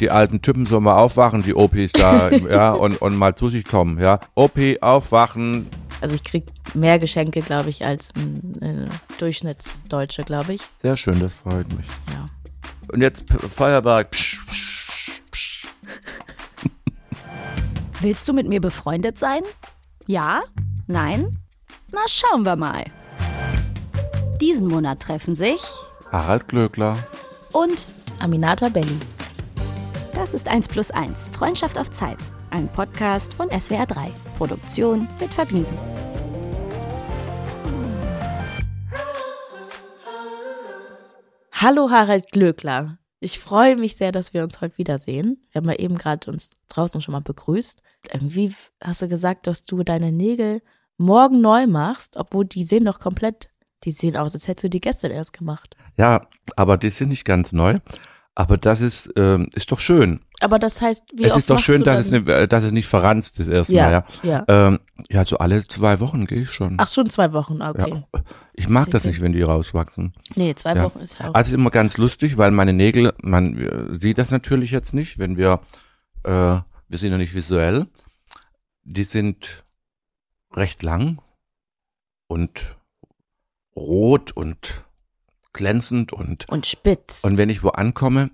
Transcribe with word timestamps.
die 0.00 0.10
alten 0.10 0.42
Typen 0.42 0.66
sollen 0.66 0.84
mal 0.84 0.96
aufwachen, 0.96 1.42
die 1.42 1.54
OPs 1.54 1.92
da, 1.92 2.30
ja, 2.30 2.72
und, 2.72 3.00
und 3.00 3.16
mal 3.16 3.34
zu 3.34 3.48
sich 3.48 3.64
kommen, 3.64 3.98
ja. 3.98 4.18
OP, 4.34 4.58
aufwachen. 4.80 5.68
Also 6.00 6.14
ich 6.14 6.24
krieg 6.24 6.44
mehr 6.74 6.98
Geschenke, 6.98 7.42
glaube 7.42 7.68
ich, 7.70 7.84
als 7.84 8.10
ein 8.16 8.62
äh, 8.62 8.88
Durchschnittsdeutsche, 9.18 10.22
glaube 10.22 10.54
ich. 10.54 10.62
Sehr 10.76 10.96
schön, 10.96 11.20
das 11.20 11.40
freut 11.40 11.68
mich. 11.76 11.86
Ja. 12.12 12.26
Und 12.92 13.02
jetzt 13.02 13.30
Feuerwerk. 13.32 14.10
Psch, 14.10 14.40
psch, 14.46 15.22
psch. 15.30 15.66
Willst 18.00 18.26
du 18.26 18.32
mit 18.32 18.48
mir 18.48 18.60
befreundet 18.60 19.18
sein? 19.18 19.42
Ja? 20.06 20.40
Nein? 20.86 21.36
Na, 21.92 22.00
schauen 22.08 22.44
wir 22.44 22.56
mal. 22.56 22.84
Diesen 24.40 24.68
Monat 24.68 25.00
treffen 25.00 25.36
sich 25.36 25.60
Harald 26.10 26.48
Glöckler. 26.48 26.96
und 27.52 27.86
Aminata 28.20 28.70
Belli. 28.70 28.98
Das 30.20 30.34
ist 30.34 30.48
1 30.48 30.68
plus 30.68 30.90
1. 30.90 31.30
Freundschaft 31.32 31.78
auf 31.78 31.90
Zeit. 31.92 32.18
Ein 32.50 32.68
Podcast 32.68 33.32
von 33.32 33.48
SWR 33.48 33.86
3. 33.86 34.10
Produktion 34.36 35.08
mit 35.18 35.32
Vergnügen. 35.32 35.74
Hallo 41.52 41.90
Harald 41.90 42.30
Glöckler. 42.32 42.98
Ich 43.20 43.38
freue 43.38 43.76
mich 43.76 43.96
sehr, 43.96 44.12
dass 44.12 44.34
wir 44.34 44.42
uns 44.42 44.60
heute 44.60 44.76
wiedersehen. 44.76 45.42
Wir 45.52 45.62
haben 45.62 45.70
ja 45.70 45.76
eben 45.76 45.96
gerade 45.96 46.30
uns 46.30 46.50
draußen 46.68 47.00
schon 47.00 47.12
mal 47.12 47.22
begrüßt. 47.22 47.80
Irgendwie 48.12 48.54
hast 48.82 49.00
du 49.00 49.08
gesagt, 49.08 49.46
dass 49.46 49.62
du 49.62 49.82
deine 49.84 50.12
Nägel 50.12 50.60
morgen 50.98 51.40
neu 51.40 51.66
machst, 51.66 52.18
obwohl 52.18 52.44
die 52.44 52.64
sehen 52.64 52.84
doch 52.84 52.98
komplett, 52.98 53.48
die 53.84 53.90
sehen 53.90 54.18
aus, 54.18 54.34
als 54.34 54.48
hättest 54.48 54.64
du 54.64 54.68
die 54.68 54.82
gestern 54.82 55.12
erst 55.12 55.32
gemacht. 55.32 55.76
Ja, 55.96 56.28
aber 56.56 56.76
die 56.76 56.90
sind 56.90 57.08
nicht 57.08 57.24
ganz 57.24 57.54
neu. 57.54 57.78
Aber 58.36 58.56
das 58.56 58.80
ist, 58.80 59.10
ähm, 59.16 59.48
ist 59.54 59.70
doch 59.72 59.80
schön. 59.80 60.20
Aber 60.40 60.58
das 60.58 60.80
heißt, 60.80 61.04
wie 61.14 61.24
es 61.24 61.32
oft 61.32 61.40
ist 61.40 61.50
doch 61.50 61.58
schön, 61.58 61.82
dass 61.82 61.98
es, 61.98 62.12
äh, 62.12 62.46
dass 62.48 62.64
es 62.64 62.72
nicht 62.72 62.86
verranzt 62.88 63.38
ist 63.40 63.48
erstmal, 63.48 63.92
ja, 63.92 64.04
ja. 64.22 64.44
ja. 64.48 64.68
Ähm, 64.68 64.78
ja, 65.10 65.24
so 65.24 65.38
alle 65.38 65.66
zwei 65.66 66.00
Wochen 66.00 66.26
gehe 66.26 66.42
ich 66.42 66.50
schon. 66.50 66.76
Ach, 66.78 66.88
schon 66.88 67.10
zwei 67.10 67.32
Wochen, 67.32 67.60
okay. 67.60 67.90
ja. 68.14 68.22
Ich 68.54 68.68
mag 68.68 68.90
das 68.90 69.02
Okay. 69.02 69.08
nicht, 69.10 69.20
wenn 69.20 69.32
die 69.32 69.42
rauswachsen. 69.42 70.12
Nee, 70.36 70.54
zwei 70.54 70.74
Ja. 70.76 70.84
Wochen 70.84 71.00
ist 71.00 71.18
ja 71.18 71.28
auch. 71.30 71.34
Also 71.34 71.54
immer 71.54 71.70
ganz 71.70 71.98
lustig, 71.98 72.38
weil 72.38 72.50
meine 72.52 72.72
Nägel, 72.72 73.12
man 73.20 73.58
äh, 73.58 73.94
sieht 73.94 74.16
das 74.18 74.30
natürlich 74.30 74.70
jetzt 74.70 74.94
nicht, 74.94 75.18
wenn 75.18 75.36
wir, 75.36 75.60
äh, 76.24 76.30
wir 76.30 76.64
sind 76.98 77.10
ja 77.10 77.18
nicht 77.18 77.34
visuell. 77.34 77.86
Die 78.84 79.04
sind 79.04 79.64
recht 80.54 80.82
lang 80.82 81.20
und 82.28 82.78
rot 83.76 84.32
und 84.32 84.84
glänzend 85.52 86.12
und 86.12 86.48
und 86.48 86.66
spitz. 86.66 87.20
und 87.22 87.36
wenn 87.36 87.48
ich 87.48 87.62
wo 87.62 87.70
ankomme, 87.70 88.30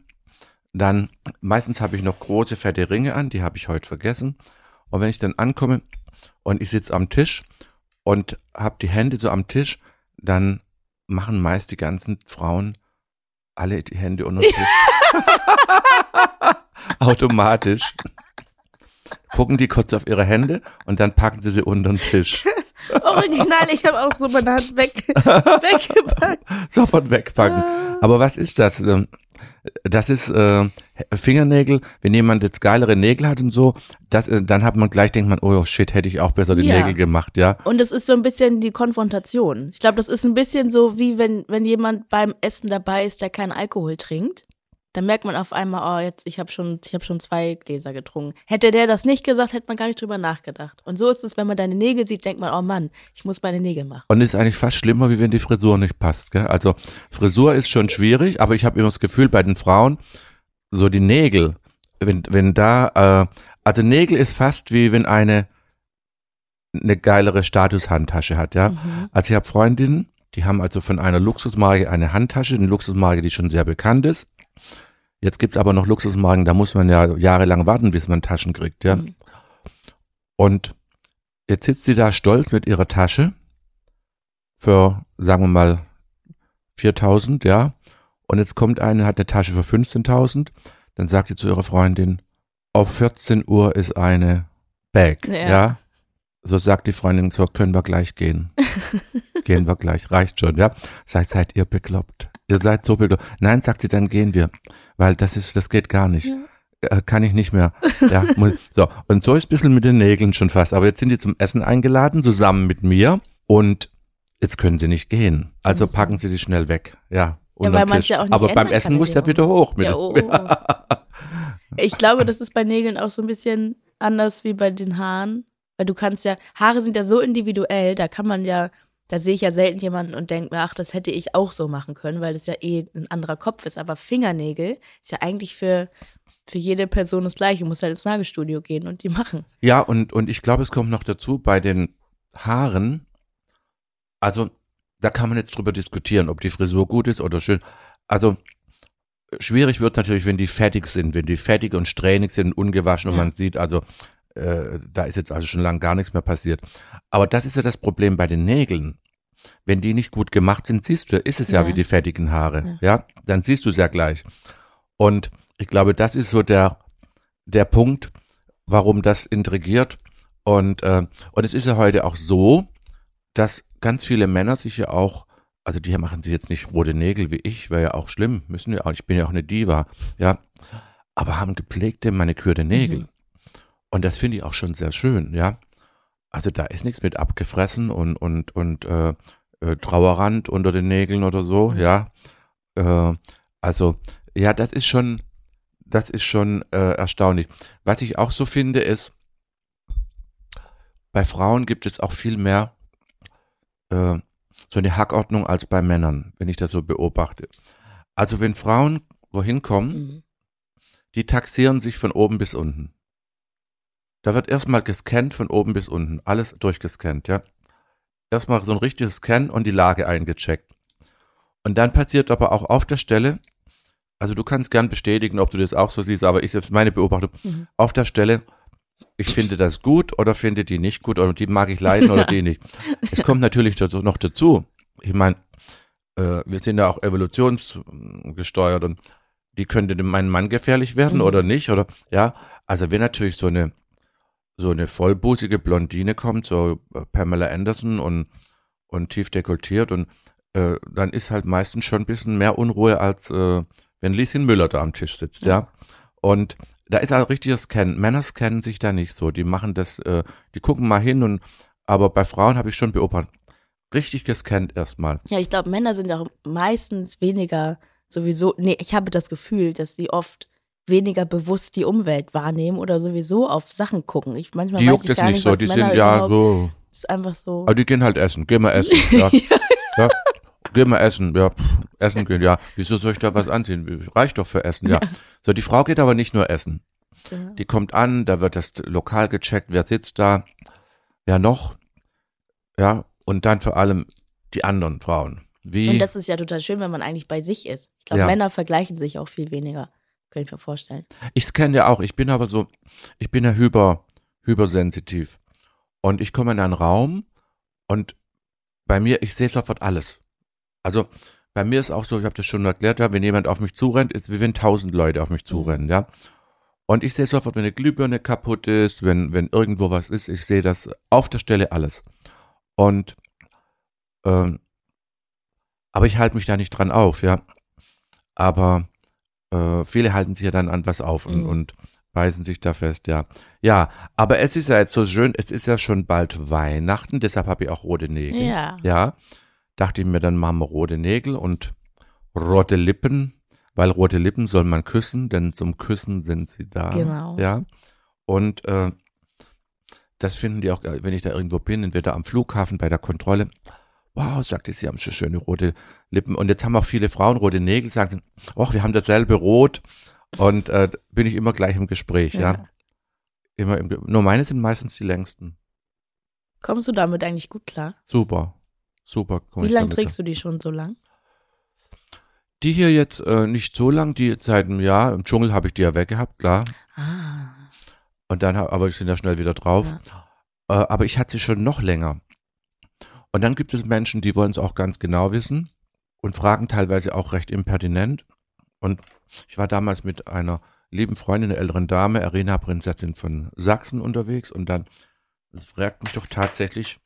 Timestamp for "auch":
24.01-24.15, 36.21-36.33, 118.21-118.25, 122.99-123.11, 131.35-131.53, 172.05-172.17, 174.89-175.27, 177.95-178.09, 178.85-178.93, 179.27-179.31, 184.43-184.53, 198.19-198.31, 202.01-202.13, 222.51-222.65, 225.75-225.91, 236.89-237.01, 257.13-257.29, 266.11-266.29, 299.19-299.29, 301.89-302.01, 311.91-312.05, 337.71-337.85, 350.73-350.83, 356.75-356.85, 384.57-384.75, 387.15-387.35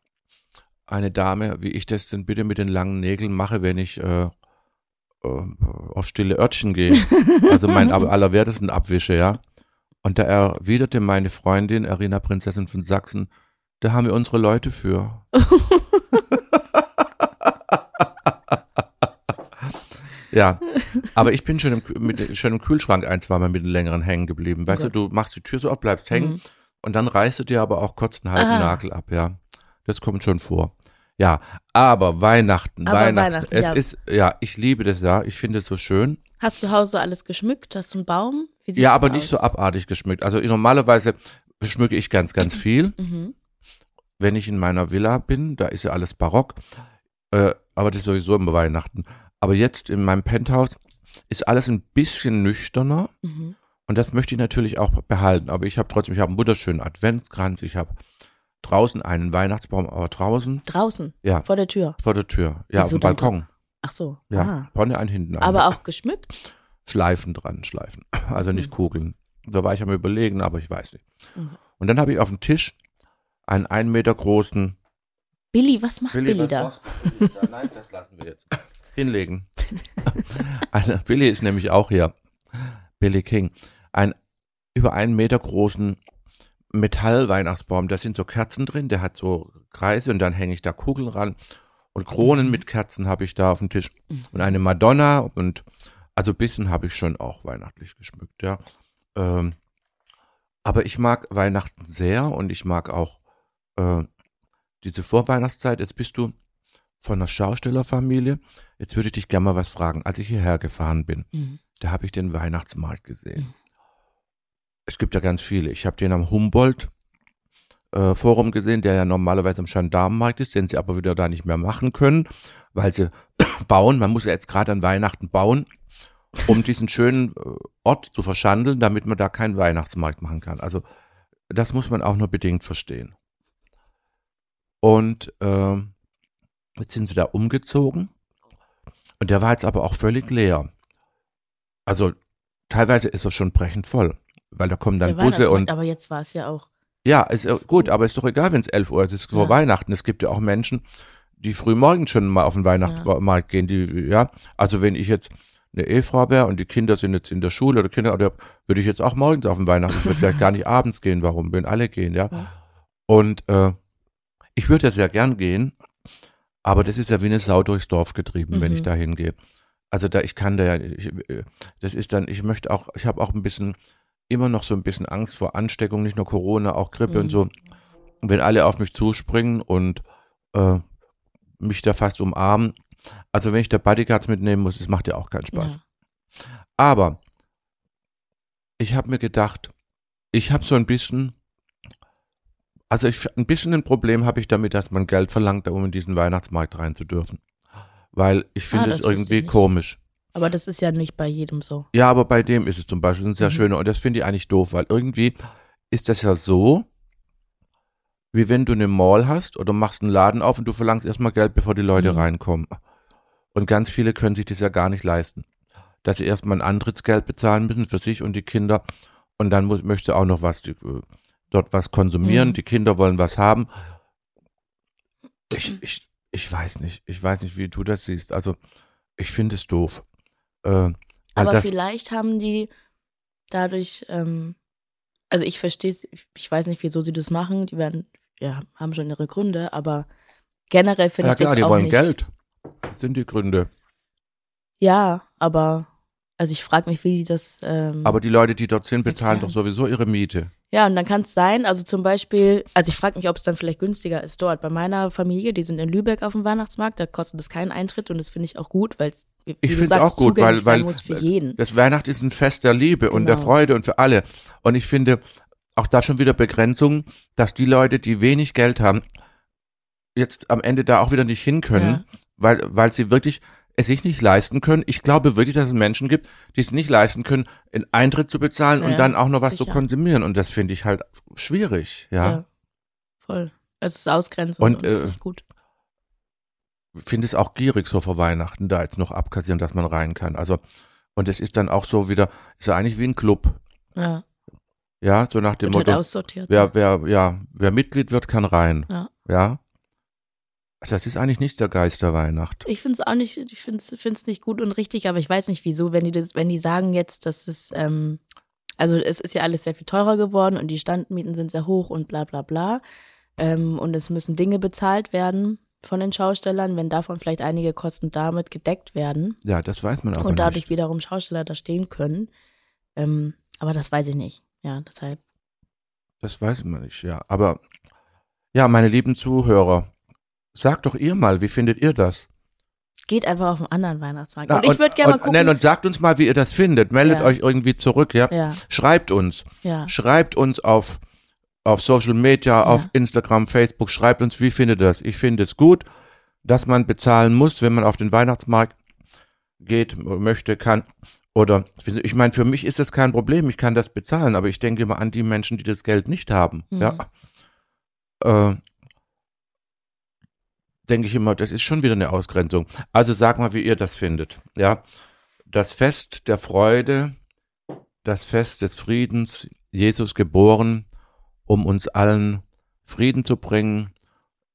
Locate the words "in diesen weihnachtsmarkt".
195.87-196.79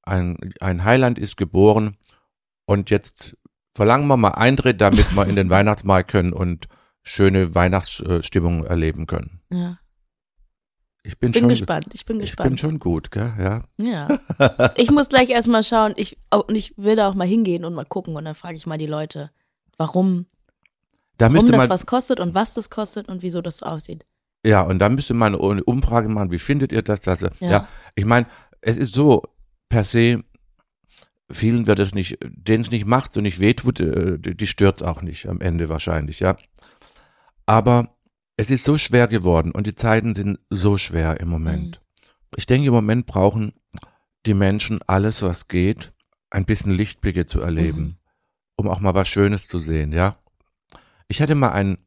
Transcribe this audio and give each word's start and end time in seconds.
Ein, 0.03 0.53
ein 0.59 0.83
Heiland 0.83 1.17
ist 1.17 1.37
geboren 1.37 1.97
und 2.65 2.89
jetzt 2.89 3.37
verlangen 3.73 4.07
wir 4.07 4.17
mal 4.17 4.31
Eintritt, 4.31 4.81
damit 4.81 5.15
wir 5.15 5.25
in 5.27 5.35
den 5.35 5.49
Weihnachtsmarkt 5.51 6.09
können 6.11 6.33
und 6.33 6.67
schöne 7.01 7.55
Weihnachtsstimmung 7.55 8.65
erleben 8.65 9.05
können. 9.05 9.41
ja. 9.51 9.77
Ich 11.07 11.19
bin, 11.19 11.31
Bin 11.31 11.41
schon, 11.41 11.49
gespannt. 11.49 11.87
Ich 11.93 12.05
bin 12.05 12.19
Ich 12.19 12.31
gespannt. 12.31 12.49
bin 12.49 12.57
schon 12.57 12.79
gut, 12.79 13.11
gell? 13.11 13.31
Ja. 13.39 13.63
Ja. 13.79 14.07
Ich 14.75 14.89
muss 14.89 15.07
gleich 15.07 15.29
erstmal 15.29 15.63
schauen. 15.63 15.93
Ich, 15.97 16.17
oh, 16.31 16.43
und 16.47 16.55
ich 16.55 16.73
will 16.77 16.95
da 16.95 17.07
auch 17.09 17.13
mal 17.13 17.27
hingehen 17.27 17.63
und 17.63 17.73
mal 17.75 17.85
gucken. 17.85 18.15
Und 18.15 18.25
dann 18.25 18.33
frage 18.35 18.55
ich 18.55 18.65
mal 18.65 18.77
die 18.79 18.87
Leute, 18.87 19.29
warum, 19.77 20.25
Da 21.19 21.31
warum 21.31 21.51
das 21.51 21.69
was 21.69 21.85
kostet 21.85 22.19
und 22.19 22.33
was 22.33 22.55
das 22.55 22.69
kostet 22.71 23.07
und 23.07 23.21
wieso 23.21 23.41
das 23.41 23.57
so 23.59 23.67
aussieht. 23.67 24.05
ja, 24.43 24.61
und 24.61 24.79
da 24.79 24.89
müsste 24.89 25.13
man 25.13 25.35
eine 25.35 25.63
Umfrage 25.63 26.09
machen. 26.09 26.31
Wie 26.31 26.39
findet 26.39 26.71
ihr 26.71 26.81
das? 26.81 27.07
Also, 27.07 27.27
ja. 27.41 27.49
Ja. 27.49 27.67
ich 27.95 28.05
meine, 28.05 28.25
es 28.61 28.77
ist 28.77 28.93
so 28.95 29.21
per 29.69 29.83
se. 29.83 30.21
Vielen 31.31 31.65
wird 31.67 31.79
es 31.79 31.93
nicht, 31.95 32.17
denen 32.23 32.61
es 32.61 32.69
nicht 32.71 32.85
macht, 32.85 33.11
so 33.13 33.21
nicht 33.21 33.39
wehtut, 33.39 33.79
äh, 33.79 34.17
die, 34.19 34.35
die 34.37 34.47
stört's 34.47 34.81
auch 34.83 35.01
nicht 35.01 35.27
am 35.27 35.41
Ende 35.41 35.69
wahrscheinlich, 35.69 36.19
ja. 36.19 36.35
Aber 37.47 37.94
es 38.37 38.51
ist 38.51 38.63
so 38.63 38.77
schwer 38.77 39.07
geworden 39.07 39.51
und 39.51 39.67
die 39.67 39.75
Zeiten 39.75 40.13
sind 40.13 40.39
so 40.49 40.77
schwer 40.77 41.19
im 41.19 41.29
Moment. 41.29 41.79
Mhm. 41.79 42.07
Ich 42.37 42.45
denke, 42.45 42.67
im 42.67 42.73
Moment 42.73 43.05
brauchen 43.05 43.53
die 44.25 44.33
Menschen 44.33 44.81
alles, 44.87 45.21
was 45.21 45.47
geht, 45.47 45.93
ein 46.29 46.45
bisschen 46.45 46.71
Lichtblicke 46.71 47.25
zu 47.25 47.41
erleben, 47.41 47.81
mhm. 47.81 47.95
um 48.57 48.67
auch 48.67 48.79
mal 48.79 48.93
was 48.93 49.07
Schönes 49.07 49.47
zu 49.47 49.59
sehen, 49.59 49.91
ja. 49.91 50.17
Ich 51.07 51.21
hatte 51.21 51.35
mal 51.35 51.51
ein, 51.51 51.77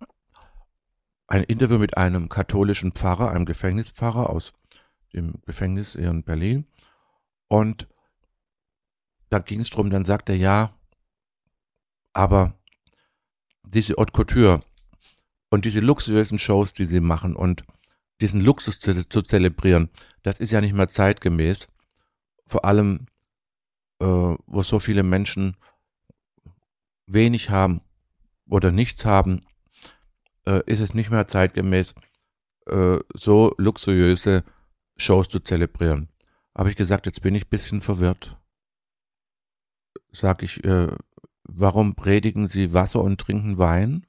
ein 1.26 1.42
Interview 1.42 1.78
mit 1.78 1.96
einem 1.96 2.28
katholischen 2.28 2.92
Pfarrer, 2.92 3.30
einem 3.30 3.44
Gefängnispfarrer 3.44 4.30
aus 4.30 4.54
dem 5.12 5.34
Gefängnis 5.44 5.94
in 5.96 6.22
Berlin. 6.22 6.66
Und 7.48 7.88
da 9.28 9.40
ging 9.40 9.60
es 9.60 9.70
drum, 9.70 9.90
dann 9.90 10.04
sagt 10.04 10.28
er, 10.28 10.36
ja, 10.36 10.70
aber 12.12 12.54
diese 13.64 13.94
Haute 13.98 14.12
Couture 14.12 14.60
und 15.50 15.64
diese 15.64 15.80
luxuriösen 15.80 16.38
Shows, 16.38 16.72
die 16.72 16.84
sie 16.84 17.00
machen 17.00 17.36
und 17.36 17.64
diesen 18.20 18.40
Luxus 18.40 18.78
zu, 18.78 19.08
zu 19.08 19.22
zelebrieren, 19.22 19.90
das 20.22 20.40
ist 20.40 20.52
ja 20.52 20.60
nicht 20.60 20.74
mehr 20.74 20.88
zeitgemäß. 20.88 21.66
Vor 22.46 22.64
allem, 22.64 23.06
äh, 24.00 24.04
wo 24.04 24.62
so 24.62 24.78
viele 24.78 25.02
Menschen 25.02 25.56
wenig 27.06 27.50
haben 27.50 27.80
oder 28.48 28.70
nichts 28.70 29.04
haben, 29.04 29.42
äh, 30.46 30.62
ist 30.66 30.80
es 30.80 30.94
nicht 30.94 31.10
mehr 31.10 31.28
zeitgemäß, 31.28 31.94
äh, 32.66 32.98
so 33.14 33.54
luxuriöse 33.56 34.44
Shows 34.96 35.28
zu 35.28 35.40
zelebrieren. 35.40 36.08
Habe 36.56 36.70
ich 36.70 36.76
gesagt, 36.76 37.06
jetzt 37.06 37.22
bin 37.22 37.34
ich 37.34 37.46
ein 37.46 37.50
bisschen 37.50 37.80
verwirrt. 37.80 38.40
Sag 40.10 40.42
ich, 40.42 40.64
äh, 40.64 40.88
warum 41.44 41.94
predigen 41.94 42.48
Sie 42.48 42.74
Wasser 42.74 43.02
und 43.02 43.20
trinken 43.20 43.58
Wein? 43.58 44.07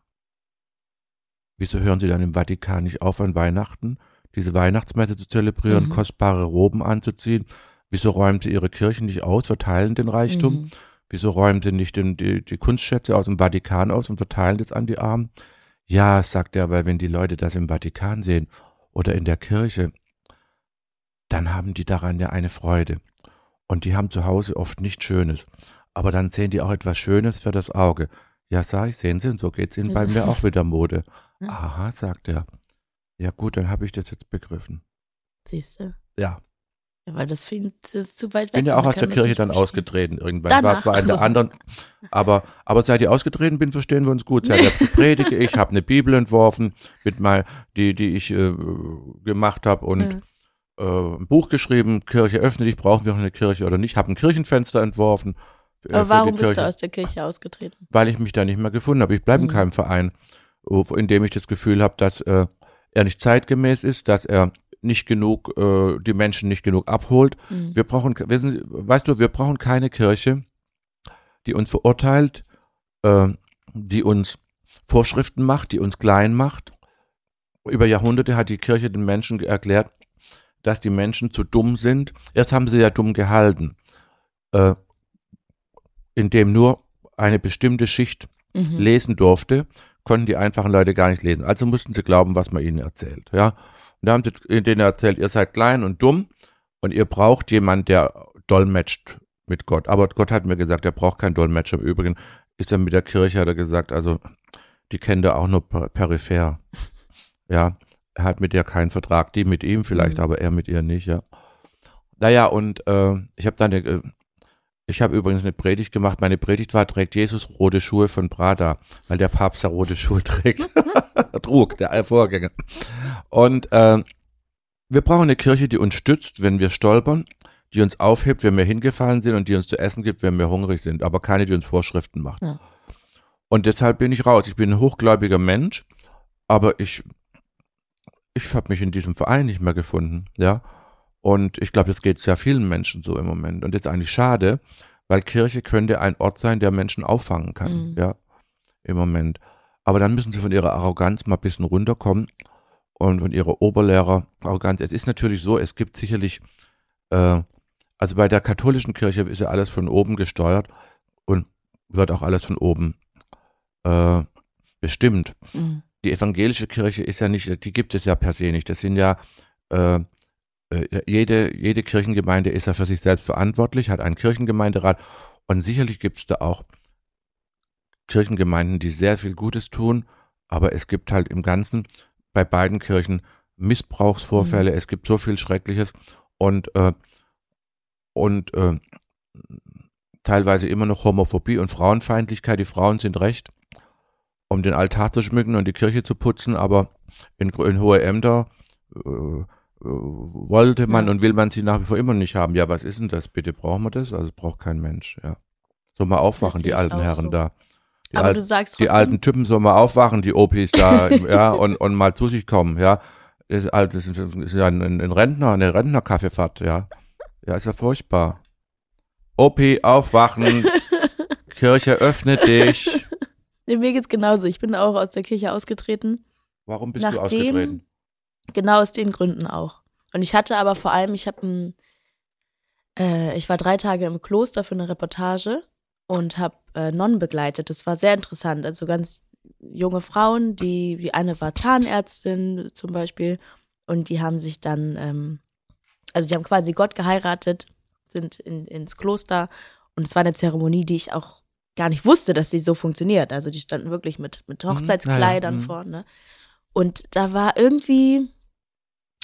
Wieso 1.59 1.79
hören 1.79 1.99
Sie 1.99 2.07
dann 2.07 2.21
im 2.21 2.33
Vatikan 2.33 2.85
nicht 2.85 3.01
auf 3.01 3.19
an 3.21 3.35
Weihnachten, 3.35 3.97
diese 4.35 4.53
Weihnachtsmesse 4.53 5.15
zu 5.15 5.27
zelebrieren, 5.27 5.85
mhm. 5.85 5.89
kostbare 5.89 6.43
Roben 6.43 6.81
anzuziehen? 6.81 7.45
Wieso 7.91 8.11
räumen 8.11 8.39
Sie 8.39 8.51
Ihre 8.51 8.69
Kirchen 8.69 9.05
nicht 9.05 9.23
aus, 9.23 9.47
verteilen 9.47 9.93
den 9.93 10.07
Reichtum? 10.07 10.53
Mhm. 10.53 10.71
Wieso 11.09 11.31
räumen 11.31 11.61
Sie 11.61 11.73
nicht 11.73 11.97
den, 11.97 12.15
die, 12.15 12.43
die 12.43 12.57
Kunstschätze 12.57 13.15
aus 13.15 13.25
dem 13.25 13.37
Vatikan 13.37 13.91
aus 13.91 14.09
und 14.09 14.17
verteilen 14.17 14.57
das 14.57 14.71
an 14.71 14.87
die 14.87 14.97
Armen? 14.97 15.31
Ja, 15.85 16.23
sagt 16.23 16.55
er, 16.55 16.69
weil 16.69 16.85
wenn 16.85 16.97
die 16.97 17.07
Leute 17.07 17.35
das 17.35 17.55
im 17.55 17.67
Vatikan 17.67 18.23
sehen 18.23 18.47
oder 18.93 19.15
in 19.15 19.25
der 19.25 19.37
Kirche, 19.37 19.91
dann 21.27 21.53
haben 21.53 21.73
die 21.73 21.85
daran 21.85 22.19
ja 22.19 22.29
eine 22.29 22.49
Freude. 22.49 22.97
Und 23.67 23.85
die 23.85 23.95
haben 23.95 24.09
zu 24.09 24.23
Hause 24.25 24.55
oft 24.55 24.81
nichts 24.81 25.03
Schönes. 25.03 25.45
Aber 25.93 26.11
dann 26.11 26.29
sehen 26.29 26.51
die 26.51 26.61
auch 26.61 26.71
etwas 26.71 26.97
Schönes 26.97 27.39
für 27.39 27.51
das 27.51 27.69
Auge. 27.69 28.07
Ja, 28.49 28.63
sag 28.63 28.89
ich, 28.89 28.97
sehen 28.97 29.19
Sie, 29.19 29.27
und 29.27 29.39
so 29.39 29.51
geht's 29.51 29.77
Ihnen 29.77 29.93
bei 29.93 30.07
mir 30.07 30.27
auch 30.29 30.41
mit 30.41 30.55
der 30.55 30.63
Mode. 31.39 31.53
Aha, 31.53 31.91
sagt 31.91 32.27
er. 32.27 32.45
Ja 33.17 33.31
gut, 33.31 33.57
dann 33.57 33.69
habe 33.69 33.85
ich 33.85 33.91
das 33.91 34.09
jetzt 34.11 34.29
begriffen. 34.29 34.81
Siehst 35.47 35.79
du? 35.79 35.95
Ja. 36.17 36.39
Ja, 37.07 37.15
weil 37.15 37.27
das 37.27 37.43
finde 37.43 37.71
ich 37.71 38.15
zu 38.15 38.33
weit 38.33 38.49
weg. 38.49 38.53
Bin 38.53 38.65
ja 38.65 38.77
auch 38.77 38.85
aus 38.85 38.95
der 38.95 39.07
Kirche 39.07 39.35
dann 39.35 39.51
ausgetreten 39.51 40.17
irgendwann. 40.17 40.49
Danach, 40.49 40.73
war 40.73 40.79
zwar 40.79 40.99
in 40.99 41.07
der 41.07 41.15
also. 41.15 41.25
anderen, 41.25 41.49
aber, 42.11 42.43
aber 42.65 42.83
seit 42.83 43.01
ich 43.01 43.07
ausgetreten 43.07 43.57
bin, 43.57 43.71
verstehen 43.71 44.05
wir 44.05 44.11
uns 44.11 44.25
gut. 44.25 44.45
Seit 44.45 44.61
nee. 44.61 44.87
predige 44.87 45.35
ich, 45.35 45.55
habe 45.55 45.71
eine 45.71 45.81
Bibel 45.81 46.13
entworfen, 46.13 46.73
mit 47.03 47.19
mal, 47.19 47.45
die, 47.75 47.95
die 47.95 48.15
ich 48.15 48.31
äh, 48.31 48.53
gemacht 49.23 49.65
habe 49.65 49.85
und 49.85 50.13
ja 50.13 50.19
äh, 50.79 51.15
ein 51.17 51.27
Buch 51.27 51.49
geschrieben, 51.49 52.05
Kirche 52.05 52.37
öffne 52.37 52.65
dich, 52.65 52.77
brauchen 52.77 53.05
wir 53.05 53.13
noch 53.13 53.19
eine 53.19 53.31
Kirche 53.31 53.65
oder 53.65 53.77
nicht, 53.77 53.97
habe 53.97 54.11
ein 54.11 54.15
Kirchenfenster 54.15 54.81
entworfen. 54.81 55.35
Aber 55.89 56.09
warum 56.09 56.35
bist 56.35 56.57
du 56.57 56.65
aus 56.65 56.77
der 56.77 56.89
Kirche 56.89 57.23
ausgetreten? 57.23 57.87
Weil 57.89 58.07
ich 58.07 58.19
mich 58.19 58.31
da 58.31 58.43
nicht 58.43 58.57
mehr 58.57 58.71
gefunden 58.71 59.01
habe. 59.01 59.15
Ich 59.15 59.23
bleibe 59.23 59.43
mhm. 59.43 59.49
in 59.49 59.55
keinem 59.55 59.71
Verein, 59.71 60.11
in 60.69 61.07
dem 61.07 61.23
ich 61.23 61.31
das 61.31 61.47
Gefühl 61.47 61.81
habe, 61.81 61.95
dass 61.97 62.21
äh, 62.21 62.47
er 62.91 63.03
nicht 63.03 63.21
zeitgemäß 63.21 63.83
ist, 63.83 64.07
dass 64.07 64.25
er 64.25 64.51
nicht 64.81 65.05
genug, 65.05 65.57
äh, 65.57 65.97
die 65.99 66.13
Menschen 66.13 66.47
nicht 66.47 66.63
genug 66.63 66.87
abholt. 66.87 67.35
Mhm. 67.49 67.75
Wir 67.75 67.83
brauchen, 67.83 68.15
wissen, 68.27 68.63
weißt 68.65 69.07
du, 69.07 69.19
wir 69.19 69.27
brauchen 69.27 69.57
keine 69.57 69.89
Kirche, 69.89 70.43
die 71.45 71.53
uns 71.53 71.69
verurteilt, 71.69 72.45
äh, 73.03 73.27
die 73.73 74.03
uns 74.03 74.37
Vorschriften 74.87 75.43
macht, 75.43 75.71
die 75.71 75.79
uns 75.79 75.97
klein 75.97 76.33
macht. 76.33 76.71
Über 77.65 77.85
Jahrhunderte 77.85 78.35
hat 78.35 78.49
die 78.49 78.57
Kirche 78.57 78.89
den 78.89 79.03
Menschen 79.03 79.39
erklärt, 79.41 79.91
dass 80.63 80.79
die 80.79 80.89
Menschen 80.89 81.31
zu 81.31 81.43
dumm 81.43 81.75
sind. 81.75 82.13
Erst 82.33 82.51
haben 82.51 82.67
sie 82.67 82.79
ja 82.79 82.89
dumm 82.89 83.13
gehalten, 83.13 83.75
äh, 84.51 84.75
indem 86.15 86.51
nur 86.51 86.77
eine 87.17 87.39
bestimmte 87.39 87.85
Schicht 87.85 88.29
mhm. 88.53 88.77
lesen 88.77 89.15
durfte, 89.15 89.67
konnten 90.09 90.25
die 90.25 90.37
einfachen 90.37 90.71
Leute 90.71 90.95
gar 90.95 91.09
nicht 91.09 91.21
lesen. 91.21 91.43
Also 91.43 91.67
mussten 91.67 91.93
sie 91.93 92.01
glauben, 92.01 92.33
was 92.33 92.51
man 92.51 92.63
ihnen 92.63 92.79
erzählt. 92.79 93.29
Ja, 93.31 93.49
und 93.49 94.07
da 94.07 94.13
haben 94.13 94.23
sie 94.23 94.63
denen 94.63 94.81
erzählt, 94.81 95.19
ihr 95.19 95.29
seid 95.29 95.53
klein 95.53 95.83
und 95.83 96.01
dumm 96.01 96.29
und 96.81 96.95
ihr 96.95 97.05
braucht 97.05 97.51
jemand, 97.51 97.89
der 97.89 98.11
dolmetscht 98.47 99.19
mit 99.45 99.67
Gott. 99.67 99.87
Aber 99.87 100.07
Gott 100.07 100.31
hat 100.31 100.47
mir 100.47 100.55
gesagt, 100.57 100.83
er 100.85 100.93
braucht 100.93 101.19
keinen 101.19 101.35
Dolmetscher. 101.35 101.77
Im 101.77 101.85
Übrigen 101.85 102.15
ist 102.57 102.71
er 102.71 102.79
mit 102.79 102.91
der 102.91 103.03
Kirche, 103.03 103.39
hat 103.39 103.47
er 103.47 103.53
gesagt, 103.53 103.91
also 103.91 104.17
die 104.91 104.97
kennt 104.97 105.25
er 105.25 105.35
auch 105.35 105.47
nur 105.47 105.69
peripher. 105.69 106.59
Ja, 107.47 107.77
er 108.15 108.23
hat 108.23 108.41
mit 108.41 108.55
ihr 108.55 108.63
keinen 108.63 108.89
Vertrag, 108.89 109.31
die 109.33 109.43
mit 109.43 109.63
ihm 109.63 109.83
vielleicht, 109.83 110.17
mhm. 110.17 110.23
aber 110.23 110.41
er 110.41 110.49
mit 110.49 110.67
ihr 110.67 110.81
nicht, 110.81 111.05
ja. 111.05 111.21
Naja, 112.17 112.45
und 112.45 112.85
äh, 112.87 113.13
ich 113.35 113.45
habe 113.45 113.57
dann, 113.57 113.71
äh, 113.73 114.01
ich 114.89 115.01
habe 115.01 115.15
übrigens 115.15 115.43
eine 115.43 115.53
Predigt 115.53 115.91
gemacht. 115.91 116.19
Meine 116.19 116.37
Predigt 116.37 116.73
war, 116.73 116.87
trägt 116.87 117.15
Jesus 117.15 117.59
rote 117.59 117.79
Schuhe 117.79 118.07
von 118.07 118.27
Prada, 118.27 118.77
weil 119.07 119.19
der 119.19 119.27
Papst 119.27 119.63
ja 119.63 119.69
rote 119.69 119.95
Schuhe 119.95 120.23
trägt. 120.23 120.67
Trug, 121.43 121.77
der 121.77 122.03
Vorgänger. 122.03 122.49
Und 123.29 123.71
äh, 123.71 124.03
wir 124.89 125.01
brauchen 125.01 125.23
eine 125.23 125.35
Kirche, 125.35 125.67
die 125.67 125.77
uns 125.77 125.93
stützt, 125.93 126.41
wenn 126.41 126.59
wir 126.59 126.71
stolpern, 126.71 127.25
die 127.73 127.81
uns 127.81 127.99
aufhebt, 127.99 128.43
wenn 128.43 128.57
wir 128.57 128.63
hingefallen 128.63 129.21
sind 129.21 129.35
und 129.35 129.47
die 129.47 129.55
uns 129.55 129.67
zu 129.67 129.77
essen 129.77 130.01
gibt, 130.01 130.23
wenn 130.23 130.39
wir 130.39 130.49
hungrig 130.49 130.81
sind, 130.81 131.03
aber 131.03 131.19
keine, 131.19 131.45
die 131.45 131.53
uns 131.53 131.65
Vorschriften 131.65 132.21
macht. 132.21 132.41
Ja. 132.41 132.59
Und 133.47 133.67
deshalb 133.67 133.99
bin 133.99 134.11
ich 134.11 134.25
raus. 134.25 134.47
Ich 134.47 134.55
bin 134.55 134.71
ein 134.71 134.79
hochgläubiger 134.79 135.37
Mensch, 135.37 135.85
aber 136.47 136.79
ich 136.79 137.03
ich 138.33 138.55
habe 138.55 138.71
mich 138.71 138.81
in 138.81 138.91
diesem 138.91 139.15
Verein 139.15 139.45
nicht 139.45 139.59
mehr 139.59 139.73
gefunden, 139.73 140.25
ja. 140.37 140.61
Und 141.21 141.57
ich 141.57 141.71
glaube, 141.71 141.87
das 141.87 142.01
geht 142.01 142.19
sehr 142.19 142.37
vielen 142.37 142.67
Menschen 142.67 143.03
so 143.03 143.17
im 143.17 143.25
Moment. 143.25 143.63
Und 143.63 143.73
das 143.73 143.81
ist 143.81 143.87
eigentlich 143.87 144.11
schade, 144.11 144.59
weil 145.07 145.21
Kirche 145.21 145.61
könnte 145.61 145.99
ein 145.99 146.15
Ort 146.17 146.37
sein, 146.37 146.59
der 146.59 146.71
Menschen 146.71 147.03
auffangen 147.03 147.53
kann, 147.53 147.91
mhm. 147.91 147.95
ja, 147.97 148.15
im 148.83 148.95
Moment. 148.95 149.39
Aber 149.83 149.99
dann 149.99 150.15
müssen 150.15 150.31
sie 150.31 150.39
von 150.39 150.51
ihrer 150.51 150.73
Arroganz 150.73 151.25
mal 151.25 151.35
ein 151.35 151.41
bisschen 151.41 151.65
runterkommen 151.65 152.27
und 152.93 153.19
von 153.19 153.31
ihrer 153.31 153.61
Oberlehrer-Arroganz. 153.61 154.81
Es 154.81 154.91
ist 154.91 155.07
natürlich 155.07 155.41
so, 155.41 155.57
es 155.57 155.75
gibt 155.75 155.97
sicherlich, 155.97 156.41
äh, 157.09 157.41
also 157.97 158.15
bei 158.15 158.27
der 158.27 158.41
katholischen 158.41 158.93
Kirche 158.93 159.21
ist 159.21 159.39
ja 159.39 159.47
alles 159.47 159.69
von 159.69 159.87
oben 159.87 160.15
gesteuert 160.15 160.67
und 161.25 161.47
wird 161.89 162.11
auch 162.11 162.21
alles 162.21 162.45
von 162.45 162.57
oben 162.57 162.95
äh, 163.83 164.23
bestimmt. 164.79 165.33
Mhm 165.53 165.83
die 166.03 166.11
evangelische 166.11 166.67
Kirche 166.67 167.03
ist 167.03 167.19
ja 167.19 167.27
nicht, 167.27 167.63
die 167.63 167.73
gibt 167.73 167.93
es 167.93 168.05
ja 168.05 168.15
per 168.15 168.33
se 168.33 168.51
nicht. 168.51 168.69
Das 168.69 168.79
sind 168.79 168.95
ja 168.95 169.17
äh, 169.71 169.95
äh, 169.95 169.99
jede, 171.07 171.55
jede 171.57 171.83
Kirchengemeinde 171.83 172.49
ist 172.49 172.67
ja 172.67 172.73
für 172.73 172.85
sich 172.85 173.01
selbst 173.01 173.25
verantwortlich, 173.25 173.89
hat 173.89 173.99
einen 173.99 174.15
Kirchengemeinderat. 174.15 174.99
Und 175.47 175.61
sicherlich 175.61 175.99
gibt 175.99 176.17
es 176.17 176.25
da 176.25 176.35
auch 176.35 176.63
Kirchengemeinden, 178.07 178.79
die 178.79 178.89
sehr 178.89 179.17
viel 179.17 179.33
Gutes 179.33 179.69
tun, 179.69 180.05
aber 180.47 180.73
es 180.73 180.87
gibt 180.87 181.11
halt 181.11 181.29
im 181.29 181.41
Ganzen 181.41 181.87
bei 182.33 182.43
beiden 182.43 182.79
Kirchen 182.79 183.21
Missbrauchsvorfälle, 183.55 184.71
mhm. 184.71 184.77
es 184.77 184.87
gibt 184.87 185.05
so 185.05 185.17
viel 185.17 185.37
Schreckliches. 185.37 185.93
Und 186.37 186.73
äh, 186.75 186.93
und 188.13 188.53
äh, 188.53 188.79
teilweise 190.23 190.67
immer 190.67 190.85
noch 190.85 191.03
Homophobie 191.03 191.57
und 191.57 191.71
Frauenfeindlichkeit. 191.71 192.59
Die 192.59 192.65
Frauen 192.65 192.99
sind 192.99 193.19
recht 193.19 193.49
um 194.49 194.63
den 194.63 194.73
Altar 194.73 195.13
zu 195.13 195.21
schmücken 195.21 195.55
und 195.55 195.67
die 195.67 195.73
Kirche 195.73 196.03
zu 196.03 196.15
putzen, 196.15 196.55
aber 196.55 196.89
in, 197.37 197.49
in 197.49 197.79
hohe 197.79 198.01
Ämter 198.01 198.47
äh, 198.93 199.09
äh, 199.09 199.45
wollte 199.81 200.87
man 200.87 201.05
ja. 201.05 201.11
und 201.11 201.21
will 201.21 201.33
man 201.33 201.51
sie 201.51 201.63
nach 201.63 201.79
wie 201.79 201.85
vor 201.85 201.97
immer 201.97 202.13
nicht 202.13 202.35
haben. 202.35 202.55
Ja, 202.55 202.67
was 202.67 202.83
ist 202.83 202.99
denn 202.99 203.07
das 203.07 203.27
bitte? 203.27 203.53
Brauchen 203.53 203.83
wir 203.83 203.91
das? 203.91 204.13
Also 204.13 204.31
braucht 204.35 204.59
kein 204.59 204.79
Mensch, 204.79 205.19
ja. 205.23 205.37
So 205.97 206.05
mal 206.05 206.17
aufwachen, 206.17 206.61
die 206.61 206.73
alten 206.73 206.99
Herren 206.99 207.25
so. 207.25 207.31
da. 207.31 207.51
Die, 208.11 208.17
aber 208.17 208.29
Al 208.29 208.33
du 208.33 208.41
sagst 208.41 208.73
trotzdem, 208.73 208.85
die 208.85 208.89
alten 208.89 209.21
Typen 209.21 209.45
sollen 209.45 209.63
mal 209.63 209.77
aufwachen, 209.77 210.21
die 210.21 210.33
Opis 210.33 210.71
da, 210.71 211.09
ja, 211.09 211.51
und, 211.51 211.75
und 211.75 211.93
mal 211.95 212.13
zu 212.15 212.27
sich 212.27 212.45
kommen, 212.45 212.77
ja. 212.77 212.99
Das 213.47 213.65
ist, 213.65 214.17
das 214.17 214.35
ist 214.35 214.53
ja 214.53 214.67
ein, 214.67 215.01
ein 215.01 215.11
Rentner, 215.11 215.53
eine 215.53 215.73
Rentnerkaffeefahrt, 215.73 216.59
ja. 216.61 216.87
Ja, 217.45 217.55
ist 217.55 217.65
ja 217.65 217.73
furchtbar. 217.73 218.41
OP, 219.37 219.59
aufwachen, 219.83 220.65
Kirche, 221.49 221.93
öffne 221.95 222.37
dich. 222.37 223.05
Nee, 223.65 223.77
mir 223.77 223.93
geht's 223.93 224.09
genauso. 224.09 224.47
Ich 224.47 224.59
bin 224.59 224.75
auch 224.75 224.95
aus 224.95 225.11
der 225.11 225.23
Kirche 225.23 225.51
ausgetreten. 225.51 226.25
Warum 226.65 226.91
bist 226.91 227.03
Nachdem, 227.03 227.19
du 227.19 227.23
ausgetreten? 227.23 227.88
Genau 228.53 228.81
aus 228.81 228.91
den 228.91 229.11
Gründen 229.11 229.47
auch. 229.47 229.81
Und 230.13 230.21
ich 230.21 230.33
hatte 230.35 230.57
aber 230.57 230.75
vor 230.75 230.91
allem, 230.91 231.13
ich 231.13 231.27
habe 231.27 231.73
äh, 232.97 233.37
ich 233.37 233.49
war 233.49 233.57
drei 233.57 233.77
Tage 233.77 234.05
im 234.05 234.21
Kloster 234.21 234.63
für 234.63 234.75
eine 234.75 234.89
Reportage 234.89 235.63
und 236.07 236.37
habe 236.37 236.57
äh, 236.75 236.91
Nonnen 236.91 237.19
begleitet. 237.19 237.69
Das 237.69 237.85
war 237.85 237.95
sehr 237.95 238.13
interessant. 238.13 238.65
Also 238.65 238.85
ganz 238.85 239.21
junge 239.59 240.01
Frauen, 240.01 240.55
die, 240.55 240.97
wie 240.99 241.13
eine 241.13 241.39
war 241.41 241.55
Zahnärztin 241.55 242.71
zum 242.73 242.91
Beispiel, 242.91 243.39
und 243.85 244.09
die 244.09 244.21
haben 244.21 244.37
sich 244.39 244.59
dann, 244.59 244.95
ähm, 244.97 245.39
also 246.13 246.27
die 246.27 246.35
haben 246.35 246.43
quasi 246.43 246.73
Gott 246.73 246.93
geheiratet, 246.93 247.65
sind 248.07 248.39
in, 248.39 248.67
ins 248.67 248.97
Kloster 248.97 249.49
und 249.95 250.05
es 250.05 250.15
war 250.15 250.21
eine 250.21 250.33
Zeremonie, 250.33 250.85
die 250.85 250.95
ich 250.95 251.11
auch 251.11 251.41
gar 251.75 251.89
nicht 251.89 252.05
wusste, 252.05 252.33
dass 252.33 252.49
die 252.51 252.59
so 252.59 252.75
funktioniert. 252.75 253.33
Also 253.33 253.49
die 253.49 253.59
standen 253.59 253.89
wirklich 253.89 254.19
mit, 254.19 254.43
mit 254.47 254.63
Mhm. 254.63 254.69
Hochzeitskleidern 254.69 255.55
Ja, 255.55 255.59
ja, 255.59 255.63
mhm. 255.63 255.65
vorne. 255.65 256.05
Und 256.73 257.03
da 257.11 257.33
war 257.33 257.57
irgendwie, 257.57 258.27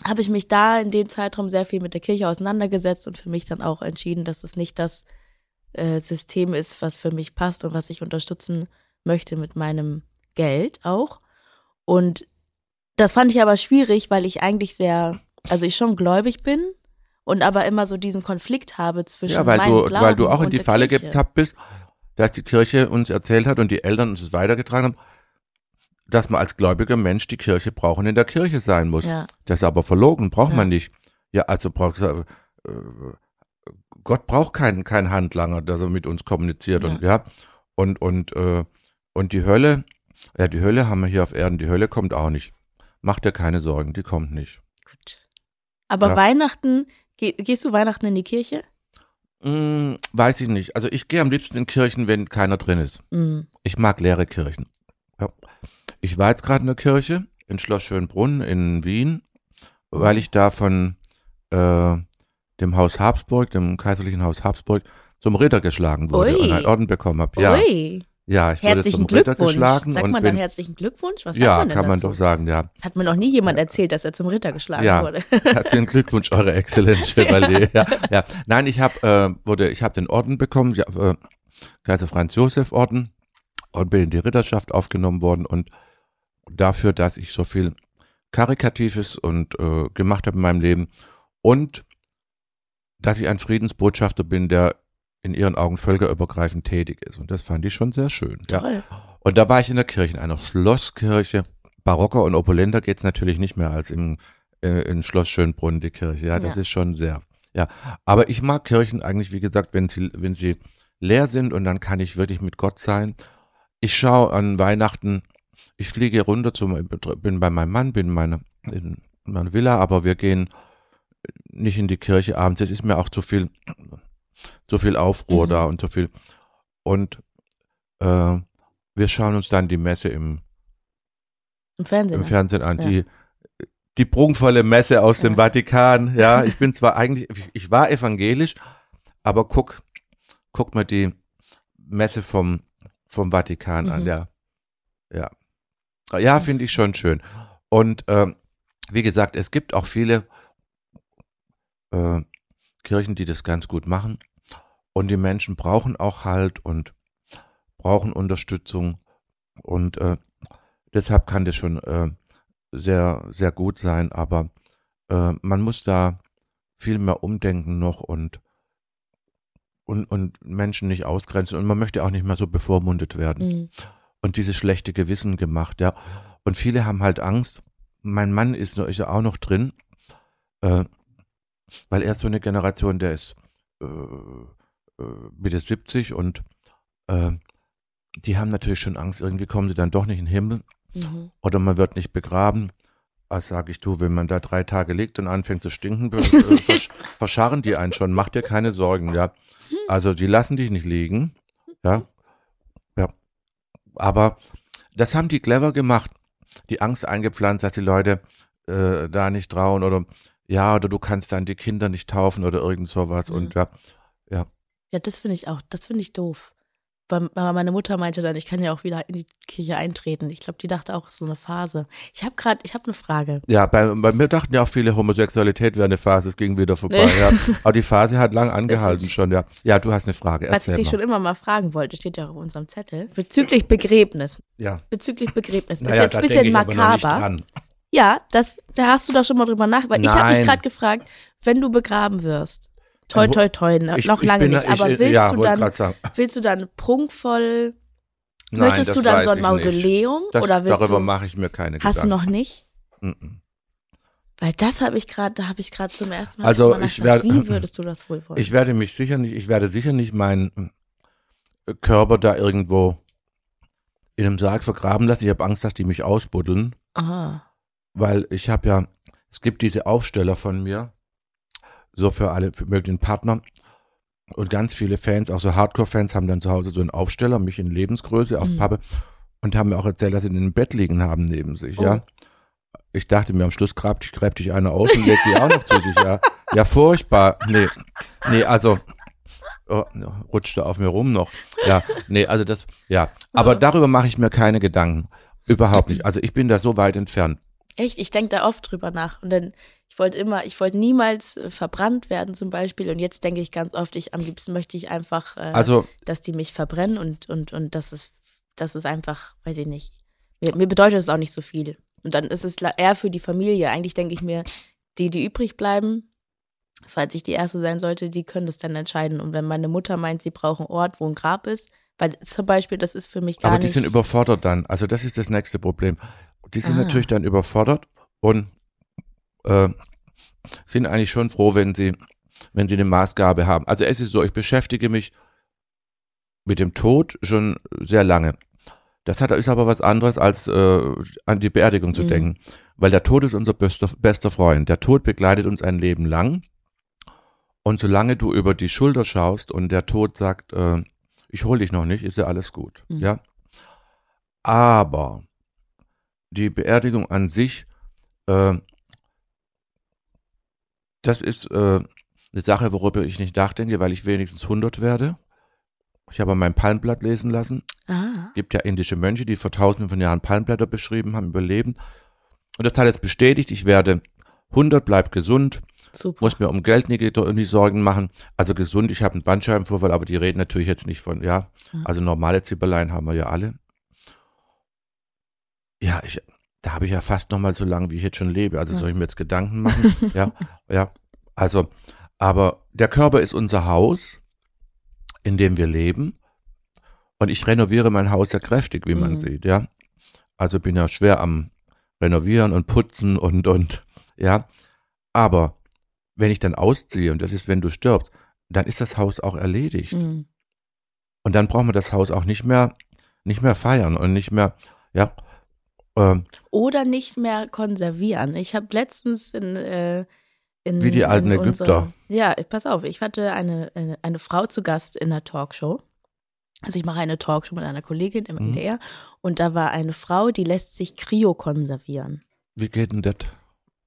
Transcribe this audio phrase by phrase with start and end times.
[0.04, 3.30] habe ich mich da in dem Zeitraum sehr viel mit der Kirche auseinandergesetzt und für
[3.30, 5.06] mich dann auch entschieden, dass es nicht das
[5.74, 8.68] äh, System ist, was für mich passt und was ich unterstützen
[9.04, 10.04] möchte mit meinem
[10.36, 11.22] Geld auch.
[11.86, 12.28] Und
[12.98, 16.74] das fand ich aber schwierig, weil ich eigentlich sehr, also ich schon gläubig bin
[17.24, 20.28] und aber immer so diesen Konflikt habe zwischen Ja, weil meinem du, Glauben weil du
[20.30, 21.56] auch in die Falle getappt bist,
[22.16, 24.98] dass die Kirche uns erzählt hat und die Eltern uns das weitergetragen haben,
[26.08, 29.06] dass man als gläubiger Mensch die Kirche braucht und in der Kirche sein muss.
[29.06, 30.58] Ja, Das ist aber verlogen, braucht Ja.
[30.58, 30.94] man nicht.
[31.32, 32.24] Ja, also braucht äh,
[34.04, 37.24] Gott braucht keinen keinen Handlanger, dass er mit uns kommuniziert und ja
[37.76, 38.64] und und äh,
[39.14, 39.84] und die Hölle,
[40.38, 42.54] ja die Hölle haben wir hier auf Erden, die Hölle kommt auch nicht.
[43.02, 44.62] Mach dir keine Sorgen, die kommt nicht.
[44.90, 45.18] gut.
[45.88, 46.16] Aber Ja.
[46.16, 46.88] Weihnachten,
[47.18, 48.64] geh, gehst du Weihnachten in die Kirche?
[49.42, 50.76] Hm, weiß ich nicht.
[50.76, 53.04] Also ich gehe am liebsten in Kirchen, wenn keiner drin ist.
[53.12, 53.48] Mhm.
[53.64, 54.66] Ich mag leere Kirchen.
[55.20, 55.30] Ja.
[56.02, 59.22] Ich war jetzt gerade in der Kirche in Schloss Schönbrunn in Wien,
[59.92, 60.96] weil ich da von
[61.52, 61.96] äh,
[62.60, 64.84] dem Haus Habsburg, dem kaiserlichen Haus Habsburg,
[65.20, 66.42] zum Ritter geschlagen wurde Ui.
[66.42, 67.42] und einen Orden bekommen habe.
[67.42, 70.76] Ja, Ui, ja, ich wurde herzlichen zum Ritter geschlagen Sagt und man bin, dann herzlichen
[70.76, 71.26] Glückwunsch?
[71.26, 72.08] Was sagt ja, man denn kann man dazu?
[72.08, 72.70] doch sagen, ja.
[72.84, 75.04] Hat mir noch nie jemand erzählt, dass er zum Ritter geschlagen Ja.
[75.04, 75.20] wurde.
[75.44, 77.70] Herzlichen Glückwunsch, Eure Exzellenz Chevalier.
[77.74, 78.24] Ja, ja.
[78.48, 81.14] Nein, ich habe äh, wurde, ich habe den Orden bekommen, ja, äh,
[81.84, 83.10] Kaiser Franz Josef Orden
[83.72, 85.70] und bin in die Ritterschaft aufgenommen worden und
[86.52, 87.74] dafür, dass ich so viel
[88.32, 90.88] Karikatives und äh, gemacht habe in meinem Leben
[91.42, 91.86] und
[93.00, 94.76] dass ich ein Friedensbotschafter bin, der
[95.24, 97.18] in ihren Augen völkerübergreifend tätig ist.
[97.18, 98.40] Und das fand ich schon sehr schön.
[98.50, 98.60] Ja.
[98.60, 98.84] Toll.
[99.22, 101.44] Und da war ich in der Kirche, in einer Schlosskirche.
[101.84, 104.18] Barocker und opulenter geht's natürlich nicht mehr als im,
[104.62, 106.28] äh, in Schloss Schönbrunn, die Kirche.
[106.28, 106.62] Ja, das Ja.
[106.62, 107.22] ist schon sehr.
[107.54, 107.68] Ja,
[108.06, 110.58] aber ich mag Kirchen eigentlich, wie gesagt, wenn sie, wenn sie
[111.00, 113.16] leer sind und dann kann ich wirklich mit Gott sein.
[113.82, 115.22] Ich schaue an Weihnachten,
[115.78, 118.40] ich fliege runter zum, bin bei meinem Mann, bin in meiner,
[118.72, 120.50] in meiner Villa, aber wir gehen
[121.52, 122.62] nicht in die Kirche abends.
[122.62, 123.50] Es ist mir auch zu viel,
[124.68, 125.50] zu viel Aufruhr Mhm.
[125.50, 126.10] da und zu viel.
[126.84, 127.22] Und
[128.00, 128.38] äh,
[128.96, 130.42] wir schauen uns dann die Messe im,
[131.78, 132.20] Im Fernsehen.
[132.22, 132.80] im Fernsehen an.
[132.80, 132.86] Ja.
[132.90, 133.06] Die,
[133.98, 135.38] die prunkvolle Messe aus dem Ja.
[135.38, 136.16] Vatikan.
[136.18, 138.56] Ja, ich bin zwar eigentlich, ich- war evangelisch,
[139.24, 139.82] aber guck,
[140.52, 141.14] guck mal die
[141.78, 142.62] Messe vom,
[143.08, 144.02] vom Vatikan an.
[144.02, 144.08] Mhm.
[144.08, 144.28] Ja,
[146.20, 146.40] ja.
[146.40, 147.22] Finde ich schon schön.
[147.70, 148.36] Und ähm,
[148.92, 150.28] wie gesagt, es gibt auch viele
[151.92, 152.22] äh,
[152.84, 154.20] Kirchen, die das ganz gut machen.
[154.94, 156.94] Und die Menschen brauchen auch Halt und
[157.78, 159.00] brauchen Unterstützung.
[159.62, 160.18] Und äh,
[160.94, 162.10] deshalb kann das schon äh,
[162.72, 164.12] sehr, sehr gut sein.
[164.12, 164.50] Aber
[165.10, 166.20] äh, man muss da
[166.76, 168.40] viel mehr umdenken noch und,
[169.84, 171.58] und, und Menschen nicht ausgrenzen.
[171.58, 173.70] Und man möchte auch nicht mehr so bevormundet werden Mhm.
[174.26, 175.94] Und dieses schlechte Gewissen gemacht, ja.
[176.44, 177.62] Und viele haben halt Angst.
[178.02, 179.74] Mein Mann ist, ja auch noch drin,
[180.62, 180.84] äh,
[181.90, 183.36] weil er ist so eine Generation, der ist
[183.82, 186.44] äh, äh, Mitte 70 und
[187.08, 187.32] äh,
[188.18, 190.62] die haben natürlich schon Angst, irgendwie kommen sie dann doch nicht in den Himmel
[190.96, 191.32] Mhm.
[191.42, 192.72] oder man wird nicht begraben.
[193.28, 196.22] Was sage ich du, wenn man da drei Tage liegt und anfängt zu stinken, äh,
[196.56, 198.14] versch verscharren die einen schon.
[198.14, 199.34] Mach dir keine Sorgen, ja.
[199.90, 201.34] Also die lassen dich nicht liegen.
[201.84, 202.04] Ja.
[203.96, 204.38] Aber
[204.96, 206.12] das haben die clever gemacht.
[206.70, 208.22] Die Angst eingepflanzt, dass die Leute
[208.68, 210.06] äh, da nicht trauen oder
[210.48, 213.36] ja, oder du kannst dann die Kinder nicht taufen oder irgend sowas Mhm.
[213.36, 213.68] und ja.
[214.94, 216.54] Ja, das finde ich auch, das finde ich doof.
[217.08, 220.30] Weil meine Mutter meinte dann, ich kann ja auch wieder in die Kirche eintreten.
[220.32, 221.86] Ich glaube, die dachte auch, es ist so eine Phase.
[222.16, 223.42] Ich habe gerade, ich habe eine Frage.
[223.48, 226.76] Ja, bei, bei mir dachten ja auch viele, Homosexualität wäre eine Phase, es ging wieder
[226.76, 227.08] vorbei.
[227.20, 227.32] Ja.
[227.64, 229.46] Aber die Phase hat lang angehalten ist- schon, ja.
[229.64, 230.92] Ja, du hast eine Frage, Was ich erzähl dich mal.
[230.92, 233.10] schon immer mal fragen wollte, steht ja auch auf unserem Zettel.
[233.16, 234.42] Bezüglich Begräbnis.
[234.58, 234.80] Ja.
[234.90, 235.82] Bezüglich Begräbnis.
[235.82, 237.38] ist Naja, jetzt da ein bisschen aber makaber.
[237.92, 240.48] Ja, das, da hast du doch schon mal drüber nach, weil ich habe mich Nein.
[240.48, 241.08] gerade gefragt,
[241.44, 242.70] wenn du begraben wirst,
[243.08, 245.42] toi toi toi, ne, Ich- noch ich lange bin nicht, aber ich, willst ja, du
[245.42, 245.60] dann,
[246.16, 247.74] willst du dann prunkvoll,
[248.52, 249.42] Nein, möchtest du dann so ein.
[249.42, 252.10] Mausoleum Das, oder willst darüber mache ich mir keine hast du Gedanken.
[252.10, 252.66] noch nicht?
[253.02, 253.42] Mhm.
[254.40, 257.24] Weil das habe ich gerade, da habe ich gerade zum ersten Mal Also, ich nachgedacht.
[257.24, 258.40] werd- wie würdest du das wohl wollen?
[258.40, 260.72] Ich werde mich sicher nicht, ich werde sicher nicht meinen
[261.68, 262.98] äh, Körper da irgendwo
[264.18, 265.24] in einem Sarg vergraben lassen.
[265.26, 267.46] Ich habe Angst, dass die mich ausbuddeln, Aha.
[267.94, 268.88] weil ich habe ja,
[269.30, 270.92] es gibt diese Aufsteller von mir,
[271.96, 273.42] so für alle für möglichen Partner.
[274.36, 277.60] Und ganz viele Fans, auch so Hardcore-Fans, haben dann zu Hause so einen Aufsteller, mich
[277.60, 278.58] in Lebensgröße aus Mhm.
[278.58, 278.80] Pappe.
[279.42, 281.84] und haben mir auch erzählt, dass sie den im Bett liegen haben neben sich, Oh.
[281.84, 282.04] ja.
[282.94, 285.50] Ich dachte mir, am Schluss grabt dich, gräbt dich einer aus und legt die auch
[285.50, 286.20] noch zu sich, ja.
[286.54, 287.38] Ja, furchtbar.
[287.48, 287.68] Nee,
[288.30, 288.80] nee, also,
[289.68, 289.84] oh,
[290.34, 291.30] rutschte auf mir rum noch.
[291.68, 293.10] Ja, nee, also das, ja.
[293.34, 293.60] Aber Ja.
[293.60, 295.10] darüber mache ich mir keine Gedanken.
[295.46, 296.06] Überhaupt nicht.
[296.06, 297.40] Also ich bin da so weit entfernt.
[297.78, 299.22] Echt, ich denke da oft drüber nach.
[299.22, 299.54] Und dann,
[299.96, 302.90] ich wollte immer, ich wollte niemals äh, verbrannt werden zum Beispiel.
[302.90, 306.20] Und jetzt denke ich ganz oft, ich am liebsten möchte ich einfach, äh, Also, dass
[306.20, 308.12] die mich verbrennen und, und, und das ist,
[308.58, 309.94] das ist einfach, weiß ich nicht.
[310.42, 311.78] Mir, mir bedeutet es auch nicht so viel.
[312.04, 313.70] Und dann ist es eher für die Familie.
[313.70, 314.44] Eigentlich denke ich mir,
[314.98, 316.12] die, die übrig bleiben,
[316.86, 319.22] falls ich die Erste sein sollte, die können das dann entscheiden.
[319.22, 322.46] Und wenn meine Mutter meint, sie braucht einen Ort, wo ein Grab ist, weil zum
[322.46, 323.76] Beispiel, das ist für mich gar aber die nicht.
[323.76, 324.66] sind überfordert dann.
[324.66, 325.98] Also das ist das nächste Problem.
[326.54, 326.82] Die sind Ah.
[326.82, 327.86] natürlich dann überfordert
[328.20, 328.48] und
[329.46, 329.70] äh,
[330.66, 331.94] sind eigentlich schon froh, wenn sie,
[332.54, 333.68] wenn sie eine Maßgabe haben.
[333.68, 335.12] Also es ist so, ich beschäftige mich
[336.46, 338.38] mit dem Tod schon sehr lange.
[339.04, 340.82] Das hat, ist aber was anderes, als äh,
[341.26, 342.08] an die Beerdigung zu Mhm.
[342.08, 342.38] denken.
[342.76, 344.68] Weil der Tod ist unser bester, bester Freund.
[344.68, 346.44] Der Tod begleitet uns ein Leben lang.
[347.64, 350.84] Und solange du über die Schulter schaust und der Tod sagt, äh,
[351.30, 352.84] ich hol dich noch nicht, ist ja alles gut.
[352.90, 353.00] Mhm.
[353.00, 353.20] Ja.
[354.44, 355.24] Aber
[356.30, 357.66] die Beerdigung an sich,
[358.28, 358.56] äh,
[361.08, 365.18] das ist äh, eine Sache, worüber ich nicht nachdenke, weil ich wenigstens 100 werde.
[366.12, 367.64] Ich habe mein Palmblatt lesen lassen.
[367.88, 371.74] ah, gibt ja indische Mönche, die vor tausenden von Jahren Palmblätter beschrieben haben, überleben.
[372.58, 374.02] Und das hat jetzt bestätigt, ich werde
[374.52, 375.62] 100, bleib gesund,
[375.94, 376.18] super.
[376.22, 378.10] muss mir um Geld nie, nie Sorgen machen.
[378.38, 381.86] Also gesund, ich habe einen Bandscheibenvorfall, aber die reden natürlich jetzt nicht von, ja, Mhm.
[381.86, 383.56] also normale Zipperlein haben wir ja alle.
[385.82, 386.22] Ja, ich,
[386.66, 388.58] da habe ich ja fast noch mal so lange, wie ich jetzt schon lebe.
[388.60, 388.80] Also Ja.
[388.80, 390.12] soll ich mir jetzt Gedanken machen?
[390.16, 390.32] ja,
[390.68, 390.92] ja.
[391.36, 391.70] Also,
[392.18, 394.20] aber der Körper ist unser Haus,
[395.24, 396.18] in dem wir leben.
[397.20, 399.16] Und ich renoviere mein Haus ja kräftig, wie man Mhm.
[399.18, 399.68] sieht, ja.
[400.38, 401.46] Also bin ja schwer am
[402.02, 403.84] Renovieren und Putzen und, und,
[404.18, 404.48] ja.
[405.14, 405.58] Aber
[406.16, 408.12] wenn ich dann ausziehe, und das ist, wenn du stirbst,
[408.50, 409.94] dann ist das Haus auch erledigt.
[409.94, 410.26] Mhm.
[411.24, 412.76] Und dann brauchen wir das Haus auch nicht mehr,
[413.24, 414.56] nicht mehr feiern und nicht mehr,
[414.94, 415.14] ja.
[415.98, 418.36] Ähm, Oder nicht mehr konservieren.
[418.36, 420.06] Ich habe letztens in, äh,
[420.64, 421.94] in Wie die alten Ägypter.
[422.10, 425.82] ja, pass auf, ich hatte eine, eine, eine Frau zu Gast in der Talkshow.
[426.62, 428.48] Also ich mache eine Talkshow mit einer Kollegin im Mhm.
[428.54, 428.80] NDR
[429.22, 432.24] und da war eine Frau, die lässt sich kryokonservieren.
[432.56, 433.16] wie geht denn das?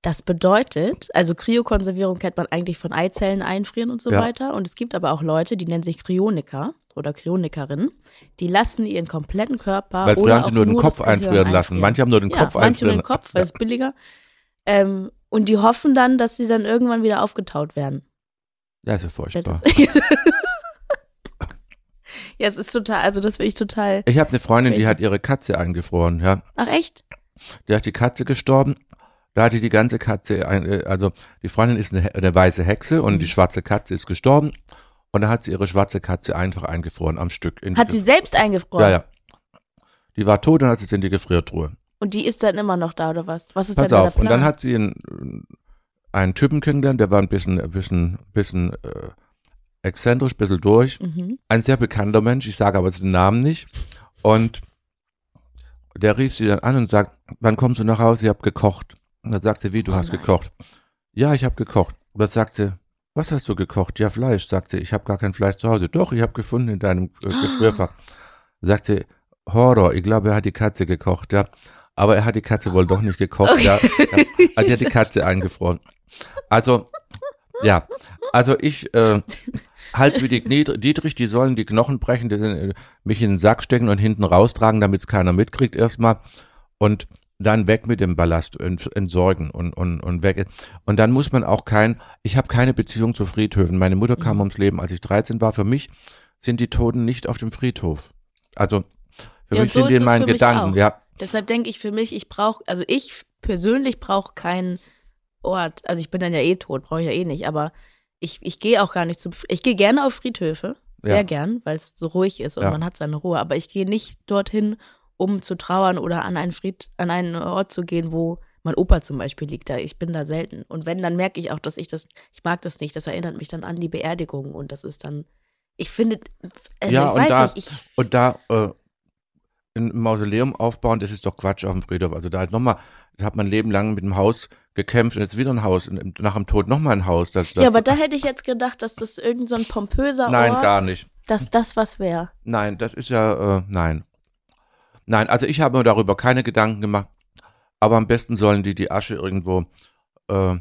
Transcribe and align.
Das 0.03 0.23
bedeutet, 0.23 1.09
also 1.13 1.35
Kryokonservierung 1.35 2.19
kennt 2.19 2.37
man 2.37 2.47
eigentlich 2.47 2.79
von 2.79 2.93
Eizellen 2.93 3.43
einfrieren 3.43 3.91
und 3.91 4.01
so 4.01 4.11
Ja. 4.13 4.21
weiter. 4.21 4.55
Und 4.55 4.67
es 4.67 4.77
gibt 4.77 4.95
aber 4.95 5.11
auch 5.13 5.23
Leute, 5.23 5.57
die 5.57 5.67
nennen 5.67 5.83
sich 5.83 6.03
Kryoniker 6.05 6.75
oder 6.95 7.13
Kryonikerinnen, 7.13 7.91
die 8.39 8.47
lassen 8.49 8.87
ihren 8.87 9.07
kompletten 9.07 9.59
Körper 9.59 10.07
Weil 10.07 10.17
früher 10.17 10.37
haben 10.37 10.45
sie 10.45 10.53
nur 10.53 10.67
den 10.67 10.75
das 10.75 10.83
Kopf 10.83 11.01
einfrieren 11.01 11.51
lassen. 11.51 11.81
Manche 11.81 12.03
haben 12.03 12.11
nur 12.11 12.21
den 12.21 12.31
ja, 12.31 12.39
Kopf 12.39 12.55
manche 12.55 12.85
nur 12.85 12.93
einfrieren 12.95 12.99
den 12.99 13.03
Kopf, 13.03 13.35
weil 13.35 13.43
es 13.43 13.53
billiger. 13.53 13.95
Ähm, 14.67 15.11
und 15.31 15.49
die 15.49 15.59
hoffen 15.59 15.95
dann, 15.95 16.17
dass 16.17 16.37
sie 16.37 16.47
dann 16.47 16.65
irgendwann 16.65 17.03
wieder 17.03 17.23
aufgetaut 17.23 17.75
werden. 17.75 18.03
Ja, 18.87 18.95
ist 18.95 19.03
ja 19.03 19.09
Ja, 19.09 19.13
furchtbar. 19.13 19.61
ja, 22.39 22.49
es 22.49 22.57
ist 22.57 22.73
total, 22.73 23.03
also 23.03 23.21
das 23.21 23.37
finde 23.37 23.49
ich 23.49 23.55
total. 23.55 24.03
Ich 24.07 24.19
habe 24.19 24.31
eine 24.31 24.39
Freundin, 24.39 24.75
die 24.75 24.87
hat 24.87 25.01
ihre 25.01 25.19
Katze 25.19 25.59
eingefroren, 25.59 26.21
ja. 26.21 26.43
Ach 26.55 26.69
echt? 26.69 27.05
Da 27.67 27.77
ist 27.77 27.87
die 27.87 27.93
Katze 27.93 28.25
gestorben. 28.25 28.77
Da 29.35 29.45
hatte 29.45 29.61
die 29.61 29.69
ganze 29.69 29.99
Katze, 29.99 30.49
ein, 30.49 30.67
äh, 30.67 30.85
also 30.85 31.13
die 31.43 31.49
Freundin 31.49 31.77
ist 31.79 31.93
eine, 31.95 32.15
eine 32.15 32.35
weiße 32.35 32.65
Hexe 32.65 33.03
und 33.03 33.15
Mhm. 33.15 33.19
die 33.21 33.29
schwarze 33.29 33.63
Katze 33.63 33.95
ist 33.95 34.07
gestorben. 34.07 34.53
Und 35.11 35.23
da 35.23 35.29
hat 35.29 35.45
sie 35.45 35.53
ihre 35.53 35.67
schwarze 35.67 36.01
Katze 36.01 36.37
einfach 36.37 36.65
eingefroren 36.65 37.19
am 37.19 37.31
Stück. 37.31 37.61
Hat 37.77 37.91
sie 37.91 38.01
selbst 38.01 38.37
eingefroren? 38.37 38.85
Ja, 38.85 38.91
ja. 38.91 39.05
Die 40.17 40.27
war 40.27 40.41
tot 40.41 40.63
und 40.63 40.69
hat 40.69 40.81
sie 40.81 40.95
in 40.95 41.01
die 41.01 41.09
Gefriertruhe. 41.11 41.73
Und 42.01 42.15
die 42.15 42.27
ist 42.27 42.43
dann 42.43 42.57
immer 42.59 42.77
noch 42.77 42.93
da 42.93 43.11
oder 43.11 43.27
was? 43.27 43.49
Was 43.55 43.71
ist 43.71 43.77
Pass 43.77 43.89
denn 43.89 43.99
auf. 43.99 44.13
der 44.15 44.21
Und 44.21 44.27
Plan? 44.27 44.41
dann 44.41 44.45
hat 44.47 44.61
sie 44.61 44.75
einen, 44.75 45.47
einen 46.13 46.35
Typen 46.35 46.61
kennengelernt, 46.61 47.01
der 47.01 47.11
war 47.11 47.21
ein 47.23 47.29
bisschen, 47.29 47.61
ein 47.61 47.71
bisschen, 47.71 48.19
bisschen 48.33 48.73
äh, 48.83 49.09
exzentrisch, 49.83 50.33
ein 50.35 50.37
bisschen 50.37 50.61
durch. 50.61 51.01
mhm. 51.01 51.39
Ein 51.49 51.63
sehr 51.63 51.77
bekannter 51.77 52.21
Mensch, 52.21 52.47
ich 52.47 52.57
sage 52.57 52.77
aber 52.79 52.91
den 52.91 53.11
Namen 53.11 53.41
nicht. 53.41 53.69
Und 54.23 54.61
der 55.97 56.19
rief 56.19 56.35
sie 56.35 56.47
dann 56.47 56.61
an 56.61 56.77
und 56.77 56.91
sagt, 56.91 57.17
wann 57.41 57.57
kommst 57.57 57.81
du 57.81 57.85
nach 57.85 57.99
Hause? 57.99 58.27
Ich 58.27 58.29
habe 58.29 58.43
gekocht. 58.43 58.95
Und 59.29 59.33
dann 59.33 59.43
sagt 59.43 59.61
sie, 59.61 59.75
wie, 59.75 59.83
du 59.83 59.93
Oh 59.93 59.95
hast 59.97 60.09
nein. 60.11 60.21
gekocht? 60.23 60.51
Ja, 61.13 61.35
ich 61.35 61.45
habe 61.45 61.55
gekocht. 61.55 61.95
Und 62.13 62.21
dann 62.21 62.29
sagt 62.29 62.55
sie, 62.55 62.73
was 63.15 63.31
hast 63.31 63.47
du 63.49 63.55
gekocht? 63.55 63.99
Ja, 63.99 64.09
Fleisch. 64.09 64.47
Sagt 64.49 64.71
sie, 64.71 64.79
ich 64.79 64.95
habe 64.95 65.05
gar 65.05 65.19
kein 65.19 65.35
Fleisch 65.35 65.57
zu 65.57 65.69
Hause. 65.69 65.91
Doch, 65.91 66.13
ich 66.13 66.23
habe 66.23 66.33
gefunden 66.33 66.69
in 66.69 66.79
deinem 66.79 67.11
äh, 67.25 67.29
Gefrierfach. 67.29 67.93
Sagt 68.63 68.87
sie, 68.87 69.05
Horror, 69.53 69.93
ich 69.93 70.03
glaube, 70.03 70.31
er 70.31 70.37
hat 70.37 70.47
die 70.47 70.53
Katze 70.53 70.87
gekocht, 70.87 71.33
ja. 71.35 71.47
Aber 71.95 72.17
er 72.17 72.25
hat 72.25 72.37
die 72.37 72.41
Katze 72.43 72.73
wohl 72.73 72.87
doch 72.87 73.03
nicht 73.03 73.19
gekocht, 73.19 73.61
ja. 73.61 73.79
ja. 73.99 74.25
Also 74.57 74.71
er 74.71 74.73
hat 74.73 74.81
die 74.81 74.85
Katze 74.87 75.27
eingefroren. 75.27 75.81
Also, 76.49 76.87
ja. 77.63 77.87
Also 78.33 78.57
ich, 78.59 78.95
äh, 78.95 79.21
Hals 79.93 80.23
wie 80.23 80.29
die 80.29 80.41
Knie- 80.41 80.77
Dietrich, 80.79 81.15
die 81.15 81.27
sollen 81.27 81.55
die 81.55 81.65
Knochen 81.67 81.99
brechen, 81.99 82.29
die, 82.31 82.39
sind, 82.39 82.57
äh, 82.57 82.75
mich 83.05 83.21
in 83.21 83.31
den 83.31 83.39
Sack 83.39 83.63
stecken 83.63 83.89
und 83.91 83.99
hinten 83.99 84.25
raustragen, 84.25 84.81
damit 84.81 85.01
es 85.03 85.07
keiner 85.07 85.33
mitkriegt 85.35 85.77
erstmal. 85.77 86.21
Und 86.79 87.09
dann 87.39 87.67
weg 87.69 87.87
mit 87.87 88.01
dem 88.01 88.17
Ballast, 88.17 88.59
ent- 88.61 88.91
entsorgen 88.97 89.51
und, 89.51 89.73
und, 89.73 90.01
und 90.01 90.23
weg. 90.25 90.47
Und 90.87 90.99
dann 90.99 91.13
muss 91.13 91.31
man 91.33 91.45
auch 91.45 91.65
kein, 91.65 92.01
ich 92.23 92.37
habe 92.37 92.49
keine 92.49 92.75
Beziehung 92.75 93.15
zu 93.15 93.27
Friedhöfen. 93.27 93.79
Meine 93.79 93.95
Mutter 93.97 94.17
kam 94.17 94.37
Mhm. 94.37 94.41
ums 94.41 94.59
Leben, 94.59 94.81
als 94.81 94.91
ich 94.93 95.01
13 95.01 95.41
war. 95.41 95.53
Für 95.53 95.65
mich 95.65 95.89
sind 96.39 96.59
die 96.61 96.69
Toten 96.69 97.05
nicht 97.05 97.29
auf 97.29 97.39
dem 97.39 97.53
Friedhof. 97.53 98.13
Also 98.57 98.83
für 99.49 99.57
Ja, 99.57 99.63
mich 99.63 99.73
so 99.73 99.81
sind 99.81 99.91
die 99.91 99.95
in 99.97 100.05
meinen 100.05 100.27
Gedanken, 100.27 100.75
ja. 100.77 101.01
Deshalb 101.21 101.47
denke 101.47 101.71
ich 101.71 101.79
für 101.79 101.93
mich, 101.93 102.15
ich 102.15 102.29
brauche, 102.29 102.63
also 102.67 102.83
ich 102.87 103.23
persönlich 103.41 103.99
brauche 104.01 104.35
keinen 104.35 104.79
Ort. 105.43 105.89
Also 105.89 106.01
ich 106.01 106.11
bin 106.11 106.21
dann 106.21 106.33
ja 106.33 106.41
eh 106.41 106.57
tot, 106.57 106.83
brauche 106.83 107.01
ich 107.01 107.07
ja 107.07 107.13
eh 107.13 107.25
nicht. 107.25 107.47
Aber 107.47 107.73
ich, 108.21 108.39
ich 108.43 108.59
gehe 108.61 108.83
auch 108.83 108.93
gar 108.93 109.05
nicht 109.05 109.21
zum, 109.21 109.33
ich 109.49 109.63
gehe 109.63 109.75
gerne 109.77 110.05
auf 110.05 110.15
Friedhöfe, 110.15 110.77
sehr 111.03 111.17
Ja. 111.19 111.23
gern, 111.23 111.61
weil 111.65 111.77
es 111.77 111.95
so 111.97 112.09
ruhig 112.09 112.41
ist 112.41 112.57
und 112.59 112.65
Ja. 112.65 112.71
man 112.73 112.85
hat 112.85 112.97
seine 112.97 113.17
Ruhe. 113.17 113.39
Aber 113.39 113.55
ich 113.57 113.69
gehe 113.69 113.87
nicht 113.89 114.19
dorthin, 114.27 114.77
um 115.19 115.43
zu 115.43 115.57
trauern 115.57 115.99
oder 115.99 116.25
an 116.25 116.39
einen 116.39 116.53
Fried, 116.53 116.89
an 116.97 117.11
einen 117.11 117.37
Ort 117.37 117.71
zu 117.73 117.83
gehen, 117.83 118.11
wo 118.13 118.39
mein 118.63 118.75
Opa 118.75 119.03
zum 119.03 119.19
Beispiel 119.19 119.49
liegt. 119.49 119.69
Da 119.69 119.77
ich 119.77 119.99
bin 119.99 120.13
da 120.15 120.25
selten. 120.25 120.63
Und 120.69 120.87
wenn, 120.87 121.03
dann 121.03 121.17
merke 121.17 121.39
ich 121.41 121.51
auch, 121.51 121.59
dass 121.59 121.77
ich 121.77 121.89
das, 121.89 122.07
ich 122.33 122.43
mag 122.45 122.63
das 122.63 122.81
nicht. 122.81 122.97
Das 122.97 123.07
erinnert 123.07 123.37
mich 123.37 123.49
dann 123.49 123.65
an 123.65 123.77
die 123.77 123.89
Beerdigung 123.89 124.55
und 124.55 124.73
das 124.73 124.85
ist 124.85 125.05
dann, 125.05 125.27
ich 125.77 125.91
finde, 125.91 126.19
also 126.81 126.95
Ja, 126.95 127.05
ich 127.07 127.11
und 127.13 127.21
weiß 127.21 127.29
da- 127.29 127.43
nicht, 127.43 127.57
ich 127.59 127.69
Und 127.97 128.15
da 128.15 128.39
äh, 128.49 128.69
ein 129.77 129.97
Mausoleum 129.97 130.57
aufbauen, 130.57 130.99
das 130.99 131.11
ist 131.13 131.25
doch 131.27 131.37
Quatsch 131.37 131.65
auf 131.65 131.73
dem 131.73 131.83
Friedhof. 131.83 132.13
Also 132.13 132.29
da 132.29 132.39
halt 132.39 132.51
nochmal, 132.53 132.79
da 133.17 133.27
hat 133.27 133.37
man 133.37 133.47
Leben 133.47 133.71
lang 133.71 133.95
mit 133.95 134.03
dem 134.03 134.17
Haus 134.17 134.49
gekämpft 134.75 135.17
und 135.17 135.23
jetzt 135.23 135.37
wieder 135.37 135.51
ein 135.51 135.63
Haus 135.63 135.89
und 135.89 136.19
nach 136.21 136.35
dem 136.35 136.47
Tod 136.47 136.69
nochmal 136.69 136.95
ein 136.95 137.07
Haus. 137.07 137.31
Das, 137.31 137.53
das, 137.53 137.63
ja, 137.63 137.69
aber 137.71 137.83
da 137.83 137.93
hätte 137.93 138.17
ich 138.17 138.25
jetzt 138.25 138.45
gedacht, 138.45 138.83
dass 138.83 138.95
das 138.97 139.19
irgend 139.19 139.49
so 139.49 139.55
ein 139.57 139.65
pompöser 139.65 140.31
Nein, 140.31 140.53
Ort, 140.53 140.63
gar 140.63 140.81
nicht. 140.81 141.09
dass 141.27 141.49
das 141.51 141.77
was 141.77 141.99
wäre. 141.99 142.31
Nein, 142.45 142.77
das 142.79 142.95
ist 142.95 143.09
ja, 143.09 143.59
äh, 143.59 143.63
nein. 143.69 144.05
Nein, 145.09 145.29
also 145.29 145.47
ich 145.47 145.61
habe 145.61 145.79
mir 145.79 145.85
darüber 145.85 146.17
keine 146.17 146.43
Gedanken 146.43 146.81
gemacht. 146.81 147.09
Aber 147.81 147.97
am 147.97 148.07
besten 148.07 148.37
sollen 148.37 148.63
die 148.63 148.75
die 148.75 148.91
Asche 148.91 149.15
irgendwo 149.15 149.65
äh, 150.29 150.57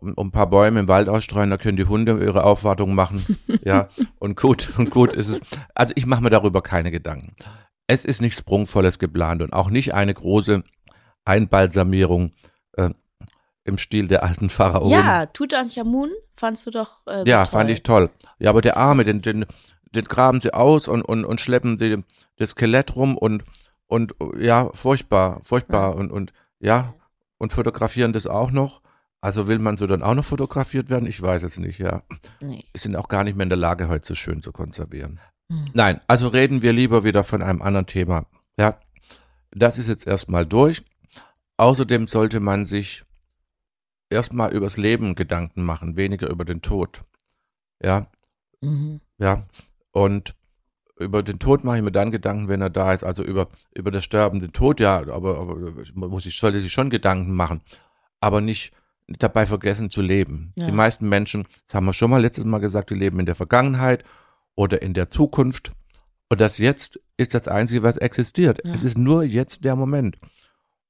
um, 0.00 0.14
um 0.14 0.28
ein 0.28 0.30
paar 0.30 0.48
Bäume 0.48 0.80
im 0.80 0.88
Wald 0.88 1.08
ausstreuen, 1.08 1.50
da 1.50 1.56
können 1.56 1.76
die 1.76 1.84
Hunde 1.84 2.12
ihre 2.24 2.44
Aufwartung 2.44 2.94
machen. 2.94 3.24
ja, 3.64 3.88
und 4.18 4.40
gut, 4.40 4.70
und 4.78 4.90
gut 4.90 5.12
ist 5.12 5.28
es. 5.28 5.40
Also 5.74 5.92
ich 5.96 6.06
mache 6.06 6.22
mir 6.22 6.30
darüber 6.30 6.62
keine 6.62 6.90
Gedanken. 6.90 7.34
Es 7.86 8.04
ist 8.04 8.20
nichts 8.20 8.38
Sprungvolles 8.40 8.98
geplant 8.98 9.42
und 9.42 9.52
auch 9.52 9.70
nicht 9.70 9.94
eine 9.94 10.14
große 10.14 10.62
Einbalsamierung 11.24 12.32
äh, 12.74 12.90
im 13.64 13.78
Stil 13.78 14.08
der 14.08 14.22
alten 14.22 14.50
Pharaonen. 14.50 14.90
Ja, 14.90 15.26
Tutanchamun 15.26 16.10
fandst 16.34 16.66
du 16.66 16.70
doch 16.70 17.06
äh, 17.06 17.20
so 17.20 17.24
ja, 17.26 17.44
toll. 17.44 17.52
fand 17.52 17.70
ich 17.70 17.82
toll. 17.82 18.10
Ja, 18.38 18.50
aber 18.50 18.60
der 18.60 18.76
Arme, 18.76 19.04
den, 19.04 19.20
den, 19.20 19.44
den 19.94 20.04
graben 20.04 20.40
sie 20.40 20.54
aus 20.54 20.88
und, 20.88 21.02
und, 21.02 21.24
und 21.24 21.40
schleppen 21.40 21.76
die, 21.76 22.02
das 22.36 22.50
Skelett 22.50 22.96
rum 22.96 23.16
und, 23.16 23.42
und 23.88 24.14
ja, 24.38 24.70
furchtbar, 24.72 25.40
furchtbar 25.42 25.96
und, 25.96 26.10
und 26.12 26.32
ja, 26.60 26.94
und 27.38 27.52
fotografieren 27.52 28.12
das 28.12 28.26
auch 28.26 28.50
noch. 28.50 28.80
Also 29.20 29.48
will 29.48 29.58
man 29.58 29.76
so 29.76 29.86
dann 29.88 30.02
auch 30.02 30.14
noch 30.14 30.24
fotografiert 30.24 30.90
werden? 30.90 31.08
Ich 31.08 31.20
weiß 31.20 31.42
es 31.42 31.58
nicht, 31.58 31.78
ja. 31.80 32.02
Nee. 32.40 32.64
Wir 32.72 32.80
sind 32.80 32.94
auch 32.94 33.08
gar 33.08 33.24
nicht 33.24 33.36
mehr 33.36 33.42
in 33.44 33.50
der 33.50 33.58
Lage, 33.58 33.88
heute 33.88 34.06
so 34.06 34.14
schön 34.14 34.42
zu 34.42 34.52
konservieren. 34.52 35.18
Hm. 35.50 35.64
Nein, 35.74 36.00
also 36.06 36.28
reden 36.28 36.62
wir 36.62 36.72
lieber 36.72 37.02
wieder 37.02 37.24
von 37.24 37.42
einem 37.42 37.60
anderen 37.62 37.86
Thema. 37.86 38.26
Ja, 38.58 38.78
das 39.50 39.78
ist 39.78 39.88
jetzt 39.88 40.06
erstmal 40.06 40.46
durch. 40.46 40.84
Außerdem 41.56 42.06
sollte 42.06 42.38
man 42.38 42.64
sich 42.64 43.02
erstmal 44.10 44.52
übers 44.52 44.76
Leben 44.76 45.16
Gedanken 45.16 45.64
machen, 45.64 45.96
weniger 45.96 46.28
über 46.28 46.44
den 46.44 46.62
Tod. 46.62 47.02
Ja, 47.82 48.06
Mhm. 48.60 49.00
ja. 49.18 49.46
Und 49.92 50.34
über 50.98 51.22
den 51.22 51.38
Tod 51.38 51.64
mache 51.64 51.78
ich 51.78 51.82
mir 51.82 51.92
dann 51.92 52.10
Gedanken, 52.10 52.48
wenn 52.48 52.60
er 52.60 52.70
da 52.70 52.92
ist. 52.92 53.04
Also 53.04 53.22
über, 53.22 53.48
über 53.74 53.90
das 53.90 54.04
Sterben, 54.04 54.40
den 54.40 54.52
Tod, 54.52 54.80
ja, 54.80 54.98
aber, 54.98 55.38
aber 55.38 55.56
muss 55.94 56.26
ich, 56.26 56.38
sollte 56.38 56.60
sich 56.60 56.72
schon 56.72 56.90
Gedanken 56.90 57.34
machen. 57.34 57.60
Aber 58.20 58.40
nicht 58.40 58.72
dabei 59.06 59.46
vergessen 59.46 59.90
zu 59.90 60.02
leben. 60.02 60.52
Ja. 60.56 60.66
Die 60.66 60.72
meisten 60.72 61.08
Menschen, 61.08 61.46
das 61.66 61.74
haben 61.74 61.86
wir 61.86 61.92
schon 61.92 62.10
mal 62.10 62.20
letztes 62.20 62.44
Mal 62.44 62.58
gesagt, 62.58 62.90
die 62.90 62.94
leben 62.94 63.20
in 63.20 63.26
der 63.26 63.34
Vergangenheit 63.34 64.04
oder 64.54 64.82
in 64.82 64.92
der 64.92 65.10
Zukunft. 65.10 65.72
Und 66.28 66.40
das 66.40 66.58
Jetzt 66.58 67.00
ist 67.16 67.34
das 67.34 67.48
Einzige, 67.48 67.82
was 67.82 67.96
existiert. 67.96 68.60
Ja. 68.64 68.72
Es 68.72 68.82
ist 68.82 68.98
nur 68.98 69.22
jetzt 69.22 69.64
der 69.64 69.76
Moment. 69.76 70.18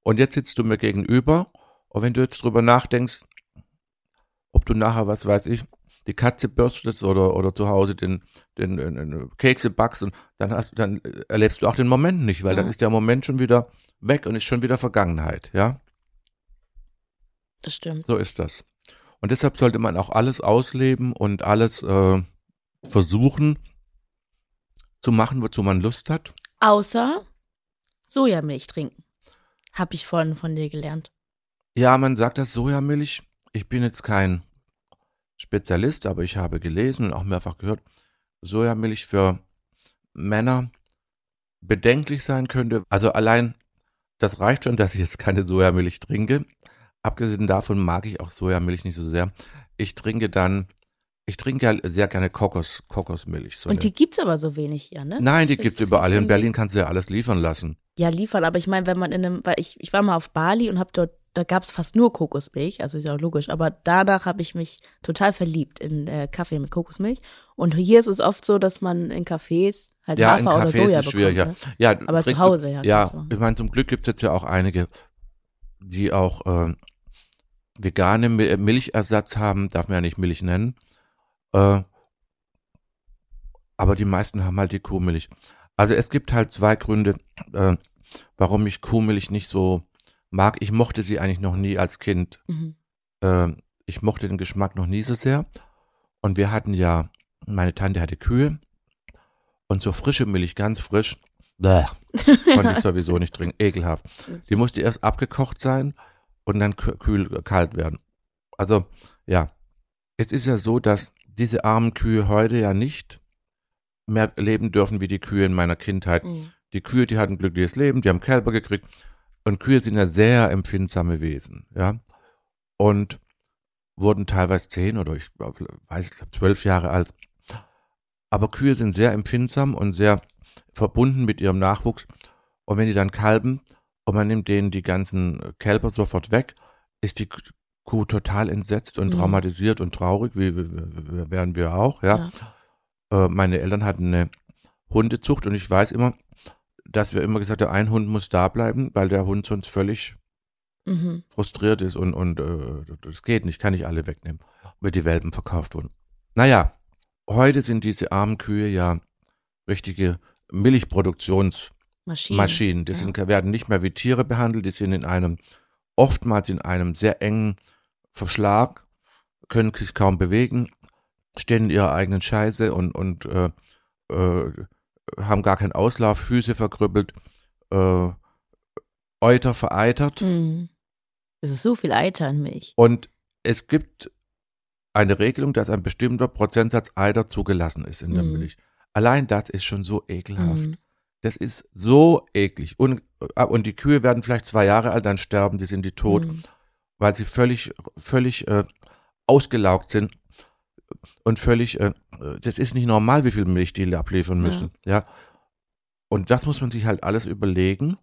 Und 0.03 0.18
jetzt 0.18 0.35
sitzt 0.35 0.59
du 0.59 0.64
mir 0.64 0.79
gegenüber. 0.79 1.47
Und 1.88 2.03
wenn 2.03 2.12
du 2.12 2.23
jetzt 2.23 2.42
drüber 2.42 2.62
nachdenkst, 2.62 3.21
ob 4.53 4.64
du 4.64 4.75
nachher, 4.75 5.07
was 5.07 5.27
weiß 5.27 5.47
ich, 5.47 5.62
die 6.09 6.14
Katze 6.14 6.49
bürstest 6.49 7.05
oder, 7.05 7.37
oder 7.37 7.55
zu 7.55 7.68
Hause 7.68 7.94
den, 7.94 8.25
den, 8.57 8.77
den, 8.79 8.94
den 8.97 9.31
Kekse 9.37 9.71
backst 9.71 10.03
und 10.03 10.12
dann 10.38 10.53
hast, 10.53 10.77
dann 10.77 11.01
erlebst 11.29 11.62
du 11.62 11.68
auch 11.68 11.77
den 11.77 11.87
Moment 11.87 12.23
nicht, 12.25 12.42
weil 12.42 12.57
Ja. 12.57 12.62
dann 12.62 12.71
ist 12.71 12.81
der 12.81 12.90
Moment 12.90 13.25
schon 13.27 13.38
wieder 13.38 13.71
weg 14.01 14.27
und 14.27 14.35
ist 14.35 14.44
schon 14.44 14.62
wieder 14.62 14.79
Vergangenheit, 14.79 15.51
ja? 15.53 15.81
Das 17.62 17.75
stimmt. 17.75 18.07
So 18.07 18.16
ist 18.16 18.38
das. 18.38 18.64
Und 19.21 19.31
deshalb 19.33 19.57
sollte 19.57 19.79
man 19.79 19.97
auch 19.97 20.11
alles 20.11 20.40
ausleben 20.40 21.12
und 21.12 21.42
alles 21.42 21.83
äh, 21.83 22.23
versuchen 22.85 23.59
zu 25.01 25.12
machen, 25.12 25.42
wozu 25.42 25.62
man 25.62 25.81
Lust 25.81 26.09
hat. 26.11 26.35
Außer 26.61 27.23
Sojamilch 28.09 28.66
trinken. 28.66 29.05
Hab 29.73 29.92
ich 29.92 30.07
vorhin 30.07 30.37
von 30.37 30.57
dir 30.57 30.71
gelernt. 30.71 31.12
Ja, 31.77 31.99
man 31.99 32.16
sagt 32.16 32.38
das 32.38 32.53
Sojamilch. 32.53 33.23
Ich 33.53 33.68
bin 33.68 33.83
jetzt 33.83 34.03
kein 34.03 34.42
Spezialist, 35.38 36.05
aber 36.05 36.22
ich 36.22 36.37
habe 36.37 36.61
gelesen 36.61 37.07
und 37.07 37.12
auch 37.14 37.24
mehrfach 37.24 37.57
gehört, 37.57 37.81
Sojamilch 38.42 39.07
für 39.07 39.38
Männer 40.12 40.70
bedenklich 41.61 42.24
sein 42.24 42.48
könnte. 42.48 42.83
Also 42.90 43.12
allein 43.12 43.55
das 44.18 44.40
reicht 44.40 44.64
schon, 44.64 44.77
dass 44.77 44.94
ich 44.94 45.01
jetzt 45.01 45.18
keine 45.18 45.44
Sojamilch 45.44 46.01
trinke. 46.01 46.44
Abgesehen 47.03 47.46
davon 47.46 47.79
mag 47.79 48.05
ich 48.05 48.20
auch 48.20 48.31
Sojamilch 48.31 48.85
nicht 48.85 48.96
so 48.96 49.09
sehr. 49.09 49.33
Ich 49.77 49.94
trinke 49.94 50.29
dann, 50.29 50.66
ich 51.27 51.37
trinke 51.37 51.66
ja 51.66 51.77
sehr 51.85 52.09
gerne 52.09 52.29
Kokos, 52.29 52.83
Kokosmilch. 52.88 53.59
So 53.59 53.70
Und 53.70 53.85
die 53.85 53.94
gibt's 53.94 54.18
aber 54.18 54.37
so 54.37 54.57
wenig 54.57 54.85
hier, 54.85 55.05
ne? 55.05 55.18
Nein, 55.20 55.46
die 55.46 55.57
Das 55.57 55.62
gibt's 55.62 55.81
ist 55.81 55.88
überall. 55.88 56.12
In 56.12 56.27
Berlin 56.27 56.53
kannst 56.53 56.74
du 56.74 56.81
ja 56.81 56.87
alles 56.87 57.11
liefern 57.11 57.38
lassen. 57.38 57.77
Ja, 57.96 58.09
liefern, 58.09 58.44
aber 58.44 58.59
ich 58.59 58.66
meine, 58.66 58.87
wenn 58.87 58.98
man 58.98 59.12
in 59.12 59.24
einem, 59.24 59.40
weil 59.44 59.55
ich, 59.59 59.77
ich 59.79 59.92
war 59.92 60.03
mal 60.03 60.16
auf 60.16 60.31
Bali 60.31 60.68
und 60.68 60.79
hab 60.79 60.92
dort, 60.92 61.12
da 61.35 61.45
gab's 61.45 61.71
fast 61.71 61.95
nur 61.95 62.12
Kokosmilch, 62.12 62.81
also 62.81 62.99
ist 62.99 63.05
ja 63.05 63.14
auch 63.14 63.21
logisch, 63.21 63.49
aber 63.49 63.71
danach 63.71 64.25
habe 64.25 64.43
ich 64.43 64.55
mich 64.55 64.81
total 65.03 65.33
verliebt 65.33 65.79
in 65.79 66.07
äh, 66.09 66.27
Kaffee 66.31 66.59
mit 66.59 66.71
Kokosmilch. 66.71 67.21
Und 67.55 67.75
hier 67.77 68.01
ist 68.01 68.07
es 68.07 68.19
oft 68.21 68.45
so, 68.45 68.59
dass 68.59 68.81
man 68.81 69.11
in 69.11 69.25
Cafés 69.25 69.93
halt 70.07 70.19
Ja, 70.19 70.37
in 70.37 70.47
Hafer 70.47 70.57
oder 70.57 70.67
Cafés 70.67 70.77
Soja 70.85 70.99
ist 71.01 71.07
es 71.07 71.12
schwierig, 71.12 71.37
bekommt. 71.37 71.59
ja. 71.79 71.93
Ne? 71.93 71.99
ja 72.01 72.09
Aber 72.09 72.25
zu 72.25 72.38
Hause, 72.38 72.71
ja, 72.71 72.83
Ja, 72.83 73.27
ich 73.31 73.38
meine, 73.38 73.57
zum 73.57 73.71
Glück 73.71 73.88
gibt's 73.88 74.07
jetzt 74.07 74.23
ja 74.23 74.33
auch 74.33 74.45
einige, 74.45 74.88
die 75.81 76.12
auch 76.12 76.45
äh, 76.47 76.75
vegane 77.79 78.29
Mi- 78.29 78.57
Milchersatz 78.57 79.37
haben, 79.37 79.69
darf 79.69 79.88
man 79.88 79.97
ja 79.97 80.01
nicht 80.01 80.19
Milch 80.19 80.43
nennen. 80.43 80.75
Äh, 81.53 81.83
aber 83.77 83.95
die 83.95 84.05
meisten 84.05 84.45
haben 84.45 84.59
halt 84.59 84.73
die 84.73 84.81
Kuhmilch. 84.81 85.29
Also 85.77 85.95
es 85.95 86.11
gibt 86.11 86.33
halt 86.33 86.53
zwei 86.53 86.75
Gründe, 86.75 87.17
äh, 87.53 87.77
warum 88.37 88.67
ich 88.67 88.81
Kuhmilch 88.81 89.31
nicht 89.31 89.47
so 89.49 89.83
mag. 90.31 90.57
Ich 90.61 90.73
mochte 90.73 91.03
sie 91.03 91.21
eigentlich 91.21 91.41
noch 91.41 91.57
nie 91.57 91.79
als 91.79 91.99
Kind. 91.99 92.41
Mhm. 92.49 92.77
Äh, 93.23 93.49
ich 93.87 94.03
mochte 94.03 94.29
den 94.29 94.38
Geschmack 94.38 94.77
noch 94.77 94.87
nie 94.87 95.03
so 95.03 95.14
sehr. 95.14 95.47
Und 96.21 96.37
wir 96.37 96.51
hatten 96.51 96.75
ja, 96.75 97.11
meine 97.47 97.75
Tante 97.75 98.01
hatte 98.01 98.17
Kühe 98.17 98.59
und 99.69 99.83
so 99.83 99.93
frische 99.93 100.27
Milch, 100.27 100.55
ganz 100.55 100.81
frisch, 100.81 101.17
bäh, 101.59 101.85
konnte 102.55 102.73
ich 102.73 102.79
sowieso 102.79 103.19
nicht 103.19 103.35
trinken, 103.35 103.57
ekelhaft. 103.59 104.05
Die 104.49 104.57
musste 104.57 104.81
erst 104.83 105.05
abgekocht 105.05 105.61
sein 105.61 105.95
und 106.45 106.59
dann 106.59 106.75
kü- 106.75 106.97
kühl, 106.99 107.43
kalt 107.43 107.77
werden. 107.77 107.99
Also, 108.57 108.87
ja, 109.27 109.53
es 110.17 110.33
ist 110.33 110.47
ja 110.47 110.59
so, 110.59 110.81
dass 110.81 111.12
diese 111.27 111.64
armen 111.64 111.95
Kühe 111.95 112.27
heute 112.29 112.57
ja 112.59 112.75
nicht 112.75 113.21
mehr 114.07 114.33
leben 114.37 114.73
dürfen 114.73 115.01
wie 115.01 115.09
die 115.09 115.21
Kühe 115.21 115.45
in 115.47 115.53
meiner 115.53 115.77
Kindheit. 115.77 116.25
Mhm. 116.25 116.51
Die 116.73 116.81
Kühe, 116.81 117.07
die 117.07 117.19
hatten 117.19 117.35
ein 117.35 117.38
glückliches 117.38 117.77
Leben, 117.77 118.01
die 118.01 118.09
haben 118.09 118.21
Kälber 118.21 118.51
gekriegt. 118.53 118.85
Und 119.49 119.61
Kühe 119.61 119.81
sind 119.81 119.97
ja 119.97 120.07
sehr 120.07 120.51
empfindsame 120.51 121.23
Wesen, 121.23 121.67
ja. 121.75 121.99
Und 122.77 123.19
wurden 123.97 124.27
teilweise 124.27 124.69
zehn 124.69 124.99
oder 124.99 125.15
ich 125.15 125.29
weiß, 125.39 126.11
ich 126.11 126.17
glaub, 126.19 126.33
zwölf 126.33 126.65
Jahre 126.65 126.91
alt. 126.91 127.15
Aber 128.29 128.49
Kühe 128.51 128.75
sind 128.75 128.95
sehr 128.95 129.13
empfindsam 129.13 129.75
und 129.75 129.95
sehr 129.95 130.21
verbunden 130.75 131.25
mit 131.25 131.41
ihrem 131.41 131.59
Nachwuchs. 131.59 132.07
Und 132.67 132.77
wenn 132.77 132.89
die 132.89 132.93
dann 132.93 133.11
kalben 133.11 133.63
und 134.05 134.15
man 134.15 134.29
nimmt 134.29 134.49
denen 134.49 134.71
die 134.71 134.83
ganzen 134.83 135.41
Kälber 135.59 135.89
sofort 135.89 136.31
weg, 136.31 136.55
ist 137.01 137.19
die 137.19 137.29
Kuh 137.85 138.05
total 138.05 138.51
entsetzt 138.51 138.99
und 138.99 139.15
Mhm. 139.15 139.19
traumatisiert 139.19 139.81
und 139.81 139.95
traurig, 139.95 140.37
wie, 140.37 140.55
wie, 140.55 140.71
wie 140.71 141.31
wären 141.31 141.57
wir 141.57 141.73
auch, 141.75 142.03
ja. 142.03 142.31
Äh, 143.11 143.29
meine 143.29 143.61
Eltern 143.61 143.83
hatten 143.83 144.09
eine 144.09 144.31
Hundezucht 144.91 145.47
und 145.47 145.55
ich 145.55 145.69
weiß 145.71 145.93
immer, 145.93 146.13
dass 146.88 147.14
wir 147.14 147.22
immer 147.22 147.38
gesagt 147.38 147.62
haben, 147.62 147.70
ein 147.70 147.90
Hund 147.90 148.09
muss 148.09 148.29
da 148.29 148.48
bleiben, 148.48 148.90
weil 148.94 149.09
der 149.09 149.27
Hund 149.27 149.46
sonst 149.46 149.68
völlig 149.68 150.16
Mhm. 150.88 151.22
frustriert 151.29 151.83
ist 151.83 151.96
und, 151.96 152.14
und 152.14 152.40
äh, 152.40 152.96
das 153.03 153.22
geht 153.22 153.44
nicht, 153.44 153.61
kann 153.61 153.74
ich 153.74 153.87
alle 153.87 154.07
wegnehmen, 154.07 154.40
weil 154.81 154.90
die 154.90 155.05
Welpen 155.05 155.33
verkauft 155.33 155.74
wurden. 155.74 155.90
Naja, 156.35 156.72
heute 157.29 157.61
sind 157.61 157.85
diese 157.85 158.11
armen 158.11 158.38
Kühe 158.38 158.68
ja 158.68 158.98
richtige 159.68 160.18
Milchproduktionsmaschinen. 160.51 162.37
Maschinen. 162.37 162.85
Die 162.87 162.92
ja. 162.92 162.98
sind, 162.98 163.16
werden 163.18 163.51
nicht 163.51 163.68
mehr 163.68 163.83
wie 163.83 163.90
Tiere 163.90 164.24
behandelt, 164.24 164.64
die 164.64 164.70
sind 164.70 164.92
in 164.92 165.05
einem, 165.05 165.37
oftmals 165.94 166.48
in 166.48 166.62
einem 166.62 166.94
sehr 166.94 167.20
engen 167.20 167.57
Verschlag, 168.12 168.85
können 169.48 169.74
sich 169.74 169.92
kaum 169.92 170.16
bewegen, 170.16 170.70
stehen 171.37 171.64
in 171.64 171.70
ihrer 171.70 171.92
eigenen 171.92 172.22
Scheiße 172.22 172.72
und, 172.72 172.92
und 172.92 173.27
äh, 173.27 173.51
äh, 174.11 174.53
haben 175.21 175.42
gar 175.42 175.57
keinen 175.57 175.73
Auslauf, 175.73 176.19
Füße 176.19 176.54
verkrüppelt, 176.54 177.13
äh, 177.71 178.09
Euter 179.21 179.54
vereitert. 179.54 180.23
Mhm. 180.23 180.69
Es 181.40 181.50
ist 181.50 181.63
so 181.63 181.75
viel 181.75 181.92
Eiter 181.92 182.29
in 182.31 182.42
Milch. 182.42 182.73
Und 182.77 183.11
es 183.42 183.67
gibt 183.67 184.11
eine 184.92 185.19
Regelung, 185.19 185.52
dass 185.52 185.71
ein 185.71 185.83
bestimmter 185.83 186.29
Prozentsatz 186.29 186.90
Eider 186.96 187.27
zugelassen 187.27 187.85
ist 187.85 188.02
in 188.02 188.15
der 188.15 188.23
Mhm. 188.25 188.33
Milch. 188.33 188.56
Allein 188.92 189.27
das 189.27 189.48
ist 189.48 189.65
schon 189.65 189.85
so 189.85 190.04
ekelhaft. 190.09 190.67
Mhm. 190.67 190.77
Das 191.21 191.37
ist 191.37 191.69
so 191.73 192.27
eklig. 192.35 192.79
Und, 192.79 193.02
äh, 193.37 193.44
und 193.44 193.67
die 193.67 193.75
Kühe 193.77 194.02
werden 194.02 194.23
vielleicht 194.23 194.46
zwei 194.46 194.65
Jahre 194.65 194.90
alt, 194.92 195.04
dann 195.04 195.19
sterben, 195.19 195.59
die 195.59 195.67
sind 195.67 195.85
die 195.85 195.92
tot, 195.92 196.25
Mhm. 196.27 196.42
weil 196.98 197.15
sie 197.15 197.25
völlig, 197.25 197.73
völlig 197.96 198.46
äh, 198.48 198.65
ausgelaugt 199.27 199.90
sind 199.90 200.13
und 201.25 201.39
völlig, 201.39 201.81
äh, 201.81 201.93
das 202.41 202.59
ist 202.59 202.75
nicht 202.75 202.87
normal, 202.87 203.25
wie 203.25 203.31
viel 203.31 203.45
Milch 203.45 203.73
die 203.73 203.95
abliefern 203.95 204.39
Ja. 204.39 204.47
müssen. 204.47 204.71
Ja. 204.85 205.07
Und 206.09 206.31
das 206.31 206.47
muss 206.47 206.61
man 206.61 206.71
sich 206.71 206.87
halt 206.87 207.05
alles 207.05 207.27
überlegen, 207.27 207.99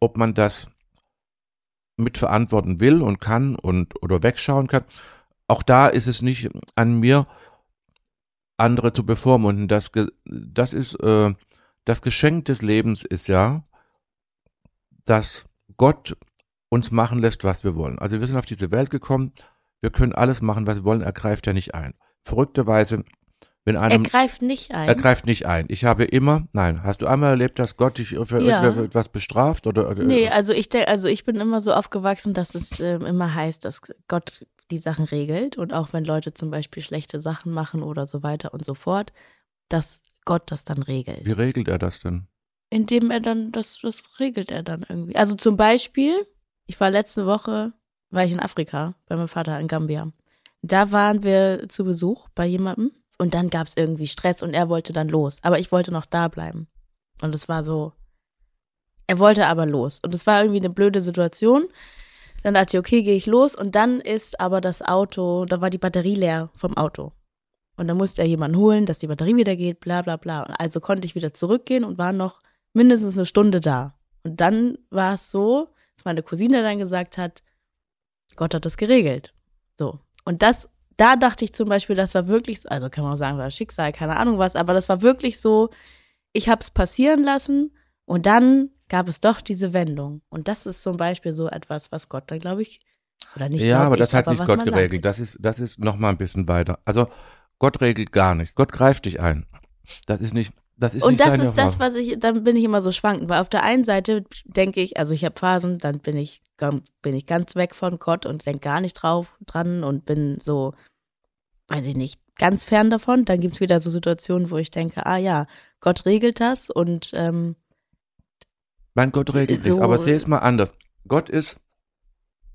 ob 0.00 0.16
man 0.16 0.34
das 0.34 0.70
mitverantworten 1.96 2.80
will 2.80 3.02
und 3.02 3.20
kann 3.20 3.56
und 3.56 4.02
oder 4.02 4.22
wegschauen 4.22 4.66
kann. 4.66 4.84
Auch 5.46 5.62
da 5.62 5.86
ist 5.88 6.06
es 6.06 6.22
nicht 6.22 6.50
an 6.74 6.98
mir, 6.98 7.26
andere 8.56 8.92
zu 8.92 9.04
bevormunden. 9.04 9.68
Das, 9.68 9.90
das 10.24 10.72
ist 10.72 10.94
äh, 10.96 11.34
das 11.84 12.02
Geschenk 12.02 12.44
des 12.46 12.62
Lebens 12.62 13.04
ist 13.04 13.26
ja, 13.26 13.64
dass 15.04 15.46
Gott 15.76 16.16
uns 16.68 16.90
machen 16.90 17.18
lässt, 17.18 17.42
was 17.44 17.64
wir 17.64 17.74
wollen. 17.74 17.98
Also 17.98 18.20
wir 18.20 18.26
sind 18.26 18.36
auf 18.36 18.46
diese 18.46 18.70
Welt 18.70 18.90
gekommen, 18.90 19.32
wir 19.80 19.90
können 19.90 20.12
alles 20.12 20.42
machen, 20.42 20.66
was 20.66 20.76
wir 20.78 20.84
wollen, 20.84 21.02
er 21.02 21.12
greift 21.12 21.46
ja 21.46 21.52
nicht 21.52 21.74
ein. 21.74 21.94
Verrückterweise, 22.22 23.04
wenn 23.64 23.76
einem... 23.76 24.04
Er 24.04 24.10
greift 24.10 24.42
nicht 24.42 24.72
ein. 24.72 24.88
Er 24.88 24.94
greift 24.94 25.26
nicht 25.26 25.46
ein. 25.46 25.66
Ich 25.68 25.84
habe 25.84 26.04
immer, 26.04 26.48
nein, 26.52 26.82
hast 26.82 27.02
du 27.02 27.06
einmal 27.06 27.30
erlebt, 27.30 27.58
dass 27.58 27.76
Gott 27.76 27.98
dich 27.98 28.08
für 28.08 28.40
Ja. 28.42 28.62
irgendetwas 28.62 29.08
bestraft 29.08 29.66
oder, 29.66 29.88
oder 29.90 30.02
Nee, 30.04 30.28
also 30.28 30.52
ich 30.52 30.68
denke, 30.68 30.88
also 30.88 31.08
ich 31.08 31.24
bin 31.24 31.36
immer 31.36 31.60
so 31.60 31.72
aufgewachsen, 31.72 32.34
dass 32.34 32.54
es 32.54 32.80
ähm, 32.80 33.04
immer 33.06 33.34
heißt, 33.34 33.64
dass 33.64 33.80
Gott 34.08 34.46
die 34.70 34.78
Sachen 34.78 35.04
regelt 35.04 35.58
und 35.58 35.72
auch 35.72 35.92
wenn 35.92 36.04
Leute 36.04 36.32
zum 36.32 36.50
Beispiel 36.50 36.82
schlechte 36.82 37.20
Sachen 37.20 37.52
machen 37.52 37.82
oder 37.82 38.06
so 38.06 38.22
weiter 38.22 38.54
und 38.54 38.64
so 38.64 38.74
fort, 38.74 39.12
dass 39.68 40.02
Gott 40.24 40.50
das 40.50 40.64
dann 40.64 40.82
regelt. 40.82 41.26
wie 41.26 41.32
regelt 41.32 41.68
er 41.68 41.78
das 41.78 42.00
denn? 42.00 42.26
Indem 42.70 43.10
er 43.10 43.20
dann, 43.20 43.50
das, 43.50 43.80
das 43.80 44.20
regelt 44.20 44.50
er 44.50 44.62
dann 44.62 44.86
irgendwie. 44.88 45.16
Also 45.16 45.34
zum 45.34 45.56
Beispiel, 45.56 46.26
ich 46.66 46.78
war 46.78 46.90
letzte 46.90 47.26
Woche, 47.26 47.72
war 48.10 48.24
ich 48.24 48.32
in 48.32 48.40
Afrika 48.40 48.94
bei 49.06 49.16
meinem 49.16 49.28
Vater 49.28 49.58
in 49.58 49.68
Gambia. 49.68 50.10
Da 50.62 50.92
waren 50.92 51.22
wir 51.22 51.68
zu 51.68 51.84
Besuch 51.84 52.28
bei 52.34 52.46
jemandem 52.46 52.92
und 53.18 53.34
dann 53.34 53.50
gab 53.50 53.66
es 53.66 53.76
irgendwie 53.76 54.06
Stress 54.06 54.42
und 54.42 54.54
er 54.54 54.68
wollte 54.68 54.92
dann 54.92 55.08
los. 55.08 55.38
Aber 55.42 55.58
ich 55.58 55.72
wollte 55.72 55.92
noch 55.92 56.06
da 56.06 56.28
bleiben. 56.28 56.68
Und 57.22 57.34
es 57.34 57.48
war 57.48 57.64
so, 57.64 57.92
er 59.06 59.18
wollte 59.18 59.46
aber 59.46 59.66
los. 59.66 60.00
Und 60.04 60.14
es 60.14 60.26
war 60.26 60.42
irgendwie 60.42 60.60
eine 60.60 60.70
blöde 60.70 61.00
Situation. 61.00 61.68
Dann 62.42 62.54
dachte 62.54 62.76
ich, 62.76 62.78
okay, 62.78 63.02
gehe 63.02 63.16
ich 63.16 63.26
los. 63.26 63.54
Und 63.54 63.74
dann 63.74 64.00
ist 64.00 64.40
aber 64.40 64.60
das 64.60 64.82
Auto, 64.82 65.44
da 65.44 65.60
war 65.60 65.70
die 65.70 65.78
Batterie 65.78 66.14
leer 66.14 66.50
vom 66.54 66.76
Auto. 66.76 67.12
Und 67.76 67.88
dann 67.88 67.96
musste 67.96 68.22
er 68.22 68.28
jemanden 68.28 68.58
holen, 68.58 68.86
dass 68.86 68.98
die 68.98 69.06
Batterie 69.06 69.36
wieder 69.36 69.56
geht, 69.56 69.80
bla 69.80 70.02
bla 70.02 70.16
bla. 70.16 70.42
Und 70.42 70.54
also 70.54 70.80
konnte 70.80 71.06
ich 71.06 71.14
wieder 71.14 71.34
zurückgehen 71.34 71.84
und 71.84 71.98
war 71.98 72.12
noch 72.12 72.38
mindestens 72.72 73.16
eine 73.16 73.26
Stunde 73.26 73.60
da. 73.60 73.94
Und 74.22 74.40
dann 74.40 74.78
war 74.90 75.14
es 75.14 75.30
so, 75.30 75.68
dass 75.96 76.04
meine 76.04 76.22
Cousine 76.22 76.62
dann 76.62 76.78
gesagt 76.78 77.18
hat, 77.18 77.42
Gott 78.36 78.54
hat 78.54 78.64
das 78.64 78.76
geregelt. 78.76 79.34
So. 79.78 79.98
Und 80.24 80.42
das, 80.42 80.68
da 80.96 81.16
dachte 81.16 81.44
ich 81.44 81.52
zum 81.52 81.68
Beispiel, 81.68 81.96
das 81.96 82.14
war 82.14 82.28
wirklich 82.28 82.60
so, 82.60 82.68
also 82.68 82.90
kann 82.90 83.04
man 83.04 83.14
auch 83.14 83.16
sagen, 83.16 83.38
war 83.38 83.50
Schicksal, 83.50 83.92
keine 83.92 84.16
Ahnung 84.16 84.38
was, 84.38 84.56
aber 84.56 84.74
das 84.74 84.88
war 84.88 85.02
wirklich 85.02 85.40
so, 85.40 85.70
ich 86.32 86.48
habe 86.48 86.60
es 86.60 86.70
passieren 86.70 87.22
lassen 87.22 87.74
und 88.04 88.26
dann 88.26 88.70
gab 88.88 89.08
es 89.08 89.20
doch 89.20 89.40
diese 89.40 89.72
Wendung. 89.72 90.22
Und 90.28 90.48
das 90.48 90.66
ist 90.66 90.82
zum 90.82 90.96
Beispiel 90.96 91.32
so 91.32 91.48
etwas, 91.48 91.92
was 91.92 92.08
Gott 92.08 92.24
dann, 92.26 92.38
glaube 92.38 92.62
ich, 92.62 92.80
oder 93.36 93.48
nicht 93.48 93.62
ja, 93.62 93.80
aber 93.80 93.94
ich, 93.94 94.00
das 94.00 94.14
hat 94.14 94.26
nicht 94.26 94.38
was 94.38 94.48
Gott 94.48 94.64
geregelt. 94.64 95.04
Das 95.04 95.18
ist, 95.18 95.38
das 95.40 95.60
ist 95.60 95.78
noch 95.78 95.96
mal 95.96 96.10
ein 96.10 96.18
bisschen 96.18 96.48
weiter. 96.48 96.80
Also 96.84 97.06
Gott 97.58 97.80
regelt 97.80 98.12
gar 98.12 98.34
nichts. 98.34 98.54
Gott 98.54 98.72
greift 98.72 99.04
dich 99.04 99.20
ein. 99.20 99.46
Das 100.06 100.20
ist 100.20 100.34
nicht, 100.34 100.52
das 100.80 100.94
ist 100.94 101.04
Und 101.04 101.20
das 101.20 101.38
ist 101.38 101.54
das, 101.58 101.78
was 101.78 101.94
ich, 101.94 102.18
dann 102.18 102.42
bin 102.42 102.56
ich 102.56 102.64
immer 102.64 102.80
so 102.80 102.90
schwankend, 102.90 103.28
weil 103.28 103.40
auf 103.40 103.48
der 103.50 103.62
einen 103.62 103.84
Seite 103.84 104.24
denke 104.44 104.80
ich, 104.80 104.96
also 104.96 105.12
ich 105.14 105.24
habe 105.24 105.38
Phasen, 105.38 105.78
dann 105.78 105.98
bin 106.00 106.16
ich, 106.16 106.40
bin 107.02 107.14
ich 107.14 107.26
ganz 107.26 107.54
weg 107.54 107.74
von 107.74 107.98
Gott 107.98 108.24
und 108.26 108.46
denke 108.46 108.60
gar 108.60 108.80
nicht 108.80 108.94
drauf 108.94 109.34
dran 109.46 109.84
und 109.84 110.06
bin 110.06 110.38
so, 110.40 110.72
weiß 111.68 111.86
ich 111.86 111.96
nicht, 111.96 112.18
ganz 112.36 112.64
fern 112.64 112.88
davon. 112.90 113.26
Dann 113.26 113.40
gibt's 113.40 113.60
wieder 113.60 113.78
so 113.80 113.90
Situationen, 113.90 114.50
wo 114.50 114.56
ich 114.56 114.70
denke, 114.70 115.04
ah 115.04 115.18
ja, 115.18 115.46
Gott 115.80 116.06
regelt 116.06 116.40
das 116.40 116.70
und 116.70 117.10
ähm, 117.14 117.56
Mein 118.94 119.12
Gott 119.12 119.34
regelt 119.34 119.60
So- 119.62 119.68
nichts. 119.68 119.82
Aber 119.82 119.98
seh 119.98 120.14
es 120.14 120.26
mal 120.26 120.38
anders. 120.38 120.72
Gott 121.06 121.28
ist 121.28 121.58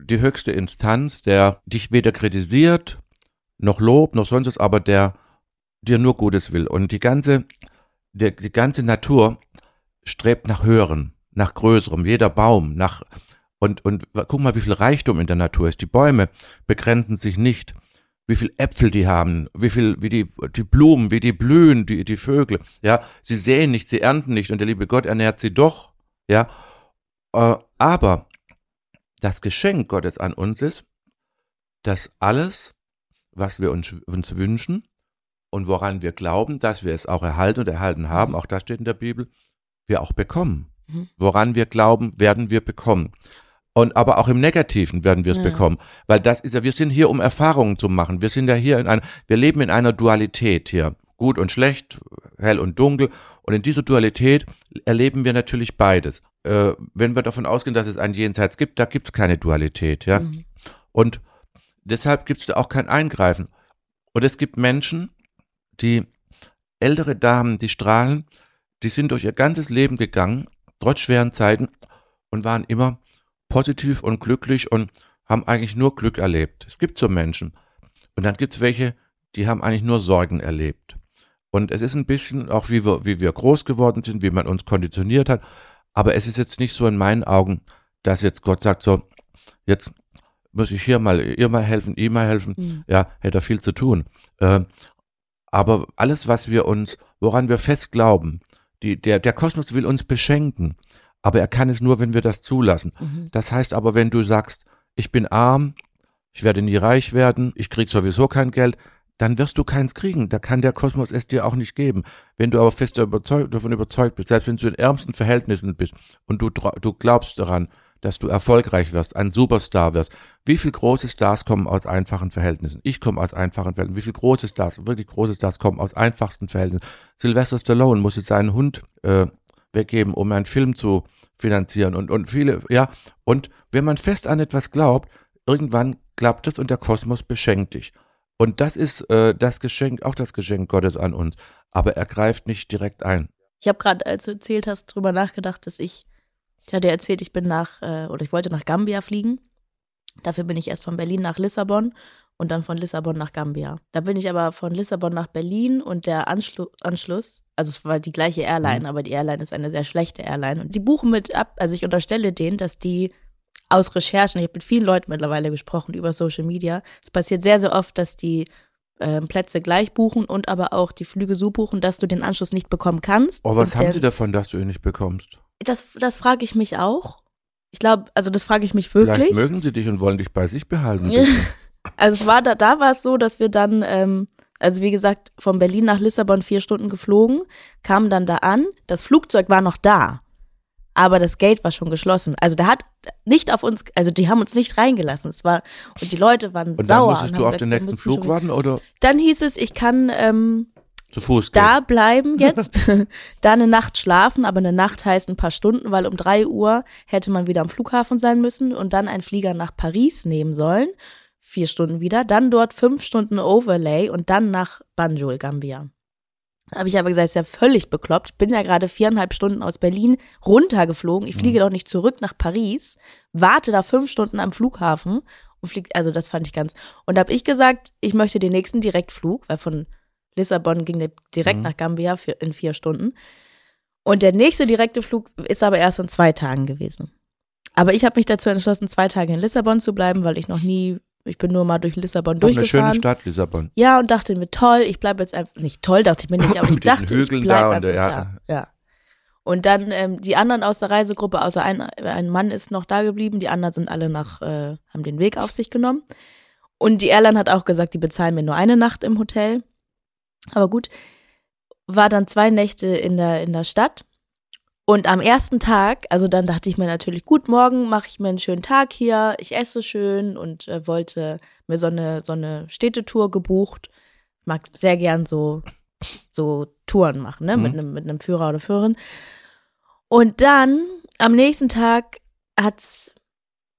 die 0.02 0.20
höchste 0.20 0.52
Instanz, 0.52 1.22
der 1.22 1.62
dich 1.66 1.92
weder 1.92 2.12
kritisiert, 2.12 3.00
noch 3.60 3.80
lobt, 3.80 4.16
noch 4.16 4.26
sonst 4.26 4.48
was, 4.48 4.58
aber 4.58 4.80
der 4.80 5.14
dir 5.82 6.00
nur 6.00 6.18
Gutes 6.18 6.52
will. 6.52 6.68
Und 6.68 6.92
die 6.92 7.00
ganze, 7.00 7.46
der, 8.16 8.32
die 8.32 8.52
ganze 8.52 8.82
Natur 8.84 9.40
strebt 10.04 10.48
nach 10.48 10.64
Höherem, 10.64 11.12
nach 11.32 11.54
Größerem. 11.54 12.06
Jeder 12.06 12.30
Baum, 12.30 12.76
nach, 12.76 13.04
und, 13.60 13.84
und 13.84 14.06
guck 14.14 14.40
mal, 14.40 14.56
wie 14.56 14.62
viel 14.62 14.74
Reichtum 14.74 15.20
in 15.20 15.28
der 15.28 15.36
Natur 15.36 15.68
ist. 15.68 15.82
Die 15.82 15.86
Bäume 15.86 16.30
begrenzen 16.66 17.18
sich 17.18 17.38
nicht. 17.38 17.74
Wie 18.28 18.36
viel 18.36 18.52
Äpfel 18.58 18.90
die 18.90 19.06
haben, 19.06 19.48
wie 19.56 19.70
viel, 19.70 19.98
wie 20.00 20.10
die, 20.10 20.26
die 20.56 20.64
Blumen, 20.64 21.12
wie 21.12 21.20
die 21.20 21.34
blühen, 21.34 21.86
die, 21.86 22.04
die 22.04 22.18
Vögel. 22.18 22.60
Ja, 22.82 23.04
sie 23.22 23.38
säen 23.38 23.70
nicht, 23.70 23.88
sie 23.88 24.02
ernten 24.02 24.34
nicht 24.34 24.52
und 24.52 24.58
der 24.58 24.66
liebe 24.66 24.88
Gott 24.88 25.06
ernährt 25.06 25.40
sie 25.40 25.54
doch. 25.54 25.94
Ja, 26.28 26.50
äh, 27.34 27.56
aber 27.78 28.28
das 29.20 29.42
Geschenk 29.42 29.90
Gottes 29.90 30.18
an 30.18 30.34
uns 30.34 30.64
ist, 30.64 30.86
dass 31.84 32.10
alles, 32.18 32.74
was 33.32 33.60
wir 33.60 33.70
uns, 33.70 33.96
uns 34.08 34.36
wünschen 34.38 34.88
und 35.56 35.68
woran 35.68 36.02
wir 36.02 36.12
glauben, 36.12 36.60
dass 36.60 36.84
wir 36.84 36.94
es 36.94 37.06
auch 37.06 37.24
erhalten 37.24 37.62
und 37.62 37.70
erhalten 37.70 38.10
haben, 38.10 38.36
auch 38.36 38.46
das 38.46 38.62
steht 38.64 38.80
in 38.80 38.86
der 38.86 38.94
Bibel, 38.94 39.30
wir 39.88 40.02
auch 40.02 40.12
bekommen. 40.12 40.68
Mhm. 40.88 41.08
Woran 41.18 41.56
wir 41.56 41.66
glauben, 41.66 42.12
werden 42.20 42.50
wir 42.50 42.60
bekommen. 42.60 43.14
Und 43.74 43.96
aber 43.96 44.18
auch 44.18 44.28
im 44.28 44.42
Negativen 44.42 45.06
werden 45.06 45.24
wir 45.24 45.32
es 45.32 45.38
Ja. 45.38 45.46
bekommen, 45.46 45.78
weil 46.08 46.20
das 46.20 46.42
ist 46.42 46.56
ja, 46.56 46.64
wir 46.64 46.74
sind 46.74 46.90
hier, 46.90 47.10
um 47.10 47.22
Erfahrungen 47.22 47.78
zu 47.78 47.88
machen. 47.88 48.22
Wir 48.22 48.28
sind 48.28 48.50
ja 48.50 48.56
hier 48.56 48.80
in 48.80 48.88
einer, 48.88 49.02
wir 49.28 49.38
leben 49.38 49.62
in 49.62 49.70
einer 49.70 49.94
Dualität 49.94 50.68
hier, 50.68 50.98
gut 51.16 51.38
und 51.38 51.54
schlecht, 51.54 52.02
hell 52.38 52.60
und 52.60 52.78
dunkel. 52.78 53.10
Und 53.42 53.54
in 53.54 53.62
dieser 53.62 53.84
Dualität 53.84 54.46
erleben 54.84 55.24
wir 55.24 55.32
natürlich 55.32 55.78
beides. 55.78 56.22
Äh, 56.44 56.74
wenn 56.94 57.16
wir 57.16 57.22
davon 57.22 57.46
ausgehen, 57.46 57.74
dass 57.74 57.88
es 57.88 57.98
ein 57.98 58.14
Jenseits 58.14 58.58
gibt, 58.58 58.78
da 58.78 58.84
gibt's 58.84 59.14
keine 59.14 59.38
Dualität, 59.38 60.06
ja. 60.06 60.20
Mhm. 60.20 60.44
Und 60.92 61.22
deshalb 61.86 62.26
gibt's 62.26 62.46
da 62.46 62.56
auch 62.56 62.68
kein 62.68 62.90
Eingreifen. 62.90 63.48
Und 64.12 64.24
es 64.26 64.38
gibt 64.38 64.58
Menschen, 64.58 65.15
die 65.82 66.06
ältere 66.80 67.16
Damen, 67.16 67.58
die 67.58 67.70
strahlen, 67.70 68.26
die 68.84 68.90
sind 68.90 69.12
durch 69.12 69.24
ihr 69.24 69.34
ganzes 69.34 69.70
Leben 69.70 69.98
gegangen, 69.98 70.48
trotz 70.80 71.00
schweren 71.00 71.32
Zeiten 71.32 71.70
und 72.30 72.44
waren 72.44 72.64
immer 72.66 73.00
positiv 73.50 74.04
und 74.04 74.20
glücklich 74.20 74.72
und 74.72 74.92
haben 75.26 75.48
eigentlich 75.48 75.76
nur 75.76 75.96
Glück 75.96 76.18
erlebt. 76.18 76.66
Es 76.68 76.78
gibt 76.78 76.98
so 76.98 77.10
Menschen. 77.10 77.54
Und 78.16 78.24
dann 78.24 78.36
gibt's 78.36 78.60
welche, 78.60 78.96
die 79.36 79.48
haben 79.48 79.64
eigentlich 79.64 79.84
nur 79.84 80.00
Sorgen 80.00 80.40
erlebt. 80.40 80.98
Und 81.52 81.72
es 81.72 81.82
ist 81.82 81.96
ein 81.96 82.06
bisschen 82.06 82.50
auch, 82.50 82.70
wie 82.70 82.86
wir, 82.86 83.06
wie 83.06 83.20
wir 83.20 83.32
groß 83.32 83.66
geworden 83.66 84.04
sind, 84.04 84.22
wie 84.22 84.30
man 84.30 84.48
uns 84.48 84.66
konditioniert 84.66 85.30
hat. 85.30 85.42
Aber 85.94 86.14
es 86.16 86.28
ist 86.28 86.38
jetzt 86.38 86.60
nicht 86.60 86.74
so 86.74 86.86
in 86.88 86.98
meinen 86.98 87.24
Augen, 87.24 87.62
dass 88.04 88.22
jetzt 88.22 88.42
Gott 88.42 88.62
sagt 88.62 88.84
so, 88.84 89.08
jetzt 89.66 89.94
muss 90.52 90.72
ich 90.72 90.84
hier 90.84 91.00
mal, 91.00 91.22
ihr 91.22 91.50
mal 91.50 91.64
helfen, 91.64 91.96
ihm 91.96 92.14
mal 92.14 92.28
helfen. 92.28 92.56
Mhm. 92.58 92.84
Ja, 92.88 93.10
hätte 93.20 93.38
er 93.40 93.42
viel 93.42 93.62
zu 93.62 93.72
tun. 93.72 94.06
Äh, 94.40 94.62
aber 95.56 95.88
alles, 95.96 96.28
was 96.28 96.52
wir 96.52 96.66
uns, 96.66 96.98
woran 97.22 97.48
wir 97.48 97.58
fest 97.58 97.94
glauben, 97.94 98.42
die, 98.84 99.00
der, 99.00 99.20
der 99.20 99.32
Kosmos 99.32 99.74
will 99.74 99.86
uns 99.86 100.04
beschenken. 100.04 100.76
Aber 101.22 101.40
er 101.40 101.48
kann 101.48 101.70
es 101.70 101.80
nur, 101.80 101.98
wenn 101.98 102.14
wir 102.14 102.20
das 102.20 102.42
zulassen. 102.42 102.92
Mhm. 103.00 103.30
Das 103.32 103.54
heißt 103.54 103.74
aber, 103.74 103.96
wenn 103.96 104.10
du 104.10 104.22
sagst, 104.22 104.66
ich 104.96 105.14
bin 105.14 105.26
arm, 105.28 105.76
ich 106.34 106.44
werde 106.44 106.62
nie 106.62 106.76
reich 106.76 107.14
werden, 107.14 107.54
ich 107.56 107.70
krieg 107.70 107.90
sowieso 107.90 108.28
kein 108.28 108.52
Geld, 108.52 108.76
dann 109.18 109.38
wirst 109.38 109.58
du 109.58 109.64
keins 109.64 109.96
kriegen. 109.96 110.28
Da 110.28 110.40
kann 110.40 110.62
der 110.62 110.74
Kosmos 110.74 111.14
es 111.14 111.26
dir 111.26 111.46
auch 111.46 111.56
nicht 111.56 111.74
geben. 111.74 112.04
Wenn 112.36 112.52
du 112.52 112.60
aber 112.60 112.74
fest 112.74 112.98
davon 112.98 113.72
überzeugt 113.72 114.18
bist, 114.18 114.28
selbst 114.28 114.50
wenn 114.50 114.58
du 114.58 114.68
in 114.68 114.76
ärmsten 114.76 115.14
Verhältnissen 115.14 115.74
bist 115.78 115.94
und 116.26 116.42
du, 116.42 116.50
du 116.50 116.92
glaubst 116.92 117.40
daran, 117.40 117.70
dass 118.02 118.20
du 118.20 118.28
erfolgreich 118.28 118.94
wirst, 118.94 119.16
ein 119.16 119.32
Superstar 119.32 119.94
wirst. 119.94 120.12
Wie 120.46 120.58
viel 120.58 120.72
große 120.72 121.10
Stars 121.10 121.46
kommen 121.46 121.68
aus 121.68 121.86
einfachen 121.86 122.32
Verhältnissen? 122.32 122.82
Ich 122.84 123.00
komme 123.00 123.22
aus 123.22 123.34
einfachen 123.34 123.74
Verhältnissen. 123.74 123.98
Wie 123.98 124.04
viel 124.04 124.14
große 124.14 124.48
Stars, 124.48 124.86
wirklich 124.86 125.08
große 125.08 125.36
Stars 125.36 125.60
kommen 125.60 125.80
aus 125.80 125.94
einfachsten 125.94 126.48
Verhältnissen? 126.48 126.86
Sylvester 127.18 127.60
Stallone 127.60 128.02
musste 128.02 128.22
seinen 128.22 128.54
Hund 128.54 128.82
äh, 129.04 129.28
weggeben, 129.74 130.14
um 130.14 130.32
einen 130.32 130.46
Film 130.46 130.76
zu 130.76 131.04
finanzieren 131.38 131.96
und, 131.96 132.12
und 132.12 132.30
viele, 132.30 132.62
ja. 132.70 132.90
Und 133.24 133.50
wenn 133.72 133.84
man 133.84 133.98
fest 133.98 134.28
an 134.28 134.40
etwas 134.40 134.72
glaubt, 134.72 135.10
irgendwann 135.46 135.98
klappt 136.16 136.48
es 136.48 136.60
und 136.60 136.70
der 136.70 136.78
Kosmos 136.78 137.24
beschenkt 137.24 137.74
dich. 137.74 137.94
Und 138.38 138.62
das 138.62 138.76
ist 138.76 139.10
äh, 139.10 139.34
das 139.34 139.60
Geschenk, 139.60 140.04
auch 140.04 140.16
das 140.16 140.34
Geschenk 140.34 140.70
Gottes 140.70 140.98
an 140.98 141.14
uns. 141.14 141.36
Aber 141.72 141.96
er 141.96 142.06
greift 142.06 142.48
nicht 142.48 142.72
direkt 142.72 143.04
ein. 143.04 143.30
Ich 143.62 143.68
habe 143.68 143.78
gerade, 143.80 144.06
als 144.06 144.26
du 144.26 144.32
erzählt 144.32 144.68
hast, 144.68 144.88
drüber 144.88 145.12
nachgedacht, 145.12 145.66
dass 145.66 145.80
ich, 145.80 146.04
ich 146.68 146.74
hatte 146.74 146.90
erzählt, 146.90 147.22
ich 147.22 147.32
bin 147.34 147.46
nach, 147.48 147.82
äh, 147.82 148.08
oder 148.08 148.24
ich 148.24 148.32
wollte 148.34 148.50
nach 148.50 148.66
Gambia 148.66 149.02
fliegen. 149.02 149.40
Dafür 150.24 150.44
bin 150.46 150.58
ich 150.58 150.70
erst 150.70 150.84
von 150.84 150.98
Berlin 150.98 151.22
nach 151.22 151.38
Lissabon 151.38 151.94
und 152.38 152.50
dann 152.52 152.64
von 152.64 152.78
Lissabon 152.78 153.18
nach 153.18 153.34
Gambia. 153.34 153.78
Da 153.92 154.02
bin 154.02 154.18
ich 154.18 154.30
aber 154.30 154.52
von 154.52 154.72
Lissabon 154.74 155.14
nach 155.14 155.28
Berlin 155.28 155.82
und 155.82 156.06
der 156.06 156.28
Anschlu 156.28 156.68
Anschluss, 156.82 157.44
also 157.56 157.70
es 157.70 157.86
war 157.86 158.00
die 158.00 158.12
gleiche 158.12 158.42
Airline, 158.42 158.82
Mhm. 158.82 158.86
aber 158.88 159.04
die 159.04 159.12
Airline 159.12 159.44
ist 159.44 159.54
eine 159.54 159.72
sehr 159.72 159.84
schlechte 159.84 160.22
Airline 160.22 160.62
und 160.62 160.74
die 160.76 160.80
buchen 160.80 161.10
mit 161.12 161.36
ab, 161.36 161.54
also 161.58 161.76
ich 161.76 161.84
unterstelle 161.84 162.32
denen, 162.34 162.58
dass 162.58 162.78
die 162.78 163.12
aus 163.70 163.96
Recherchen, 163.96 164.40
ich 164.40 164.44
habe 164.44 164.54
mit 164.56 164.64
vielen 164.64 164.84
Leuten 164.86 165.10
mittlerweile 165.12 165.50
gesprochen 165.52 165.94
über 165.94 166.14
Social 166.14 166.44
Media, 166.46 166.82
es 167.04 167.10
passiert 167.12 167.44
sehr, 167.44 167.60
sehr 167.60 167.74
oft, 167.74 167.98
dass 167.98 168.16
die 168.16 168.46
ähm, 169.00 169.28
Plätze 169.28 169.60
gleich 169.60 169.94
buchen 169.94 170.24
und 170.26 170.48
aber 170.48 170.72
auch 170.72 170.92
die 170.94 171.04
Flüge 171.06 171.36
so 171.36 171.52
buchen, 171.52 171.82
dass 171.82 171.98
du 171.98 172.08
den 172.08 172.24
Anschluss 172.24 172.54
nicht 172.54 172.70
bekommen 172.70 173.02
kannst. 173.02 173.42
Oh, 173.44 173.56
was 173.56 173.76
haben 173.76 173.92
sie 173.92 174.00
davon, 174.00 174.32
dass 174.32 174.50
du 174.50 174.58
ihn 174.58 174.68
nicht 174.68 174.82
bekommst? 174.82 175.40
Das, 175.64 175.86
das 176.00 176.18
frage 176.18 176.44
ich 176.44 176.56
mich 176.56 176.78
auch. 176.78 177.20
Ich 177.72 177.80
glaube, 177.80 178.06
also 178.14 178.30
das 178.30 178.44
frage 178.46 178.66
ich 178.66 178.74
mich 178.74 178.90
Vielleicht 178.90 179.20
wirklich. 179.20 179.36
mögen 179.36 179.62
sie 179.62 179.72
dich 179.74 179.88
und 179.88 180.00
wollen 180.00 180.18
dich 180.18 180.32
bei 180.32 180.48
sich 180.48 180.68
behalten. 180.68 181.12
Also 181.98 182.22
es 182.24 182.26
war 182.28 182.42
da, 182.42 182.56
da 182.56 182.80
war 182.80 182.94
es 182.94 183.04
so, 183.04 183.16
dass 183.16 183.40
wir 183.40 183.48
dann, 183.48 183.84
ähm, 183.86 184.28
also 184.60 184.82
wie 184.82 184.90
gesagt, 184.90 185.32
von 185.38 185.60
Berlin 185.60 185.86
nach 185.86 186.00
Lissabon 186.00 186.42
vier 186.42 186.60
Stunden 186.60 186.90
geflogen, 186.90 187.44
kamen 187.84 188.10
dann 188.10 188.26
da 188.26 188.38
an, 188.38 188.66
das 188.88 189.04
Flugzeug 189.04 189.50
war 189.50 189.62
noch 189.62 189.78
da. 189.78 190.22
aber 190.96 191.20
das 191.20 191.38
Gate 191.38 191.64
war 191.64 191.70
schon 191.70 191.92
geschlossen. 191.92 192.36
Also 192.42 192.56
der 192.56 192.66
hat 192.66 192.82
nicht 193.26 193.54
auf 193.54 193.62
uns, 193.62 193.84
also 193.94 194.10
die 194.10 194.28
haben 194.30 194.40
uns 194.40 194.56
nicht 194.56 194.80
reingelassen. 194.80 195.30
Es 195.30 195.44
war 195.44 195.62
und 196.02 196.12
die 196.12 196.16
Leute 196.18 196.56
waren 196.56 196.70
Und 196.70 196.78
dann 196.78 196.86
sauer. 196.88 197.12
musstest 197.12 197.34
und 197.34 197.38
du 197.38 197.42
haben 197.44 197.48
auf 197.50 197.54
gesagt, 197.54 197.62
den 197.62 197.70
nächsten 197.70 197.98
Flug 197.98 198.28
warten 198.28 198.50
oder 198.50 198.80
Dann 199.02 199.20
hieß 199.20 199.44
es, 199.44 199.56
ich 199.58 199.74
kann 199.76 200.10
ähm, 200.12 200.68
zu 201.16 201.22
Fuß 201.22 201.52
gehen? 201.52 201.64
da 201.64 201.80
bleiben 201.80 202.38
jetzt, 202.40 202.78
da 203.42 203.54
eine 203.54 203.68
Nacht 203.68 203.98
schlafen, 203.98 204.46
aber 204.46 204.60
eine 204.60 204.74
Nacht 204.74 205.06
heißt 205.06 205.30
ein 205.30 205.38
paar 205.38 205.52
Stunden, 205.52 205.92
weil 205.92 206.06
um 206.06 206.18
drei 206.18 206.46
Uhr 206.46 206.84
hätte 207.08 207.32
man 207.32 207.48
wieder 207.48 207.62
am 207.62 207.70
Flughafen 207.70 208.20
sein 208.20 208.42
müssen 208.42 208.74
und 208.74 208.94
dann 208.94 209.08
einen 209.08 209.24
Flieger 209.24 209.54
nach 209.54 209.76
Paris 209.76 210.26
nehmen 210.26 210.54
sollen. 210.54 210.90
Vier 211.40 211.68
Stunden 211.68 212.00
wieder, 212.00 212.26
dann 212.26 212.52
dort 212.52 212.74
fünf 212.74 213.04
Stunden 213.04 213.40
Overlay 213.40 214.10
und 214.10 214.30
dann 214.30 214.52
nach 214.52 214.82
Banjul, 214.96 215.38
Gambia. 215.38 215.90
Da 216.72 216.80
habe 216.80 216.90
ich 216.90 216.98
aber 216.98 217.10
gesagt, 217.10 217.26
ist 217.26 217.36
ja 217.36 217.44
völlig 217.44 217.92
bekloppt. 217.92 218.40
Bin 218.40 218.50
ja 218.50 218.64
gerade 218.64 218.88
viereinhalb 218.88 219.34
Stunden 219.36 219.62
aus 219.62 219.78
Berlin 219.78 220.18
runtergeflogen. 220.46 221.30
Ich 221.30 221.36
fliege 221.36 221.60
doch 221.60 221.70
nicht 221.70 221.88
zurück 221.88 222.22
nach 222.22 222.36
Paris, 222.36 222.98
warte 223.34 223.72
da 223.72 223.84
fünf 223.84 224.10
Stunden 224.10 224.40
am 224.40 224.52
Flughafen 224.52 225.22
und 225.62 225.70
fliegt, 225.70 225.96
also 225.96 226.10
das 226.10 226.28
fand 226.28 226.48
ich 226.48 226.54
ganz. 226.54 226.74
Und 227.06 227.16
da 227.16 227.20
habe 227.20 227.34
ich 227.34 227.44
gesagt, 227.44 227.94
ich 228.02 228.16
möchte 228.16 228.40
den 228.40 228.52
nächsten 228.52 228.82
Direktflug, 228.82 229.48
weil 229.48 229.58
von 229.58 229.86
Lissabon 230.38 230.86
ging 230.86 231.10
direkt 231.36 231.58
Mhm. 231.58 231.64
nach 231.64 231.78
Gambia 231.78 232.16
für, 232.18 232.32
in 232.32 232.54
vier 232.54 232.74
Stunden. 232.74 233.14
Und 234.04 234.22
der 234.22 234.34
nächste 234.34 234.68
direkte 234.68 235.02
Flug 235.02 235.30
ist 235.48 235.64
aber 235.64 235.78
erst 235.78 236.00
in 236.00 236.08
zwei 236.08 236.32
Tagen 236.32 236.66
gewesen. 236.66 237.12
Aber 237.74 237.94
ich 237.94 238.06
habe 238.06 238.18
mich 238.18 238.26
dazu 238.26 238.50
entschlossen, 238.50 238.88
zwei 238.88 239.08
Tage 239.08 239.34
in 239.34 239.40
Lissabon 239.40 239.80
zu 239.80 239.94
bleiben, 239.94 240.24
weil 240.24 240.38
ich 240.38 240.48
noch 240.48 240.62
nie, 240.62 240.98
ich 241.26 241.38
bin 241.38 241.52
nur 241.52 241.66
mal 241.66 241.80
durch 241.80 241.96
Lissabon 241.96 242.34
eine 242.34 242.40
durchgefahren. 242.40 242.94
schöne 242.94 242.96
Stadt, 243.02 243.26
Lissabon. 243.26 243.72
Ja, 243.76 244.00
und 244.00 244.12
dachte 244.12 244.36
mir, 244.36 244.50
toll, 244.52 244.82
ich 244.86 245.00
bleibe 245.00 245.24
jetzt 245.24 245.34
einfach, 245.34 245.56
nicht 245.56 245.82
toll, 245.82 246.04
dachte 246.04 246.26
ich 246.26 246.30
mir 246.30 246.38
nicht, 246.38 246.58
aber 246.58 246.70
ich 246.70 246.80
dachte, 246.82 247.14
ich 247.16 247.22
Hügeln 247.26 247.42
bleibe 247.44 247.70
da 247.70 247.72
einfach 247.72 247.90
und, 247.90 247.96
ja. 247.96 248.08
da. 248.08 248.54
Ja. 248.54 248.68
Und 249.44 249.66
dann 249.66 249.92
ähm, 249.92 250.22
die 250.22 250.36
anderen 250.36 250.64
aus 250.64 250.80
der 250.80 250.90
Reisegruppe, 250.90 251.42
außer 251.42 251.62
ein, 251.62 251.82
ein 251.82 252.30
Mann 252.30 252.50
ist 252.52 252.72
noch 252.72 252.86
da 252.86 253.04
geblieben, 253.04 253.40
die 253.40 253.50
anderen 253.50 253.74
sind 253.74 253.90
alle 253.90 254.10
nach, 254.10 254.42
äh, 254.42 254.78
haben 254.94 255.04
den 255.04 255.20
Weg 255.20 255.38
auf 255.38 255.52
sich 255.52 255.70
genommen. 255.70 256.04
Und 256.78 257.02
die 257.02 257.08
Airline 257.08 257.38
hat 257.38 257.50
auch 257.50 257.66
gesagt, 257.66 257.94
die 257.94 258.00
bezahlen 258.00 258.36
mir 258.36 258.44
nur 258.44 258.56
eine 258.56 258.76
Nacht 258.78 259.04
im 259.04 259.20
Hotel. 259.20 259.64
Aber 260.54 260.70
gut, 260.70 260.90
war 261.88 262.10
dann 262.10 262.28
zwei 262.28 262.50
Nächte 262.50 262.88
in 262.88 263.18
der, 263.18 263.44
in 263.44 263.54
der 263.54 263.64
Stadt. 263.64 264.06
Und 264.88 265.08
am 265.08 265.20
ersten 265.20 265.60
Tag, 265.60 266.06
also 266.12 266.28
dann 266.28 266.46
dachte 266.46 266.70
ich 266.70 266.78
mir 266.78 266.86
natürlich, 266.86 267.26
gut, 267.26 267.48
morgen 267.48 267.90
mache 267.90 268.08
ich 268.08 268.20
mir 268.20 268.30
einen 268.30 268.38
schönen 268.40 268.62
Tag 268.62 268.94
hier, 268.94 269.36
ich 269.40 269.56
esse 269.56 269.82
schön 269.82 270.38
und 270.38 270.68
äh, 270.68 270.86
wollte 270.86 271.40
mir 271.68 271.80
so 271.80 271.88
eine, 271.88 272.22
so 272.24 272.34
eine 272.34 272.66
Städtetour 272.70 273.32
gebucht. 273.32 273.90
Mag 274.46 274.68
sehr 274.76 274.96
gern 274.96 275.26
so, 275.26 275.64
so 276.30 276.68
Touren 276.86 277.18
machen, 277.20 277.48
ne, 277.48 277.58
mit 277.58 277.74
Mhm. 277.74 277.80
einem, 277.80 277.94
mit 277.94 278.04
einem 278.04 278.20
Führer 278.20 278.50
oder 278.50 278.60
Führerin. 278.60 278.96
Und 280.08 280.42
dann, 280.42 280.86
am 281.18 281.34
nächsten 281.34 281.68
Tag 281.68 282.18
hat's 282.60 283.12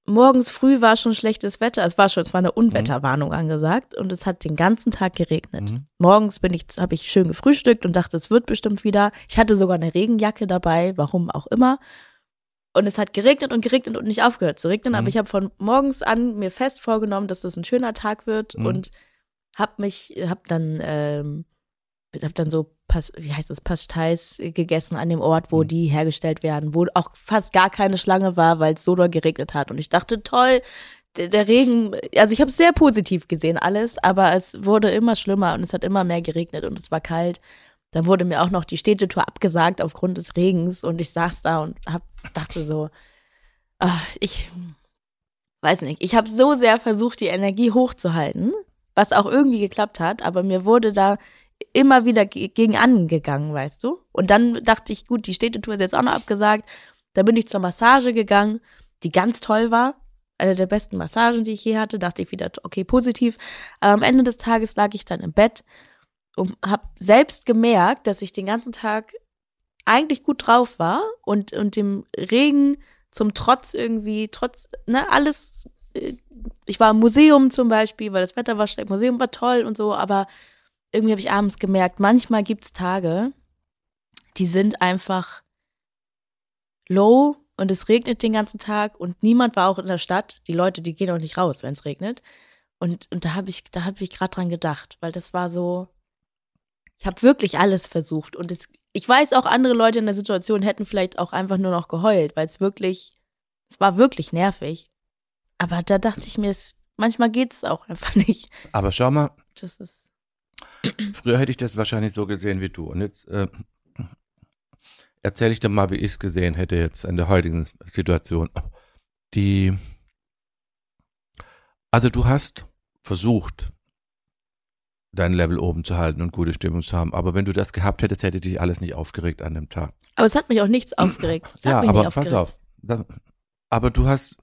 morgens 0.07 0.49
früh 0.49 0.81
war 0.81 0.95
schon 0.95 1.13
schlechtes 1.13 1.59
Wetter. 1.59 1.83
Es 1.83 1.97
war 1.97 2.09
schon, 2.09 2.21
es 2.21 2.33
war 2.33 2.39
eine 2.39 2.51
Unwetterwarnung 2.51 3.33
angesagt 3.33 3.95
und 3.95 4.11
es 4.11 4.25
hat 4.25 4.43
den 4.43 4.55
ganzen 4.55 4.91
Tag 4.91 5.15
geregnet. 5.15 5.71
Mhm. 5.71 5.87
Morgens 5.99 6.39
bin 6.39 6.53
ich, 6.53 6.65
habe 6.77 6.95
ich 6.95 7.11
schön 7.11 7.27
gefrühstückt 7.27 7.85
und 7.85 7.95
dachte, 7.95 8.17
es 8.17 8.31
wird 8.31 8.45
bestimmt 8.45 8.83
wieder. 8.83 9.11
Ich 9.29 9.37
hatte 9.37 9.55
sogar 9.55 9.75
eine 9.75 9.93
Regenjacke 9.93 10.47
dabei, 10.47 10.93
warum 10.97 11.29
auch 11.29 11.47
immer. 11.47 11.79
Und 12.73 12.87
es 12.87 12.97
hat 12.97 13.13
geregnet 13.13 13.51
und 13.53 13.61
geregnet 13.61 13.97
und 13.97 14.07
nicht 14.07 14.23
aufgehört 14.23 14.59
zu 14.59 14.67
regnen. 14.67 14.93
Mhm. 14.93 14.97
Aber 14.97 15.07
ich 15.09 15.17
habe 15.17 15.27
von 15.27 15.51
morgens 15.57 16.01
an 16.01 16.37
mir 16.37 16.51
fest 16.51 16.81
vorgenommen, 16.81 17.27
dass 17.27 17.41
das 17.41 17.57
ein 17.57 17.65
schöner 17.65 17.93
Tag 17.93 18.27
wird 18.27 18.57
Mhm. 18.57 18.65
und 18.65 18.91
habe 19.57 19.73
mich, 19.77 20.13
habe 20.25 20.41
dann, 20.47 20.79
ähm, 20.81 21.45
habe 22.21 22.33
dann 22.33 22.49
so, 22.49 22.76
Pas, 22.87 23.11
wie 23.17 23.33
heißt 23.33 23.49
das, 23.49 23.61
Pastéis 23.61 24.37
gegessen 24.53 24.95
an 24.95 25.09
dem 25.09 25.19
Ort, 25.21 25.51
wo 25.51 25.63
Mhm. 25.63 25.67
die 25.67 25.85
hergestellt 25.87 26.41
werden, 26.43 26.73
wo 26.73 26.85
auch 26.93 27.09
fast 27.13 27.51
gar 27.53 27.69
keine 27.69 27.97
Schlange 27.97 28.37
war, 28.37 28.59
weil 28.59 28.75
es 28.75 28.83
so 28.83 28.95
doll 28.95 29.09
geregnet 29.09 29.53
hat. 29.53 29.71
Und 29.71 29.77
ich 29.77 29.89
dachte, 29.89 30.23
toll, 30.23 30.61
der, 31.17 31.27
der 31.27 31.47
Regen, 31.47 31.95
also 32.15 32.31
ich 32.33 32.39
habe 32.39 32.49
es 32.49 32.57
sehr 32.57 32.71
positiv 32.73 33.27
gesehen 33.27 33.57
alles, 33.57 33.97
aber 33.97 34.33
es 34.33 34.63
wurde 34.63 34.89
immer 34.91 35.15
schlimmer 35.15 35.53
und 35.53 35.63
es 35.63 35.73
hat 35.73 35.83
immer 35.83 36.03
mehr 36.03 36.21
geregnet 36.21 36.69
und 36.69 36.79
es 36.79 36.91
war 36.91 37.01
kalt. 37.01 37.41
Dann 37.91 38.05
wurde 38.05 38.25
mir 38.25 38.41
auch 38.43 38.49
noch 38.51 38.65
die 38.65 38.77
Städtetour 38.77 39.27
abgesagt 39.27 39.81
aufgrund 39.81 40.17
des 40.17 40.35
Regens 40.35 40.83
und 40.83 41.01
ich 41.01 41.11
saß 41.11 41.41
da 41.41 41.59
und 41.63 41.77
hab, 41.87 42.03
dachte 42.33 42.63
so, 42.63 42.89
ach, 43.79 44.05
ich 44.19 44.49
weiß 45.61 45.81
nicht, 45.81 46.03
ich 46.03 46.15
habe 46.15 46.29
so 46.29 46.53
sehr 46.53 46.79
versucht, 46.79 47.19
die 47.19 47.27
Energie 47.27 47.71
hochzuhalten, 47.71 48.53
was 48.95 49.11
auch 49.11 49.25
irgendwie 49.25 49.59
geklappt 49.59 49.99
hat, 49.99 50.21
aber 50.21 50.43
mir 50.43 50.65
wurde 50.65 50.93
da 50.93 51.17
immer 51.77 52.05
wieder 52.05 52.25
ge- 52.25 52.47
gegen 52.47 52.75
angegangen, 52.75 53.53
weißt 53.53 53.83
du? 53.83 53.99
Und 54.11 54.31
dann 54.31 54.63
dachte 54.63 54.91
ich, 54.91 55.05
gut, 55.05 55.27
die 55.27 55.33
Städtetour 55.33 55.75
ist 55.75 55.79
jetzt 55.79 55.95
auch 55.95 56.01
noch 56.01 56.13
abgesagt. 56.13 56.67
Da 57.13 57.23
bin 57.23 57.35
ich 57.35 57.47
zur 57.47 57.59
Massage 57.59 58.13
gegangen, 58.13 58.59
die 59.03 59.11
ganz 59.11 59.39
toll 59.39 59.69
war. 59.69 59.95
Eine 60.39 60.55
der 60.55 60.65
besten 60.67 60.97
Massagen, 60.97 61.43
die 61.43 61.53
ich 61.53 61.63
je 61.65 61.77
hatte, 61.77 61.99
dachte 61.99 62.23
ich 62.23 62.31
wieder, 62.31 62.51
okay, 62.63 62.83
positiv. 62.83 63.37
Aber 63.79 63.93
am 63.93 64.03
Ende 64.03 64.23
des 64.23 64.37
Tages 64.37 64.75
lag 64.75 64.93
ich 64.93 65.05
dann 65.05 65.19
im 65.21 65.33
Bett 65.33 65.63
und 66.35 66.57
habe 66.65 66.87
selbst 66.99 67.45
gemerkt, 67.45 68.07
dass 68.07 68.21
ich 68.21 68.31
den 68.33 68.45
ganzen 68.47 68.71
Tag 68.71 69.13
eigentlich 69.85 70.23
gut 70.23 70.45
drauf 70.45 70.79
war 70.79 71.01
und, 71.23 71.53
und 71.53 71.75
dem 71.75 72.05
Regen 72.15 72.77
zum 73.11 73.33
Trotz 73.33 73.73
irgendwie, 73.73 74.27
trotz, 74.27 74.69
ne, 74.85 75.09
alles, 75.11 75.69
äh, 75.93 76.17
ich 76.65 76.79
war 76.79 76.91
im 76.91 76.99
Museum 76.99 77.49
zum 77.49 77.69
Beispiel, 77.69 78.13
weil 78.13 78.21
das 78.21 78.35
Wetter 78.35 78.57
war 78.57 78.67
schlecht, 78.67 78.89
Museum 78.89 79.19
war 79.19 79.31
toll 79.31 79.63
und 79.63 79.77
so, 79.77 79.95
aber 79.95 80.27
irgendwie 80.91 81.11
habe 81.11 81.21
ich 81.21 81.31
abends 81.31 81.57
gemerkt, 81.59 81.99
manchmal 81.99 82.43
gibt's 82.43 82.73
Tage, 82.73 83.33
die 84.37 84.47
sind 84.47 84.81
einfach 84.81 85.43
low 86.87 87.37
und 87.57 87.71
es 87.71 87.89
regnet 87.89 88.23
den 88.23 88.33
ganzen 88.33 88.59
Tag 88.59 88.99
und 88.99 89.21
niemand 89.23 89.55
war 89.55 89.69
auch 89.69 89.79
in 89.79 89.87
der 89.87 89.97
Stadt. 89.97 90.41
Die 90.47 90.53
Leute, 90.53 90.81
die 90.81 90.93
gehen 90.95 91.09
auch 91.09 91.17
nicht 91.17 91.37
raus, 91.37 91.63
wenn 91.63 91.73
es 91.73 91.85
regnet. 91.85 92.21
Und, 92.79 93.07
und 93.11 93.25
da 93.25 93.33
habe 93.33 93.49
ich, 93.49 93.63
da 93.65 93.83
habe 93.85 94.03
ich 94.03 94.11
gerade 94.11 94.29
dran 94.29 94.49
gedacht, 94.49 94.97
weil 95.01 95.11
das 95.11 95.33
war 95.33 95.49
so, 95.49 95.87
ich 96.99 97.05
habe 97.05 97.21
wirklich 97.23 97.57
alles 97.57 97.87
versucht 97.87 98.35
und 98.35 98.51
es, 98.51 98.69
ich 98.93 99.07
weiß 99.07 99.33
auch, 99.33 99.45
andere 99.45 99.73
Leute 99.73 99.99
in 99.99 100.05
der 100.05 100.15
Situation 100.15 100.61
hätten 100.61 100.85
vielleicht 100.85 101.19
auch 101.19 101.33
einfach 101.33 101.57
nur 101.57 101.71
noch 101.71 101.87
geheult, 101.87 102.35
weil 102.35 102.45
es 102.45 102.59
wirklich, 102.59 103.11
es 103.69 103.79
war 103.79 103.97
wirklich 103.97 104.31
nervig. 104.31 104.89
Aber 105.57 105.81
da 105.81 105.97
dachte 105.97 106.27
ich 106.27 106.37
mir, 106.37 106.51
es, 106.51 106.75
manchmal 106.95 107.31
geht's 107.31 107.63
auch 107.63 107.87
einfach 107.89 108.13
nicht. 108.27 108.49
Aber 108.71 108.91
schau 108.91 109.09
mal, 109.09 109.31
Das 109.59 109.79
ist, 109.79 110.06
früher 111.13 111.37
hätte 111.37 111.51
ich 111.51 111.57
das 111.57 111.77
wahrscheinlich 111.77 112.13
so 112.13 112.25
gesehen 112.27 112.61
wie 112.61 112.69
du. 112.69 112.85
Und 112.85 113.01
jetzt 113.01 113.27
äh, 113.27 113.47
erzähle 115.23 115.53
ich 115.53 115.59
dir 115.59 115.69
mal, 115.69 115.89
wie 115.89 115.95
ich 115.95 116.11
es 116.13 116.19
gesehen 116.19 116.53
hätte 116.55 116.75
jetzt 116.75 117.03
in 117.05 117.17
der 117.17 117.27
heutigen 117.27 117.67
Situation. 117.85 118.49
Die, 119.33 119.77
also 121.91 122.09
du 122.09 122.25
hast 122.25 122.65
versucht, 123.03 123.67
dein 125.13 125.33
Level 125.33 125.57
oben 125.59 125.83
zu 125.83 125.97
halten 125.97 126.21
und 126.21 126.31
gute 126.31 126.53
Stimmung 126.53 126.81
zu 126.81 126.95
haben. 126.95 127.13
Aber 127.13 127.33
wenn 127.33 127.45
du 127.45 127.53
das 127.53 127.73
gehabt 127.73 128.01
hättest, 128.01 128.23
hätte 128.23 128.39
dich 128.39 128.61
alles 128.61 128.81
nicht 128.81 128.93
aufgeregt 128.93 129.41
an 129.41 129.53
dem 129.55 129.69
Tag. 129.69 129.93
aber 130.15 130.25
es 130.25 130.35
hat 130.35 130.49
mich 130.49 130.61
auch 130.61 130.67
nichts 130.67 130.93
aufgeregt. 130.93 131.49
Es 131.55 131.63
ja, 131.63 131.81
aber 131.89 132.03
pass 132.11 132.31
auf. 132.33 132.59
Da- 132.77 133.05
Aber 133.69 133.89
du 133.89 134.07
hast, 134.07 134.37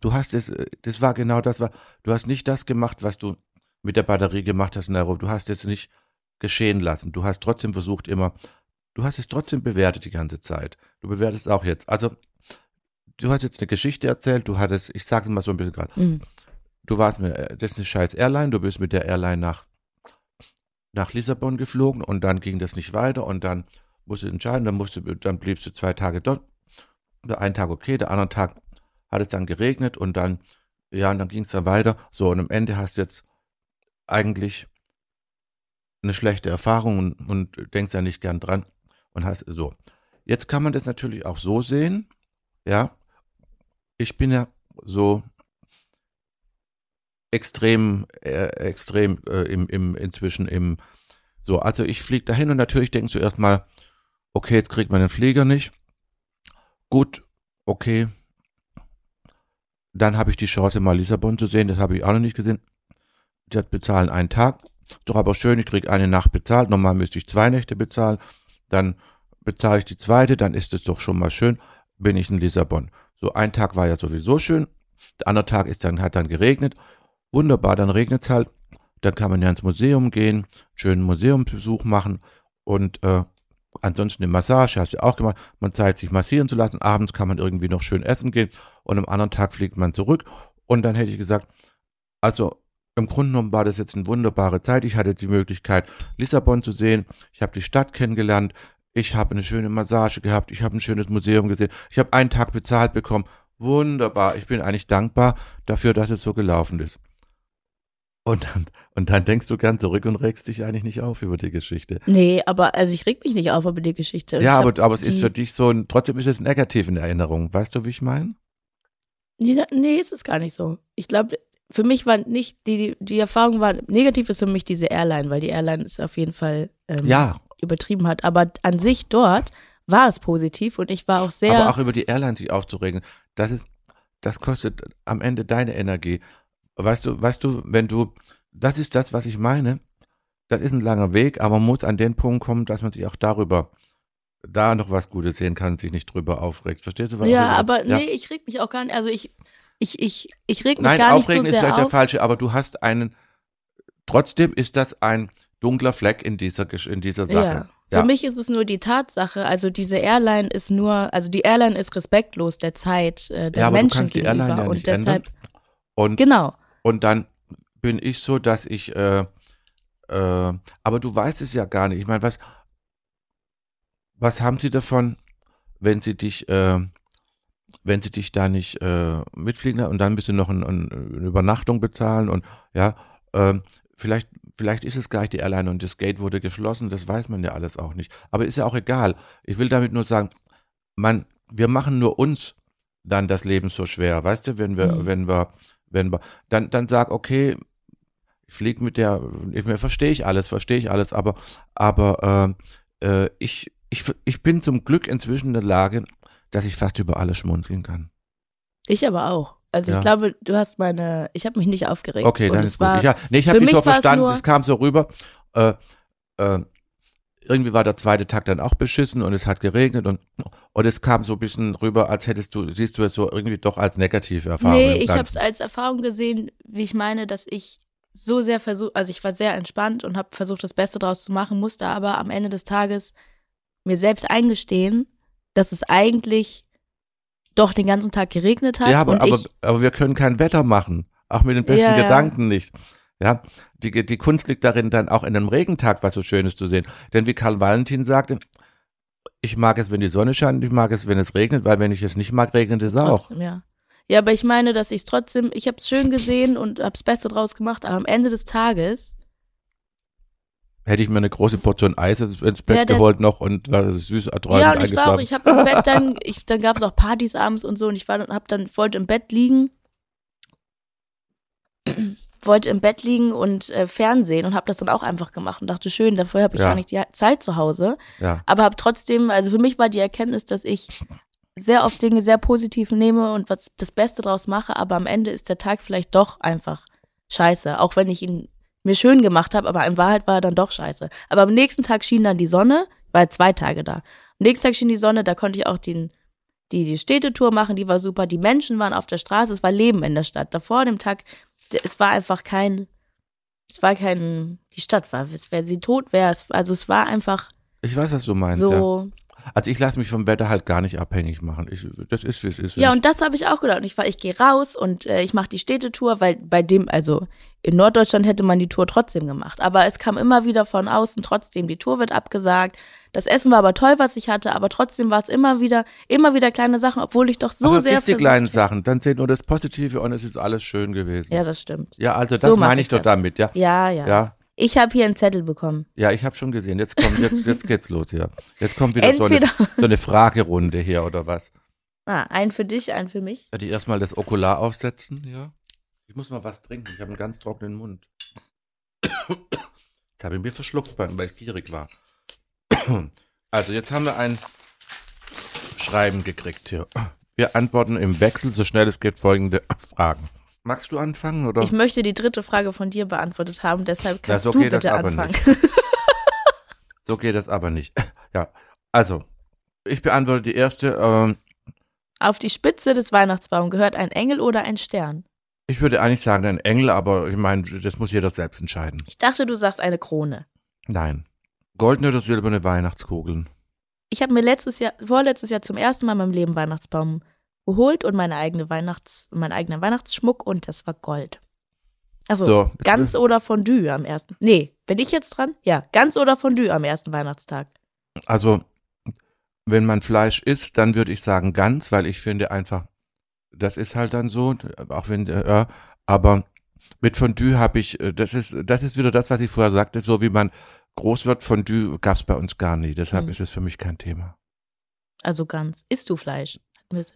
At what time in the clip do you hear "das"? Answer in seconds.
0.82-1.00, 1.40-1.60, 2.48-2.66, 17.56-17.72, 22.58-22.74, 40.72-40.86, 61.68-61.78, 93.64-93.78, 133.34-133.50, 134.20-134.40, 138.52-138.78, 138.94-139.12, 140.48-140.60, 154.76-155.00, 185.82-185.96, 186.88-187.06, 193.28-193.44, 230.64-230.74, 256.92-257.02, 274.66-274.76, 283.76-283.90, 312.08-312.24, 313.04-313.20, 323.12-323.26, 329.26-329.42, 331.42-331.60, 332.48-332.56, 332.98-333.04, 343.98-344.16, 364.72-364.82, 367.36-367.48, 377.62-377.98, 390.68-390.86, 403.52-403.76, 408.12-408.34, 408.64-408.82, 409.10-409.30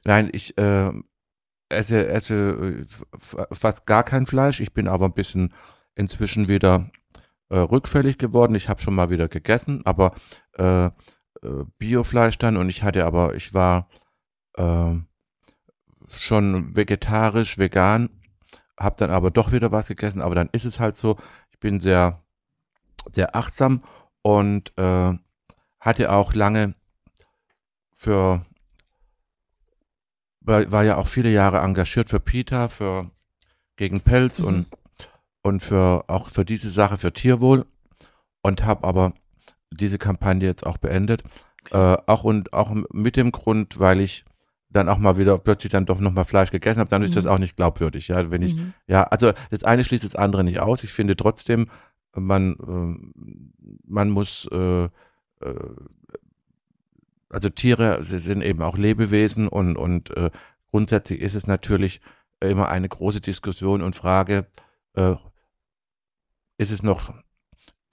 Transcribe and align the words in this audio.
Nein, 0.05 0.31
ich 0.33 0.57
äh, 0.59 0.93
esse, 1.69 2.09
esse 2.09 2.85
äh, 2.85 2.85
fast 3.53 3.87
gar 3.87 4.03
kein 4.03 4.27
Fleisch. 4.27 4.61
Ich 4.61 4.73
bin 4.73 4.89
aber 4.89 5.07
ein 5.07 5.15
bisschen 5.15 5.55
inzwischen 5.95 6.49
wieder 6.49 6.91
äh, 7.49 7.59
rückfällig 7.59 8.19
geworden. 8.19 8.55
Ich 8.55 8.69
habe 8.69 8.81
schon 8.81 8.95
mal 8.95 9.11
wieder 9.11 9.29
gegessen, 9.29 9.85
aber 9.85 10.15
äh, 10.59 10.87
äh, 10.87 10.91
Biofleisch 11.79 12.39
dann 12.39 12.57
und 12.57 12.69
ich 12.69 12.83
hatte 12.83 13.07
aber, 13.07 13.35
ich 13.35 13.55
war 13.55 13.89
äh, 14.57 14.95
schon 16.09 16.77
vegetarisch, 16.77 17.59
vegan, 17.59 18.11
habe 18.79 18.97
dann 18.99 19.11
aber 19.11 19.31
doch 19.31 19.53
wieder 19.53 19.73
was 19.73 19.89
gegessen, 19.89 20.23
aber 20.23 20.35
dann 20.35 20.49
ist 20.53 20.65
es 20.65 20.81
halt 20.81 20.97
so. 20.97 21.17
Ich 21.51 21.61
bin 21.61 21.81
sehr, 21.81 22.23
sehr 23.13 23.37
achtsam 23.37 23.85
und 24.23 24.77
äh, 24.79 25.13
hatte 25.79 26.13
auch 26.13 26.35
lange 26.35 26.75
für 27.93 28.45
war, 30.41 30.71
war 30.73 30.85
ja 30.85 30.97
auch 30.97 31.07
viele 31.07 31.31
Jahre 31.31 31.59
engagiert 31.59 32.11
für 32.11 32.21
PETA, 32.21 32.69
für 32.69 33.11
gegen 33.77 34.01
Pelz 34.01 34.39
Mhm. 34.41 34.45
und 34.47 34.67
und 35.43 35.63
für 35.63 36.05
auch 36.09 36.29
für 36.29 36.45
diese 36.45 36.69
Sache 36.71 36.99
für 36.99 37.13
Tierwohl 37.15 37.65
und 38.43 38.65
habe 38.65 38.87
aber 38.87 39.15
diese 39.71 39.97
Kampagne 39.99 40.47
jetzt 40.47 40.67
auch 40.67 40.77
beendet, 40.77 41.23
äh, 41.71 41.97
auch 42.07 42.25
und 42.25 42.53
auch 42.53 42.75
mit 42.93 43.17
dem 43.17 43.33
Grund, 43.33 43.79
weil 43.81 44.01
ich 44.01 44.25
dann 44.69 44.89
auch 44.91 44.99
mal 44.99 45.17
wieder 45.17 45.39
plötzlich 45.39 45.71
dann 45.73 45.87
doch 45.87 45.99
noch 45.99 46.13
mal 46.13 46.25
Fleisch 46.25 46.51
gegessen 46.51 46.79
habe, 46.81 46.91
dann 46.91 47.03
ist 47.03 47.17
das 47.17 47.25
Mhm. 47.25 47.31
auch 47.31 47.39
nicht 47.39 47.57
glaubwürdig, 47.57 48.09
ja, 48.09 48.31
wenn 48.31 48.43
ich 48.43 48.55
Mhm. 48.55 48.75
ja, 48.87 49.05
also 49.05 49.33
das 49.51 49.65
eine 49.65 49.83
schließt 49.83 50.05
das 50.05 50.15
andere 50.15 50.45
nicht 50.45 50.61
aus. 50.61 50.85
Ich 50.85 50.93
finde 50.93 51.17
trotzdem, 51.17 51.69
man, 52.15 52.57
ähm, 52.69 53.13
man 53.87 54.11
muss, 54.11 54.47
äh, 54.53 54.85
äh, 54.85 54.89
also 57.31 57.49
Tiere, 57.49 58.03
sie 58.03 58.19
sind 58.19 58.43
eben 58.43 58.63
auch 58.63 58.77
Lebewesen 58.77 59.49
und, 59.49 59.77
und 59.77 60.17
äh, 60.17 60.31
grundsätzlich 60.71 61.21
ist 61.21 61.35
es 61.35 61.47
natürlich 61.47 62.01
immer 62.41 62.69
eine 62.69 62.89
große 62.89 63.21
Diskussion 63.21 63.83
und 63.83 63.97
Frage, 63.97 64.47
äh, 64.95 65.15
ist 66.59 66.71
es 66.71 66.83
noch 66.83 67.13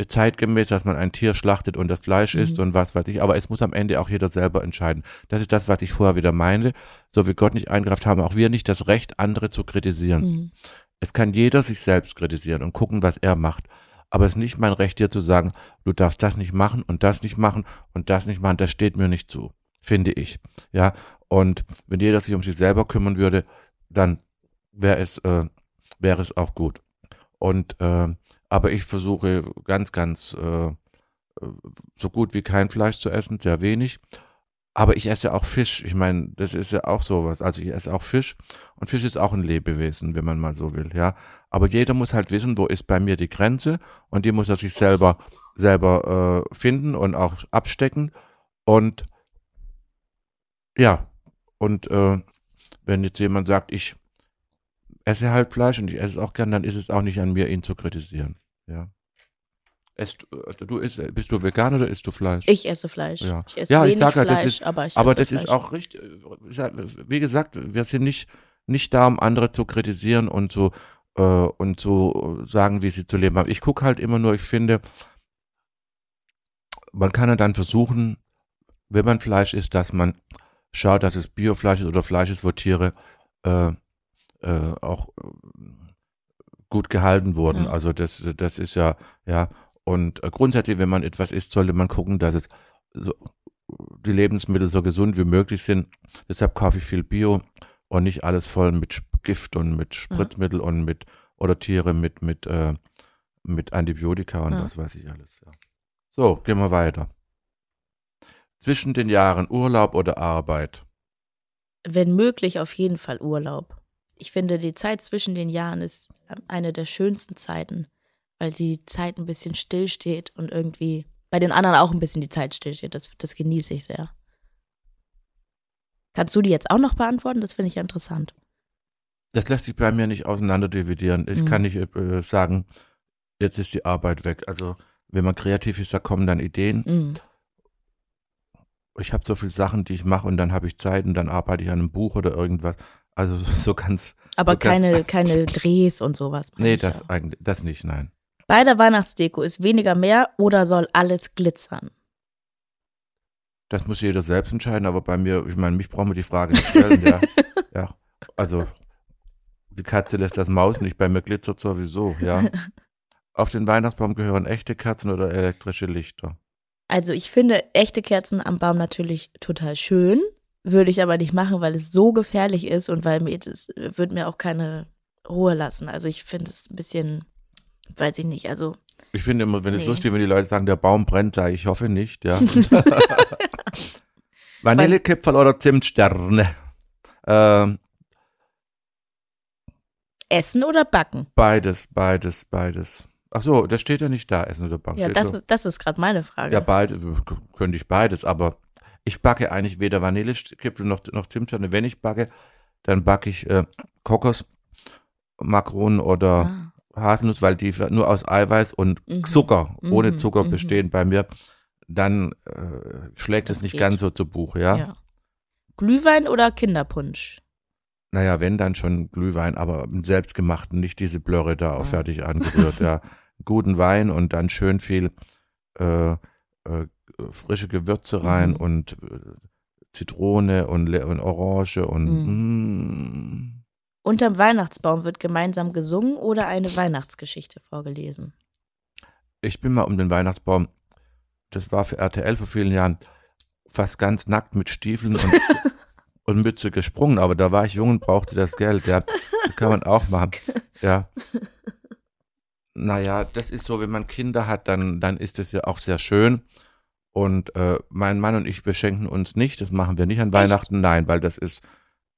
zeitgemäß, 0.05 0.67
dass 0.67 0.85
man 0.85 0.95
ein 0.95 1.11
Tier 1.11 1.33
schlachtet 1.33 1.75
und 1.75 1.87
das 1.87 2.01
Fleisch 2.01 2.35
Mhm. 2.35 2.41
isst 2.41 2.59
und 2.59 2.73
was 2.73 2.93
weiß 2.93 3.07
ich, 3.07 3.21
aber 3.21 3.35
es 3.35 3.49
muss 3.49 3.61
am 3.61 3.73
Ende 3.73 3.99
auch 3.99 4.09
jeder 4.09 4.29
selber 4.29 4.63
entscheiden. 4.63 5.03
Das 5.27 5.41
ist 5.41 5.51
das, 5.51 5.67
was 5.67 5.81
ich 5.81 5.91
vorher 5.91 6.15
wieder 6.15 6.31
meine. 6.31 6.73
So 7.11 7.27
wie 7.27 7.33
Gott 7.33 7.55
nicht 7.55 7.71
eingreift, 7.71 8.05
haben 8.05 8.21
auch 8.21 8.35
wir 8.35 8.49
nicht 8.49 8.69
das 8.69 8.87
Recht, 8.87 9.19
andere 9.19 9.49
zu 9.49 9.63
kritisieren. 9.63 10.23
Mhm. 10.23 10.51
Es 10.99 11.13
kann 11.13 11.33
jeder 11.33 11.63
sich 11.63 11.81
selbst 11.81 12.15
kritisieren 12.15 12.61
und 12.61 12.73
gucken, 12.73 13.01
was 13.01 13.17
er 13.17 13.35
macht. 13.35 13.65
Aber 14.09 14.25
es 14.25 14.33
ist 14.33 14.37
nicht 14.37 14.57
mein 14.57 14.73
Recht, 14.73 14.99
dir 14.99 15.09
zu 15.09 15.19
sagen, 15.19 15.51
du 15.83 15.91
darfst 15.91 16.23
das 16.23 16.37
nicht 16.37 16.53
machen 16.53 16.81
und 16.83 17.03
das 17.03 17.23
nicht 17.23 17.37
machen 17.37 17.65
und 17.93 18.09
das 18.09 18.25
nicht 18.25 18.41
machen. 18.41 18.57
Das 18.57 18.71
steht 18.71 18.95
mir 18.95 19.07
nicht 19.07 19.29
zu, 19.29 19.51
finde 19.81 20.11
ich. 20.13 20.39
Ja, 20.71 20.93
und 21.27 21.65
wenn 21.87 21.99
jeder 21.99 22.21
sich 22.21 22.33
um 22.33 22.43
sich 22.43 22.55
selber 22.55 22.85
kümmern 22.85 23.17
würde, 23.17 23.43
dann 23.89 24.21
wäre 24.71 24.97
es, 24.97 25.17
äh, 25.19 25.45
wäre 25.99 26.21
es 26.21 26.35
auch 26.37 26.55
gut. 26.55 26.81
Und 27.39 27.79
äh, 27.81 28.07
aber 28.49 28.71
ich 28.71 28.83
versuche 28.83 29.43
ganz, 29.65 29.91
ganz 29.91 30.33
äh, 30.33 30.71
so 31.95 32.09
gut 32.09 32.33
wie 32.33 32.41
kein 32.41 32.69
Fleisch 32.69 32.99
zu 32.99 33.09
essen, 33.09 33.39
sehr 33.39 33.61
wenig. 33.61 33.99
Aber 34.77 34.95
ich 34.95 35.07
esse 35.07 35.33
auch 35.33 35.43
Fisch. 35.43 35.83
Ich 35.83 35.95
meine, 35.95 36.29
das 36.35 36.53
ist 36.53 36.71
ja 36.71 36.83
auch 36.83 37.01
sowas. 37.01 37.41
Also 37.41 37.63
ich 37.63 37.69
esse 37.69 37.91
auch 37.91 38.03
Fisch 38.03 38.35
und 38.75 38.87
Fisch 38.87 39.03
ist 39.03 39.17
auch 39.17 39.33
ein 39.33 39.41
Lebewesen, 39.41 40.15
wenn 40.15 40.23
man 40.23 40.37
mal 40.39 40.53
so 40.53 40.75
will, 40.75 40.91
ja. 40.93 41.15
Aber 41.49 41.67
jeder 41.67 41.95
muss 41.95 42.13
halt 42.13 42.29
wissen, 42.29 42.55
wo 42.59 42.67
ist 42.67 42.83
bei 42.83 42.99
mir 42.99 43.17
die 43.17 43.27
Grenze 43.27 43.79
und 44.11 44.23
die 44.23 44.31
muss 44.31 44.49
er 44.49 44.55
sich 44.55 44.75
selber 44.75 45.17
selber 45.55 46.45
äh, 46.47 46.55
finden 46.55 46.93
und 46.93 47.15
auch 47.15 47.33
abstecken 47.49 48.11
und 48.65 49.01
ja 50.77 51.09
und 51.57 51.89
äh, 51.89 52.19
wenn 52.85 53.03
jetzt 53.03 53.17
jemand 53.17 53.47
sagt, 53.47 53.71
ich 53.71 53.95
esse 55.05 55.31
halt 55.31 55.55
Fleisch 55.55 55.79
und 55.79 55.89
ich 55.89 55.97
esse 55.97 56.09
es 56.09 56.17
auch 56.19 56.33
gern, 56.33 56.51
dann 56.51 56.63
ist 56.63 56.75
es 56.75 56.91
auch 56.91 57.01
nicht 57.01 57.19
an 57.19 57.33
mir, 57.33 57.49
ihn 57.49 57.63
zu 57.63 57.73
kritisieren, 57.73 58.35
ja. 58.67 58.91
Esst, 59.99 60.27
äh, 60.31 60.65
du 60.65 60.77
isst, 60.77 61.01
bist 61.15 61.31
du 61.31 61.41
vegan 61.41 61.73
oder 61.73 61.87
isst 61.87 62.05
du 62.05 62.11
Fleisch? 62.11 62.45
Ich 62.47 62.69
esse 62.69 62.87
Fleisch. 62.87 63.21
Ja. 63.21 63.43
Ich 63.47 63.57
esse 63.57 63.73
Ja, 63.73 63.83
ich 63.85 63.95
wenig 63.95 63.97
sag 63.99 64.15
halt, 64.15 64.29
das 64.29 64.43
ist- 64.43 64.63
aber 64.63 64.85
ich 64.85 64.95
Aber 64.95 65.15
das 65.15 65.29
Fleisch. 65.29 65.43
ist 65.45 65.49
auch 65.49 65.71
richtig, 65.71 66.01
äh, 66.03 67.09
wie 67.09 67.19
gesagt, 67.19 67.57
wir 67.73 67.83
sind 67.83 68.03
nicht, 68.03 68.29
nicht 68.67 68.93
da, 68.93 69.07
um 69.07 69.19
andere 69.19 69.51
zu 69.51 69.65
kritisieren 69.65 70.27
und 70.27 70.51
zu, 70.51 70.71
äh, 71.17 71.21
und 71.23 71.79
zu 71.79 72.41
sagen, 72.45 72.83
wie 72.83 72.91
sie 72.91 73.07
zu 73.07 73.17
leben 73.17 73.37
haben. 73.39 73.49
Ich 73.49 73.59
gucke 73.61 73.83
halt 73.85 73.99
immer 73.99 74.19
nur, 74.19 74.35
ich 74.35 74.41
finde, 74.41 74.81
man 76.93 77.11
kann 77.11 77.29
ja 77.29 77.35
dann 77.35 77.55
versuchen, 77.55 78.17
wenn 78.89 79.05
man 79.05 79.19
Fleisch 79.19 79.53
isst, 79.53 79.73
dass 79.73 79.93
man 79.93 80.15
schaut, 80.71 81.03
dass 81.03 81.15
es 81.15 81.27
Biofleisch 81.27 81.81
ist 81.81 81.87
oder 81.87 82.03
Fleisch 82.03 82.29
ist, 82.29 82.43
wo 82.43 82.51
Tiere 82.51 82.93
äh, 83.43 83.71
äh, 84.41 84.73
auch 84.81 85.09
äh, 85.21 85.27
gut 86.69 86.89
gehalten 86.89 87.35
wurden. 87.35 87.63
Ja. 87.65 87.71
Also 87.71 87.93
das, 87.93 88.23
das 88.35 88.59
ist 88.59 88.75
ja, 88.75 88.95
ja, 89.25 89.49
und 89.87 90.21
äh, 90.21 90.29
grundsätzlich, 90.29 90.77
wenn 90.79 90.89
man 90.89 91.03
etwas 91.03 91.31
isst, 91.31 91.51
sollte 91.51 91.71
man 91.71 91.87
gucken, 91.87 92.19
dass 92.19 92.35
es 92.35 92.49
so, 92.91 93.13
die 94.05 94.11
Lebensmittel 94.11 94.67
so 94.67 94.81
gesund 94.81 95.17
wie 95.17 95.23
möglich 95.23 95.63
sind. 95.63 95.87
Deshalb 96.27 96.55
kaufe 96.55 96.79
ich 96.79 96.83
viel 96.83 97.03
Bio 97.03 97.41
und 97.87 98.03
nicht 98.03 98.25
alles 98.25 98.47
voll 98.47 98.73
mit 98.73 99.01
Gift 99.23 99.55
und 99.55 99.77
mit 99.77 99.95
Spritzmittel 99.95 100.59
und 100.59 100.83
mit 100.83 101.05
oder 101.37 101.57
Tiere 101.57 101.93
mit 101.93 102.21
mit 102.21 102.45
äh, 102.47 102.73
mit 103.43 103.71
Antibiotika 103.71 104.39
und 104.39 104.53
Ja. 104.53 104.63
was 104.63 104.77
weiß 104.77 104.95
ich 104.95 105.09
alles. 105.09 105.39
Ja. 105.45 105.51
So, 106.09 106.35
gehen 106.35 106.57
wir 106.59 106.69
weiter. 106.71 107.09
Zwischen 108.59 108.93
den 108.93 109.07
Jahren 109.07 109.47
Urlaub 109.49 109.95
oder 109.95 110.17
Arbeit. 110.17 110.85
Wenn 111.87 112.13
möglich, 112.13 112.59
auf 112.59 112.73
jeden 112.73 112.97
Fall 112.97 113.21
Urlaub. 113.21 113.81
Ich 114.17 114.31
finde, 114.33 114.59
die 114.59 114.73
Zeit 114.73 115.01
zwischen 115.01 115.33
den 115.33 115.47
Jahren 115.47 115.81
ist 115.81 116.09
eine 116.49 116.73
der 116.73 116.85
schönsten 116.85 117.37
Zeiten, 117.37 117.87
weil 118.39 118.51
die 118.51 118.85
Zeit 118.85 119.17
ein 119.17 119.25
bisschen 119.25 119.55
stillsteht 119.55 120.31
und 120.35 120.51
irgendwie 120.51 121.05
bei 121.29 121.39
den 121.39 121.51
anderen 121.51 121.75
auch 121.77 121.91
ein 121.91 121.99
bisschen 121.99 122.21
die 122.21 122.29
Zeit 122.29 122.55
stillsteht. 122.55 122.93
Das, 122.95 123.09
das 123.17 123.35
genieße 123.35 123.73
ich 123.73 123.85
sehr. 123.85 124.09
Kannst 126.13 126.35
du 126.35 126.41
die 126.41 126.49
jetzt 126.49 126.69
auch 126.71 126.79
noch 126.79 126.95
beantworten? 126.95 127.41
Das 127.41 127.53
finde 127.53 127.67
ich 127.67 127.75
ja 127.75 127.81
interessant. 127.81 128.33
Das 129.33 129.49
lässt 129.49 129.65
sich 129.65 129.75
bei 129.75 129.91
mir 129.91 130.07
nicht 130.07 130.25
auseinander 130.25 130.67
dividieren. 130.67 131.25
Ich 131.29 131.41
Mhm. 131.41 131.45
kann 131.45 131.61
nicht 131.61 131.75
äh, 131.75 132.21
sagen, 132.23 132.65
jetzt 133.39 133.59
ist 133.59 133.73
die 133.73 133.85
Arbeit 133.85 134.25
weg. 134.25 134.43
Also 134.47 134.75
wenn 135.09 135.25
man 135.25 135.35
kreativ 135.35 135.79
ist, 135.79 135.93
da 135.93 135.99
kommen 135.99 136.25
dann 136.25 136.39
Ideen. 136.39 136.83
Mhm. 136.87 137.13
Ich 138.99 139.13
habe 139.13 139.23
so 139.25 139.35
viele 139.35 139.51
Sachen, 139.51 139.83
die 139.83 139.93
ich 139.93 140.05
mache 140.05 140.27
und 140.27 140.37
dann 140.37 140.51
habe 140.53 140.65
ich 140.65 140.79
Zeit 140.79 141.05
und 141.05 141.13
dann 141.13 141.29
arbeite 141.29 141.63
ich 141.63 141.69
an 141.69 141.79
einem 141.79 141.91
Buch 141.91 142.15
oder 142.15 142.33
irgendwas. 142.33 142.77
Also 143.13 143.35
so 143.57 143.75
ganz. 143.75 144.15
Aber 144.37 144.53
So 144.53 144.57
ganz- 144.59 144.73
keine, 144.73 145.03
keine 145.35 145.45
Drehs 145.45 146.01
und 146.01 146.17
sowas. 146.17 146.47
Nee, 146.57 146.77
das 146.77 147.07
eigentlich, 147.09 147.37
das 147.41 147.63
nicht, 147.63 147.83
nein. 147.83 148.11
Bei 148.47 148.63
der 148.63 148.77
Weihnachtsdeko 148.77 149.41
ist 149.41 149.61
weniger 149.61 149.93
mehr 149.93 150.29
oder 150.37 150.65
soll 150.65 150.87
alles 150.93 151.35
glitzern? 151.35 151.91
Das 153.69 153.85
muss 153.87 153.99
jeder 153.99 154.21
selbst 154.21 154.53
entscheiden, 154.53 154.85
aber 154.85 155.01
bei 155.01 155.17
mir, 155.17 155.45
ich 155.45 155.57
meine, 155.57 155.75
mich 155.75 155.89
brauchen 155.89 156.09
wir 156.09 156.15
die 156.15 156.23
Frage 156.23 156.53
nicht 156.53 156.67
stellen, 156.67 157.03
ja. 157.05 157.21
Ja. 157.73 157.89
Also 158.35 158.65
die 159.69 159.83
Katze 159.83 160.17
lässt 160.17 160.37
das 160.37 160.47
Maus 160.47 160.81
nicht, 160.81 160.97
bei 160.97 161.09
mir 161.09 161.21
glitzert 161.21 161.59
sowieso, 161.59 162.15
ja. 162.21 162.43
Auf 163.33 163.49
den 163.49 163.67
Weihnachtsbaum 163.67 164.15
gehören 164.15 164.47
echte 164.47 164.75
Kerzen 164.75 165.11
oder 165.11 165.31
elektrische 165.31 165.85
Lichter. 165.85 166.39
Also 166.87 167.13
ich 167.13 167.29
finde 167.29 167.63
echte 167.75 168.01
Kerzen 168.01 168.43
am 168.43 168.57
Baum 168.57 168.77
natürlich 168.77 169.31
total 169.39 169.75
schön, 169.75 170.21
würde 170.63 170.89
ich 170.89 171.03
aber 171.03 171.17
nicht 171.17 171.33
machen, 171.33 171.61
weil 171.61 171.75
es 171.75 171.91
so 171.91 172.13
gefährlich 172.13 172.65
ist 172.65 172.89
und 172.89 173.05
weil 173.05 173.19
mir 173.19 173.37
das 173.37 173.67
würde 173.75 174.13
mir 174.13 174.27
auch 174.27 174.37
keine 174.37 174.87
Ruhe 175.29 175.53
lassen. 175.53 175.89
Also 175.89 176.07
ich 176.07 176.23
finde 176.23 176.49
es 176.49 176.71
ein 176.71 176.75
bisschen, 176.75 177.25
weiß 177.95 178.17
ich 178.19 178.25
nicht, 178.25 178.49
also 178.49 178.75
Ich 179.13 179.23
finde 179.23 179.43
immer, 179.43 179.63
wenn 179.63 179.73
es 179.73 179.81
Nee. 179.81 179.87
lustig, 179.87 180.11
wenn 180.11 180.19
die 180.19 180.25
Leute 180.25 180.47
sagen, 180.47 180.65
der 180.65 180.75
Baum 180.75 181.05
brennt, 181.05 181.35
sage 181.35 181.53
ich, 181.53 181.65
hoffe 181.65 181.87
nicht, 181.89 182.25
ja. 182.25 182.39
Vanillekipferl 184.63 185.35
oder 185.35 185.59
Zimtsterne? 185.59 186.47
Ähm, 187.27 187.79
Essen 190.29 190.63
oder 190.63 190.83
backen? 190.85 191.27
beides, 191.35 191.87
beides, 191.93 192.45
beides. 192.45 193.09
Ach 193.31 193.41
so, 193.41 193.67
das 193.67 193.81
steht 193.81 194.01
ja 194.01 194.09
nicht 194.09 194.31
da, 194.31 194.43
Essen 194.43 194.65
oder 194.65 194.77
Backen. 194.77 194.99
Ja, 194.99 195.09
das, 195.09 195.29
so. 195.29 195.37
ist- 195.37 195.43
das 195.47 195.65
ist 195.65 195.79
gerade 195.79 195.99
meine 196.01 196.23
Frage. 196.23 196.53
Ja, 196.53 196.59
beides, 196.59 196.99
könnte 197.55 197.75
ich 197.77 197.87
beides, 197.87 198.25
aber 198.25 198.57
ich 199.03 199.21
backe 199.21 199.51
eigentlich 199.51 199.79
weder 199.79 200.01
Vanillekipfel 200.01 200.85
noch, 200.85 200.99
noch 201.11 201.27
Zimtsterne. 201.27 201.71
Wenn 201.71 201.83
ich 201.85 202.01
backe, 202.01 202.29
dann 202.83 203.03
backe 203.03 203.29
ich 203.29 203.49
äh, 203.49 203.63
Kokosmakronen 204.03 205.99
oder 205.99 206.45
Ah. 206.45 206.73
Haselnuss, 206.97 207.41
weil 207.41 207.55
die 207.55 207.73
nur 207.89 208.07
aus 208.09 208.27
Eiweiß 208.27 208.73
und 208.73 209.01
Mhm. 209.07 209.23
Zucker, 209.23 209.75
ohne 209.89 210.11
Mhm, 210.11 210.17
Zucker 210.17 210.43
mhm. 210.43 210.49
bestehen 210.51 210.89
bei 210.89 211.05
mir, 211.05 211.27
dann 211.87 212.31
äh, 212.45 213.09
schlägt 213.15 213.49
es 213.49 213.57
Das 213.57 213.63
nicht 213.63 213.71
geht. 213.73 213.79
ganz 213.81 214.01
so 214.01 214.09
zu 214.09 214.25
Buche, 214.25 214.59
ja? 214.59 214.75
Ja. 214.77 214.97
Glühwein 215.77 216.27
oder 216.27 216.51
Kinderpunsch? 216.51 217.39
Naja, 218.11 218.39
wenn 218.39 218.57
dann 218.57 218.73
schon 218.75 219.09
Glühwein, 219.11 219.57
aber 219.57 219.83
einen 219.83 220.03
selbstgemachten, 220.03 220.79
nicht 220.79 220.99
diese 220.99 221.19
Blöre 221.19 221.55
da 221.55 221.73
auch 221.73 221.81
Ah. 221.81 221.83
fertig 221.83 222.23
angerührt, 222.25 222.79
ja. 222.79 223.01
Guten 223.45 223.77
Wein 223.77 224.09
und 224.09 224.33
dann 224.33 224.49
schön 224.49 224.79
viel 224.79 225.11
äh, 225.79 226.11
äh, 226.13 226.17
frische 227.29 227.67
Gewürze 227.67 228.23
rein 228.23 228.51
Mhm. 228.51 228.55
und 228.57 228.97
äh, 229.03 229.19
Zitrone 229.93 230.67
und, 230.67 230.89
und 230.89 231.19
Orange 231.19 231.85
und 231.85 232.25
Mhm. 232.25 232.33
mm, 232.33 233.63
Unterm 234.07 234.37
Weihnachtsbaum 234.37 235.03
wird 235.03 235.19
gemeinsam 235.19 235.73
gesungen 235.73 236.15
oder 236.15 236.47
eine 236.47 236.75
Weihnachtsgeschichte 236.75 237.59
vorgelesen? 237.59 238.33
ich 239.41 239.59
bin 239.59 239.73
mal 239.73 239.83
um 239.83 239.97
den 239.97 240.09
Weihnachtsbaum, 240.09 240.67
das 241.49 241.71
war 241.71 241.85
für 241.85 241.97
RTL 241.97 242.35
vor 242.35 242.47
vielen 242.47 242.71
Jahren, 242.71 242.97
fast 243.67 243.97
ganz 243.97 244.27
nackt 244.27 244.55
mit 244.55 244.69
Stiefeln 244.69 245.13
und, 245.13 245.25
und 246.23 246.41
Mütze 246.41 246.71
gesprungen, 246.71 247.19
aber 247.19 247.35
da 247.35 247.51
war 247.51 247.65
ich 247.65 247.75
jung 247.75 247.89
und 247.89 248.01
brauchte 248.01 248.35
das 248.35 248.55
Geld, 248.55 248.87
ja. 248.87 249.01
Das 249.45 249.55
kann 249.55 249.69
man 249.69 249.83
auch 249.83 250.07
machen, 250.09 250.31
ja. 250.81 251.09
Naja, 252.73 253.23
das 253.23 253.49
ist 253.49 253.65
so, 253.65 253.79
wenn 253.79 253.89
man 253.89 254.07
Kinder 254.07 254.47
hat, 254.47 254.67
dann, 254.67 254.99
dann 254.99 255.17
ist 255.17 255.39
es 255.39 255.51
ja 255.51 255.63
auch 255.63 255.79
sehr 255.79 255.97
schön. 255.97 256.41
Und 257.11 257.55
äh, 257.55 257.79
mein 257.89 258.19
Mann 258.19 258.35
und 258.35 258.47
ich 258.47 258.61
beschenken 258.61 259.07
uns 259.07 259.35
nicht, 259.35 259.59
das 259.59 259.71
machen 259.71 259.97
wir 259.97 260.05
nicht 260.05 260.21
an 260.21 260.31
Weihnachten, 260.31 260.81
nein, 260.81 261.07
weil 261.07 261.19
das 261.19 261.39
ist, 261.39 261.63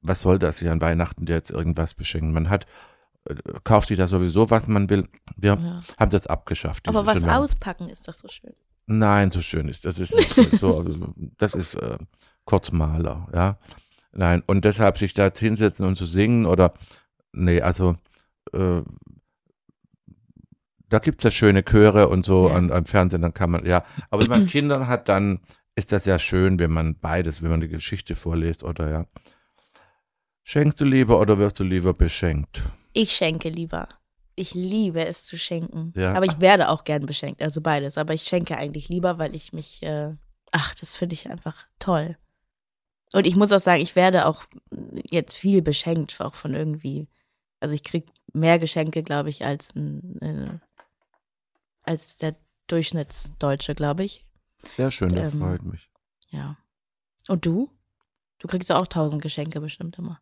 was 0.02 0.22
soll 0.22 0.40
das 0.40 0.60
hier 0.60 0.72
an 0.72 0.82
Weihnachten, 0.82 1.26
der 1.26 1.38
jetzt 1.38 1.52
irgendwas 1.52 1.94
beschenken? 1.96 2.32
Man 2.34 2.50
hat, 2.50 2.66
äh, 3.26 3.36
kauft 3.64 3.88
sich 3.90 3.98
da 3.98 4.08
sowieso, 4.08 4.50
was 4.50 4.68
man 4.68 4.90
will. 4.90 5.08
Wir 5.36 5.56
Ja. 5.60 5.82
haben 5.98 6.10
das 6.12 6.28
abgeschafft. 6.28 6.88
Aber 6.88 7.06
was 7.06 7.20
schon 7.20 7.28
lange. 7.28 7.40
auspacken 7.40 7.90
ist 7.90 8.08
doch 8.08 8.14
so 8.14 8.28
schön. 8.28 8.54
Nein, 8.86 9.30
so 9.30 9.42
schön 9.42 9.68
ist 9.68 9.86
das 9.86 10.00
ist 10.00 10.12
so, 10.34 10.44
so 10.58 10.78
also, 10.78 11.14
das 11.38 11.54
ist 11.54 11.76
äh, 11.76 11.98
Kurzmaler, 12.46 13.28
ja. 13.34 13.60
Nein, 14.12 14.42
und 14.48 14.66
deshalb 14.66 14.98
sich 14.98 15.14
da 15.14 15.26
jetzt 15.26 15.40
hinsetzen 15.40 15.86
und 15.86 15.96
zu 15.96 16.08
singen 16.08 16.48
oder 16.48 16.74
nee, 17.32 17.62
also 17.62 17.96
äh, 18.54 18.82
da 20.90 20.98
gibt's 21.00 21.24
ja 21.24 21.30
schöne 21.32 21.64
Chöre 21.64 22.08
und 22.10 22.26
so 22.26 22.50
Ja. 22.50 22.56
an, 22.56 22.72
am 22.72 22.86
Fernsehen, 22.86 23.22
dann 23.22 23.34
kann 23.34 23.52
man, 23.52 23.66
ja. 23.66 23.84
Aber 24.10 24.24
wenn 24.24 24.30
man 24.30 24.48
Kinder 24.48 24.88
hat, 24.88 25.08
dann 25.08 25.40
ist 25.76 25.92
das 25.92 26.06
ja 26.06 26.18
schön, 26.18 26.58
wenn 26.60 26.72
man 26.72 26.96
beides, 27.00 27.44
wenn 27.44 27.52
man 27.52 27.62
die 27.62 27.68
Geschichte 27.68 28.16
vorliest 28.16 28.64
oder 28.64 28.90
ja. 28.90 29.06
Schenkst 30.44 30.82
du 30.82 30.86
lieber 30.86 31.20
oder 31.20 31.38
wirst 31.38 31.60
du 31.60 31.64
lieber 31.64 31.94
beschenkt? 31.94 32.62
Ich 32.94 33.16
schenke 33.16 33.50
lieber. 33.50 33.88
Ich 34.36 34.54
liebe 34.54 35.06
es 35.06 35.26
zu 35.26 35.38
schenken. 35.38 35.92
Ja. 35.96 36.14
Aber 36.14 36.26
ich 36.26 36.40
werde 36.40 36.70
auch 36.70 36.84
gern 36.86 37.06
beschenkt, 37.06 37.42
also 37.42 37.62
beides. 37.62 37.98
Aber 37.98 38.14
ich 38.14 38.24
schenke 38.24 38.58
eigentlich 38.58 38.88
lieber, 38.90 39.18
weil 39.18 39.36
ich 39.36 39.54
mich, 39.54 39.84
äh, 39.84 40.16
ach, 40.52 40.74
das 40.76 40.96
finde 40.96 41.14
ich 41.14 41.30
einfach 41.30 41.68
toll. 41.78 42.18
Und 43.12 43.28
ich 43.28 43.36
muss 43.36 43.52
auch 43.52 43.60
sagen, 43.60 43.82
ich 43.82 43.96
werde 43.96 44.26
auch 44.26 44.44
jetzt 45.10 45.36
viel 45.36 45.62
beschenkt, 45.62 46.20
auch 46.22 46.36
von 46.36 46.54
irgendwie. 46.54 47.08
Also 47.60 47.76
ich 47.76 47.84
krieg 47.84 48.06
mehr 48.34 48.60
Geschenke, 48.60 49.04
glaube 49.04 49.30
ich, 49.30 49.44
als 49.44 49.76
äh, 49.76 50.50
als 51.84 52.16
der 52.18 52.36
Durchschnittsdeutsche, 52.68 53.76
glaube 53.76 54.04
ich. 54.04 54.26
Sehr 54.60 54.92
schön, 54.92 55.10
das 55.10 55.34
Ähm, 55.34 55.42
freut 55.42 55.64
mich. 55.64 55.90
Ja. 56.30 56.58
Und 57.28 57.46
du? 57.46 57.70
Du 58.38 58.48
kriegst 58.48 58.72
auch 58.72 58.88
tausend 58.88 59.22
Geschenke 59.22 59.60
bestimmt 59.60 59.98
immer. 59.98 60.22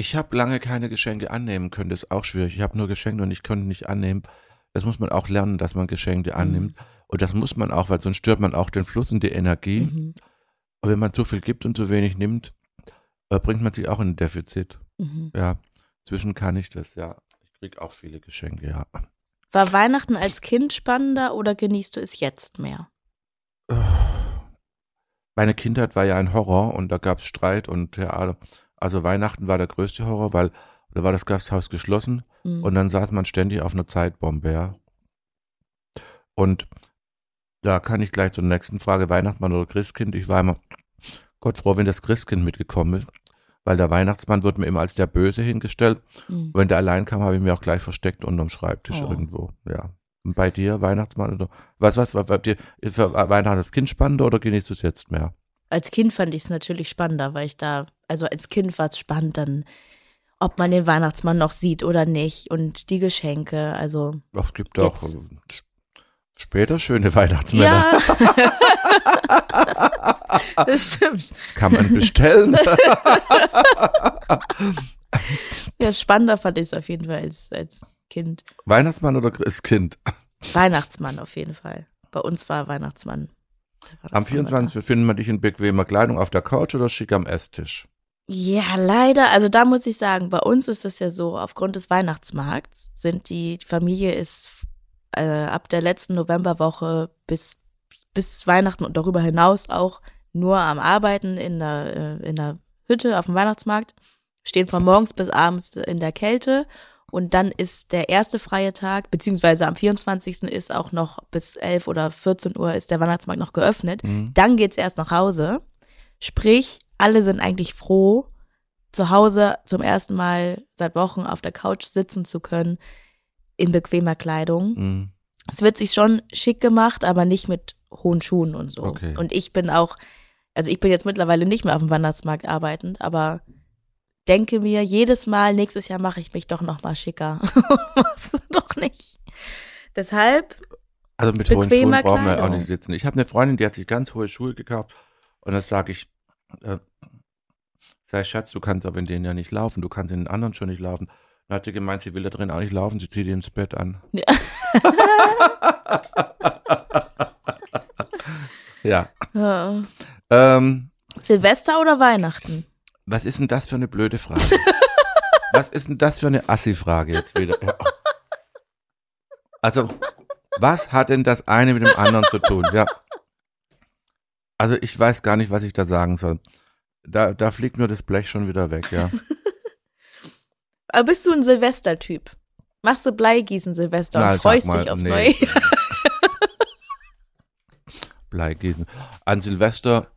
Ich 0.00 0.14
habe 0.14 0.36
lange 0.36 0.60
keine 0.60 0.88
Geschenke 0.88 1.32
annehmen 1.32 1.70
können, 1.70 1.90
das 1.90 2.04
ist 2.04 2.12
auch 2.12 2.22
schwierig. 2.22 2.54
Ich 2.54 2.62
habe 2.62 2.78
nur 2.78 2.86
Geschenke 2.86 3.20
und 3.20 3.32
ich 3.32 3.42
konnte 3.42 3.66
nicht 3.66 3.88
annehmen. 3.88 4.22
Das 4.72 4.84
muss 4.84 5.00
man 5.00 5.08
auch 5.08 5.28
lernen, 5.28 5.58
dass 5.58 5.74
man 5.74 5.88
Geschenke 5.88 6.36
annimmt. 6.36 6.76
Und 7.08 7.20
das 7.20 7.34
muss 7.34 7.56
man 7.56 7.72
auch, 7.72 7.90
weil 7.90 8.00
sonst 8.00 8.18
stört 8.18 8.38
man 8.38 8.54
auch 8.54 8.70
den 8.70 8.84
Fluss 8.84 9.10
und 9.10 9.24
die 9.24 9.32
Energie. 9.32 9.80
Mhm. 9.80 10.14
Und 10.82 10.90
wenn 10.90 11.00
man 11.00 11.12
zu 11.12 11.24
viel 11.24 11.40
gibt 11.40 11.66
und 11.66 11.76
zu 11.76 11.88
wenig 11.88 12.16
nimmt, 12.16 12.54
äh, 13.30 13.40
bringt 13.40 13.60
man 13.60 13.72
sich 13.72 13.88
auch 13.88 13.98
in 13.98 14.10
ein 14.10 14.16
Defizit. 14.16 14.78
Mhm. 14.98 15.32
Ja, 15.34 15.58
zwischen 16.04 16.34
kann 16.34 16.54
ich 16.54 16.70
das, 16.70 16.94
ja. 16.94 17.16
Ich 17.42 17.58
krieg 17.58 17.78
auch 17.78 17.90
viele 17.90 18.20
Geschenke, 18.20 18.68
ja. 18.68 18.86
War 19.50 19.72
Weihnachten 19.72 20.16
als 20.16 20.40
Kind 20.42 20.72
spannender 20.72 21.34
oder 21.34 21.56
genießt 21.56 21.96
du 21.96 22.00
es 22.00 22.20
jetzt 22.20 22.60
mehr? 22.60 22.88
Meine 25.34 25.54
Kindheit 25.54 25.96
war 25.96 26.04
ja 26.04 26.16
ein 26.16 26.32
Horror 26.32 26.74
und 26.74 26.92
da 26.92 26.98
gab's 26.98 27.24
Streit 27.24 27.68
und 27.68 27.92
Theater. 27.92 28.36
Also 28.80 29.02
Weihnachten 29.02 29.48
war 29.48 29.58
der 29.58 29.66
größte 29.66 30.06
Horror, 30.06 30.32
weil 30.32 30.50
da 30.92 31.02
war 31.02 31.12
das 31.12 31.26
Gasthaus 31.26 31.68
geschlossen 31.70 32.22
Mhm. 32.44 32.62
Und 32.64 32.74
dann 32.74 32.90
saß 32.90 33.12
man 33.12 33.24
ständig 33.24 33.62
auf 33.62 33.74
einer 33.74 33.86
Zeitbombe, 33.86 34.52
ja. 34.52 34.74
Und 36.34 36.68
da 37.62 37.80
kann 37.80 38.00
ich 38.00 38.12
gleich 38.12 38.32
zur 38.32 38.44
nächsten 38.44 38.78
Frage, 38.78 39.08
Weihnachtsmann 39.08 39.52
oder 39.52 39.66
Christkind. 39.66 40.14
Ich 40.14 40.28
war 40.28 40.40
immer 40.40 40.56
Gott 41.40 41.58
froh, 41.58 41.76
wenn 41.76 41.86
das 41.86 42.02
Christkind 42.02 42.44
mitgekommen 42.44 42.94
ist, 42.94 43.10
weil 43.64 43.76
der 43.76 43.90
Weihnachtsmann 43.90 44.42
wird 44.42 44.58
mir 44.58 44.66
immer 44.66 44.80
als 44.80 44.94
der 44.94 45.06
Böse 45.06 45.42
hingestellt. 45.42 46.00
Mhm. 46.28 46.52
Wenn 46.54 46.68
der 46.68 46.78
allein 46.78 47.04
kam, 47.04 47.22
habe 47.22 47.34
ich 47.34 47.42
mir 47.42 47.54
auch 47.54 47.60
gleich 47.60 47.82
versteckt 47.82 48.24
unterm 48.24 48.48
Schreibtisch 48.48 49.02
Oh. 49.02 49.10
irgendwo, 49.10 49.50
ja. 49.68 49.90
Und 50.24 50.34
bei 50.34 50.50
dir, 50.50 50.80
Weihnachtsmann 50.80 51.34
oder 51.34 51.48
was, 51.78 51.96
was, 51.96 52.14
was, 52.14 52.28
was 52.28 52.42
dir, 52.42 52.56
ist 52.78 52.96
für 52.96 53.12
Weihnachten 53.12 53.56
das 53.58 53.72
Kind 53.72 53.88
spannender 53.88 54.26
oder 54.26 54.38
genießt 54.38 54.70
du 54.70 54.74
es 54.74 54.82
jetzt 54.82 55.10
mehr? 55.10 55.32
Als 55.70 55.90
Kind 55.90 56.12
fand 56.12 56.34
ich 56.34 56.44
es 56.44 56.50
natürlich 56.50 56.88
spannender, 56.88 57.34
weil 57.34 57.46
ich 57.46 57.56
da, 57.56 57.86
also 58.08 58.26
als 58.26 58.48
Kind 58.48 58.76
war 58.78 58.88
es 58.90 58.98
spannend, 58.98 59.36
dann, 59.36 59.64
ob 60.40 60.58
man 60.58 60.70
den 60.70 60.86
Weihnachtsmann 60.86 61.38
noch 61.38 61.52
sieht 61.52 61.82
oder 61.82 62.04
nicht 62.06 62.50
und 62.50 62.90
die 62.90 62.98
Geschenke, 62.98 63.74
also 63.74 64.14
Ach, 64.36 64.46
Es 64.46 64.54
gibt 64.54 64.78
auch 64.78 64.96
später 66.36 66.78
schöne 66.78 67.14
Weihnachtsmänner. 67.14 68.00
Ja. 68.00 68.00
das 70.66 70.94
stimmt. 70.94 71.32
Kann 71.54 71.72
man 71.72 71.92
bestellen. 71.92 72.56
Ja, 75.80 75.92
spannender 75.92 76.36
fand 76.36 76.58
ich 76.58 76.64
es 76.64 76.74
auf 76.74 76.88
jeden 76.88 77.06
Fall 77.06 77.22
als, 77.22 77.50
als 77.52 77.80
Kind. 78.10 78.42
Weihnachtsmann 78.64 79.16
oder 79.16 79.30
Christkind? 79.30 79.98
Weihnachtsmann 80.52 81.18
auf 81.18 81.36
jeden 81.36 81.54
Fall. 81.54 81.86
Bei 82.10 82.20
uns 82.20 82.48
war 82.48 82.68
Weihnachtsmann. 82.68 83.28
Am 84.02 84.12
Weihnachtsmann 84.12 84.12
war 84.12 84.26
24. 84.26 84.84
findet 84.84 85.06
man 85.06 85.16
dich 85.16 85.28
in 85.28 85.40
bequemer 85.40 85.84
Kleidung 85.84 86.18
auf 86.18 86.30
der 86.30 86.42
Couch 86.42 86.74
oder 86.74 86.88
schick 86.88 87.12
am 87.12 87.26
Esstisch? 87.26 87.86
Ja, 88.30 88.76
leider. 88.76 89.30
Also 89.30 89.48
da 89.48 89.64
muss 89.64 89.86
ich 89.86 89.96
sagen, 89.96 90.28
bei 90.28 90.40
uns 90.40 90.68
ist 90.68 90.84
es 90.84 90.98
ja 90.98 91.08
so, 91.08 91.38
aufgrund 91.38 91.76
des 91.76 91.88
Weihnachtsmarkts 91.88 92.90
sind 92.94 93.30
die, 93.30 93.56
die 93.56 93.66
Familie 93.66 94.12
ist 94.12 94.66
äh, 95.12 95.44
ab 95.44 95.70
der 95.70 95.80
letzten 95.80 96.14
Novemberwoche 96.14 97.10
bis, 97.26 97.56
bis 98.12 98.46
Weihnachten 98.46 98.84
und 98.84 98.98
darüber 98.98 99.20
hinaus 99.20 99.70
auch 99.70 100.02
nur 100.34 100.58
am 100.58 100.78
Arbeiten 100.78 101.38
in 101.38 101.58
der, 101.58 102.20
äh, 102.22 102.28
in 102.28 102.36
der 102.36 102.58
Hütte 102.84 103.18
auf 103.18 103.24
dem 103.24 103.34
Weihnachtsmarkt, 103.34 103.94
stehen 104.44 104.66
von 104.66 104.84
morgens 104.84 105.14
bis 105.14 105.30
abends 105.30 105.74
in 105.76 105.98
der 105.98 106.12
Kälte 106.12 106.66
und 107.10 107.32
dann 107.32 107.50
ist 107.50 107.92
der 107.92 108.10
erste 108.10 108.38
freie 108.38 108.74
Tag, 108.74 109.10
beziehungsweise 109.10 109.66
am 109.66 109.74
24. 109.74 110.42
ist 110.42 110.74
auch 110.74 110.92
noch 110.92 111.18
bis 111.30 111.56
11 111.56 111.88
oder 111.88 112.10
14 112.10 112.58
Uhr 112.58 112.74
ist 112.74 112.90
der 112.90 113.00
Weihnachtsmarkt 113.00 113.40
noch 113.40 113.54
geöffnet. 113.54 114.04
Mhm. 114.04 114.32
Dann 114.34 114.58
geht's 114.58 114.76
erst 114.76 114.98
nach 114.98 115.10
Hause. 115.10 115.62
Sprich, 116.20 116.78
alle 116.98 117.22
sind 117.22 117.40
eigentlich 117.40 117.74
froh, 117.74 118.26
zu 118.92 119.10
Hause 119.10 119.58
zum 119.64 119.82
ersten 119.82 120.14
Mal 120.14 120.64
seit 120.74 120.94
Wochen 120.94 121.22
auf 121.22 121.40
der 121.40 121.52
Couch 121.52 121.84
sitzen 121.84 122.24
zu 122.24 122.40
können, 122.40 122.78
in 123.56 123.72
bequemer 123.72 124.14
Kleidung. 124.14 124.74
Mhm. 124.74 125.12
Es 125.50 125.62
wird 125.62 125.76
sich 125.76 125.92
schon 125.92 126.22
schick 126.32 126.60
gemacht, 126.60 127.04
aber 127.04 127.24
nicht 127.24 127.48
mit 127.48 127.76
hohen 127.90 128.20
Schuhen 128.20 128.54
und 128.54 128.72
so. 128.72 128.84
Okay. 128.84 129.14
Und 129.16 129.32
ich 129.32 129.52
bin 129.52 129.70
auch, 129.70 129.96
also 130.54 130.70
ich 130.70 130.80
bin 130.80 130.90
jetzt 130.90 131.06
mittlerweile 131.06 131.46
nicht 131.46 131.64
mehr 131.64 131.74
auf 131.74 131.82
dem 131.82 131.90
Weihnachtsmarkt 131.90 132.46
arbeitend, 132.46 133.00
aber 133.00 133.42
denke 134.26 134.60
mir 134.60 134.84
jedes 134.84 135.26
Mal, 135.26 135.54
nächstes 135.54 135.88
Jahr 135.88 136.00
mache 136.00 136.20
ich 136.20 136.34
mich 136.34 136.46
doch 136.46 136.60
noch 136.60 136.82
mal 136.82 136.94
schicker. 136.94 137.40
Machst 137.96 138.34
du 138.34 138.38
doch 138.50 138.76
nicht. 138.76 139.20
Deshalb, 139.96 140.56
Also 141.16 141.32
mit 141.32 141.50
hohen 141.50 141.70
Schuhen 141.70 141.90
brauchen 141.90 142.26
wir 142.26 142.44
auch 142.44 142.50
nicht 142.50 142.66
sitzen. 142.66 142.92
Ich 142.92 143.06
habe 143.06 143.14
eine 143.14 143.26
Freundin, 143.26 143.56
die 143.56 143.64
hat 143.64 143.74
sich 143.74 143.86
ganz 143.86 144.14
hohe 144.14 144.28
Schuhe 144.28 144.54
gekauft 144.54 144.94
und 145.40 145.52
dann 145.52 145.62
sage 145.62 145.92
ich, 145.92 146.08
äh, 146.62 146.78
sei 148.04 148.24
Schatz, 148.24 148.50
du 148.52 148.60
kannst 148.60 148.86
aber 148.86 148.98
in 148.98 149.04
denen 149.04 149.24
ja 149.24 149.34
nicht 149.34 149.50
laufen, 149.50 149.82
du 149.82 149.88
kannst 149.88 150.12
in 150.12 150.20
den 150.20 150.28
anderen 150.28 150.54
schon 150.54 150.68
nicht 150.68 150.80
laufen. 150.80 151.10
Dann 151.48 151.56
hat 151.56 151.64
sie 151.64 151.72
gemeint, 151.72 152.02
sie 152.02 152.14
will 152.14 152.22
da 152.22 152.30
drin 152.30 152.50
auch 152.50 152.60
nicht 152.60 152.72
laufen, 152.72 153.00
sie 153.00 153.08
zieht 153.08 153.26
die 153.26 153.30
ins 153.30 153.50
Bett 153.50 153.74
an. 153.74 154.02
Ja. 154.12 154.24
ja. 158.82 159.08
ja. 159.32 159.82
Ähm, 160.30 160.90
Silvester 161.18 161.80
oder 161.80 161.98
Weihnachten? 161.98 162.66
Was 163.06 163.24
ist 163.24 163.38
denn 163.38 163.48
das 163.48 163.66
für 163.66 163.76
eine 163.76 163.88
blöde 163.88 164.18
Frage? 164.18 164.42
Was 165.52 165.70
ist 165.70 165.88
denn 165.88 165.96
das 165.96 166.20
für 166.20 166.26
eine 166.26 166.46
Assi-Frage 166.48 167.14
jetzt 167.14 167.38
wieder? 167.38 167.56
Ja. 167.62 167.76
Also, 169.62 169.88
was 170.60 170.92
hat 170.92 171.08
denn 171.08 171.24
das 171.24 171.48
eine 171.48 171.74
mit 171.74 171.82
dem 171.82 171.96
anderen 171.96 172.24
zu 172.28 172.38
tun? 172.38 172.66
Ja. 172.72 172.86
Also, 174.58 174.76
ich 174.80 174.98
weiß 174.98 175.22
gar 175.22 175.36
nicht, 175.36 175.50
was 175.50 175.62
ich 175.62 175.72
da 175.72 175.84
sagen 175.84 176.16
soll. 176.16 176.40
Da, 177.04 177.32
da 177.32 177.50
fliegt 177.50 177.78
nur 177.78 177.88
das 177.88 178.02
Blech 178.02 178.28
schon 178.28 178.48
wieder 178.48 178.70
weg, 178.70 178.90
ja. 178.92 179.10
Aber 180.88 181.04
bist 181.04 181.24
du 181.26 181.32
ein 181.32 181.42
Silvester-Typ? 181.42 182.30
Machst 182.82 183.06
du 183.06 183.12
Bleigießen 183.12 183.74
Silvester 183.74 184.20
Na, 184.20 184.32
und 184.32 184.42
freust 184.42 184.66
mal, 184.66 184.78
dich 184.78 184.90
aufs 184.90 185.02
nee. 185.02 185.10
Neue? 185.10 185.34
Bleigießen. 188.30 188.86
An 189.24 189.40
Silvester, 189.40 190.10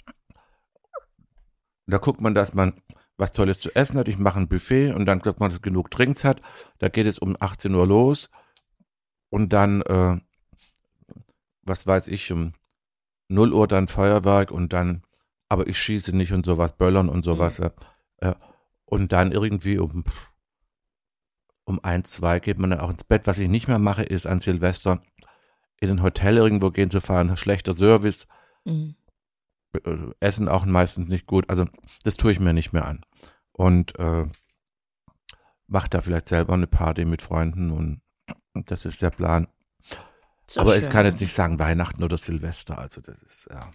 da 1.88 1.98
guckt 1.98 2.22
man, 2.22 2.36
dass 2.36 2.54
man 2.54 2.82
was 3.18 3.32
Tolles 3.32 3.60
zu 3.60 3.74
essen 3.76 3.98
hat. 3.98 4.08
Ich 4.08 4.18
mache 4.18 4.40
ein 4.40 4.48
Buffet 4.48 4.94
und 4.94 5.06
dann 5.06 5.20
dass 5.20 5.40
man 5.40 5.52
genug 5.62 5.92
Drinks 5.92 6.24
hat. 6.24 6.42
Da 6.80 6.90
geht 6.90 7.06
es 7.06 7.20
um 7.20 7.38
18 7.40 7.74
Uhr 7.74 7.88
los 7.88 8.30
und 9.30 9.54
dann, 9.54 9.82
äh, 9.84 10.18
was 11.64 11.88
weiß 11.88 12.08
ich, 12.10 12.32
um 12.32 12.54
0 13.32 13.54
Uhr 13.54 13.68
dann 13.68 13.88
Feuerwerk 13.88 14.52
und 14.52 14.74
dann, 14.74 15.04
aber 15.50 15.68
ich 15.68 15.78
schieße 15.78 16.16
nicht 16.16 16.34
und 16.34 16.46
sowas, 16.46 16.78
Böllern 16.78 17.10
und 17.10 17.24
sowas. 17.24 17.60
Mhm. 17.60 17.70
Äh, 18.18 18.30
äh, 18.30 18.36
und 18.86 19.12
dann 19.12 19.32
irgendwie 19.32 19.78
um, 19.78 20.04
um 21.64 21.80
eins, 21.84 22.12
zwei 22.12 22.40
geht 22.40 22.60
man 22.60 22.72
dann 22.72 22.80
auch 22.82 22.90
ins 22.90 23.04
Bett. 23.06 23.26
Was 23.28 23.38
ich 23.38 23.50
nicht 23.50 23.68
mehr 23.68 23.80
mache, 23.80 24.04
ist 24.04 24.28
an 24.28 24.40
Silvester 24.42 25.02
in 25.80 25.90
ein 25.90 26.04
Hotel 26.04 26.38
irgendwo 26.38 26.70
gehen 26.70 26.92
zu 26.92 27.02
fahren, 27.02 27.36
schlechter 27.38 27.74
Service, 27.74 28.28
Mhm. 28.66 28.96
äh, 29.84 29.98
Essen 30.20 30.48
auch 30.48 30.66
meistens 30.66 31.08
nicht 31.10 31.26
gut. 31.26 31.50
Also 31.50 31.66
das 32.04 32.18
tue 32.18 32.32
ich 32.32 32.40
mir 32.40 32.54
nicht 32.54 32.74
mehr 32.74 32.86
an. 32.86 33.04
Und 33.52 33.98
äh, 33.98 34.28
mache 35.68 35.90
da 35.90 36.02
vielleicht 36.02 36.28
selber 36.28 36.54
eine 36.54 36.68
Party 36.68 37.06
mit 37.06 37.22
Freunden 37.22 37.72
und, 37.72 38.02
und 38.54 38.70
das 38.70 38.86
ist 38.86 39.02
der 39.02 39.10
Plan. 39.10 39.48
So 40.54 40.62
Aber 40.62 40.74
schön. 40.74 40.84
ich 40.84 40.90
kann 40.90 41.06
jetzt 41.06 41.22
nicht 41.22 41.34
sagen 41.34 41.60
Weihnachten 41.60 42.04
oder 42.04 42.18
Silvester. 42.18 42.78
Also 42.78 43.02
das 43.02 43.22
ist 43.24 43.48
ja. 43.50 43.72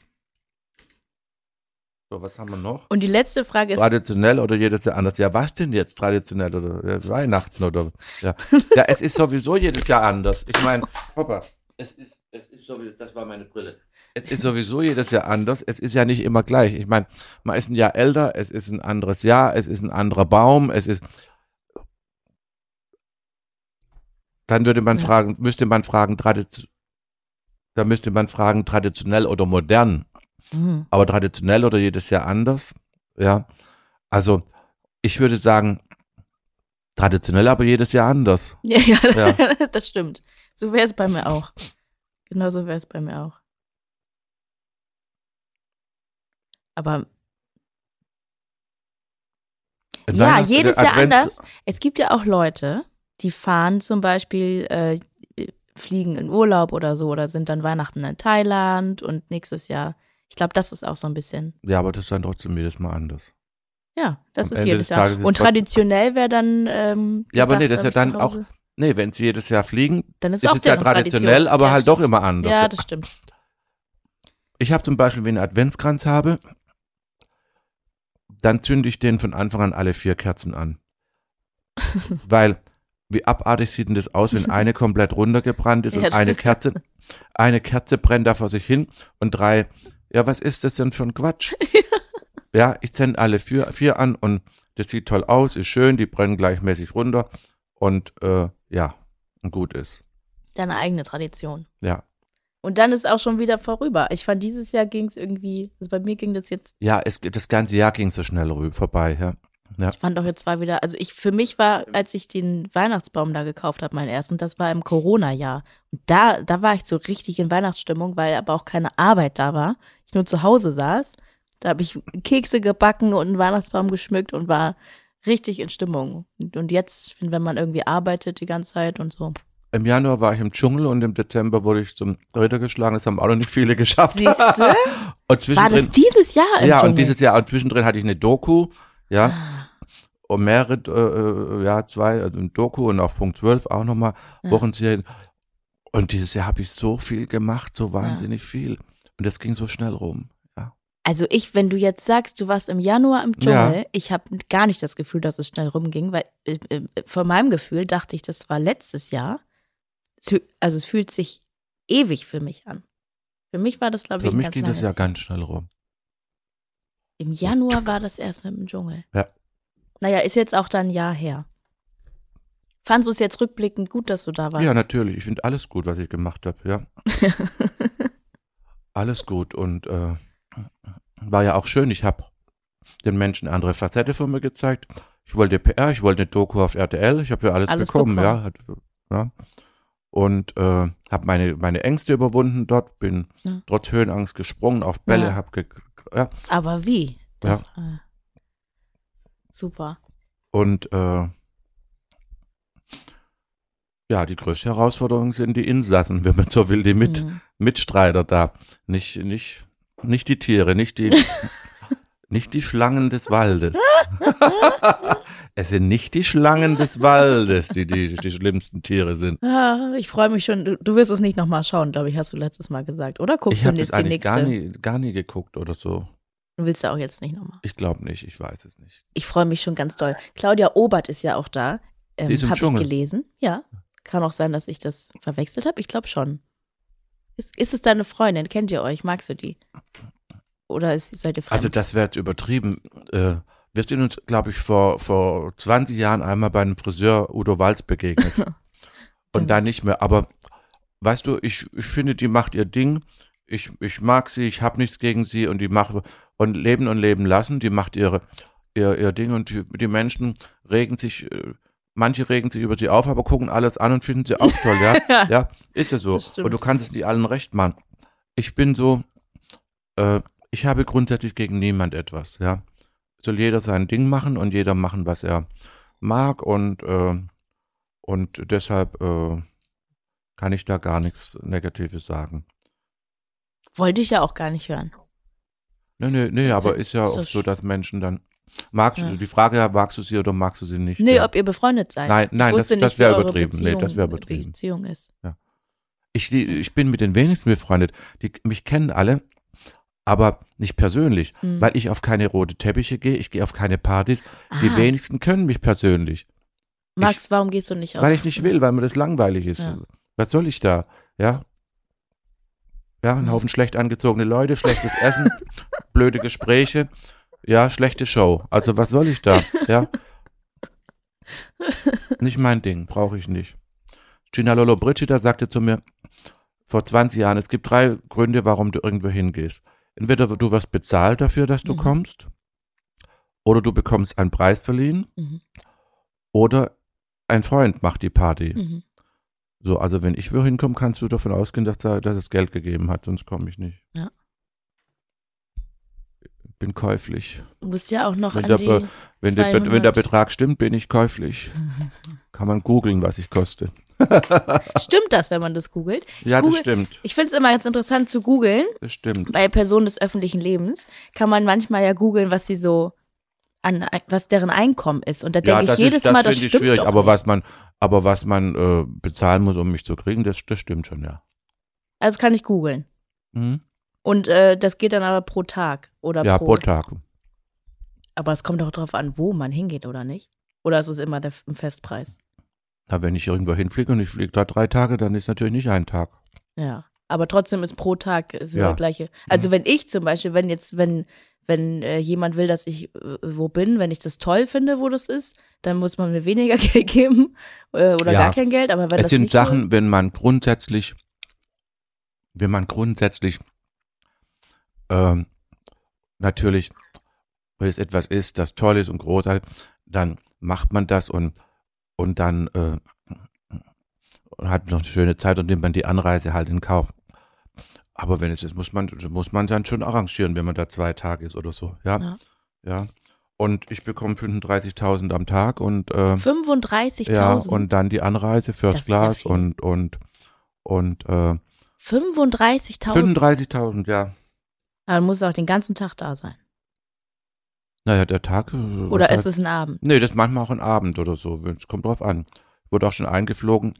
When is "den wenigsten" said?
297.00-297.50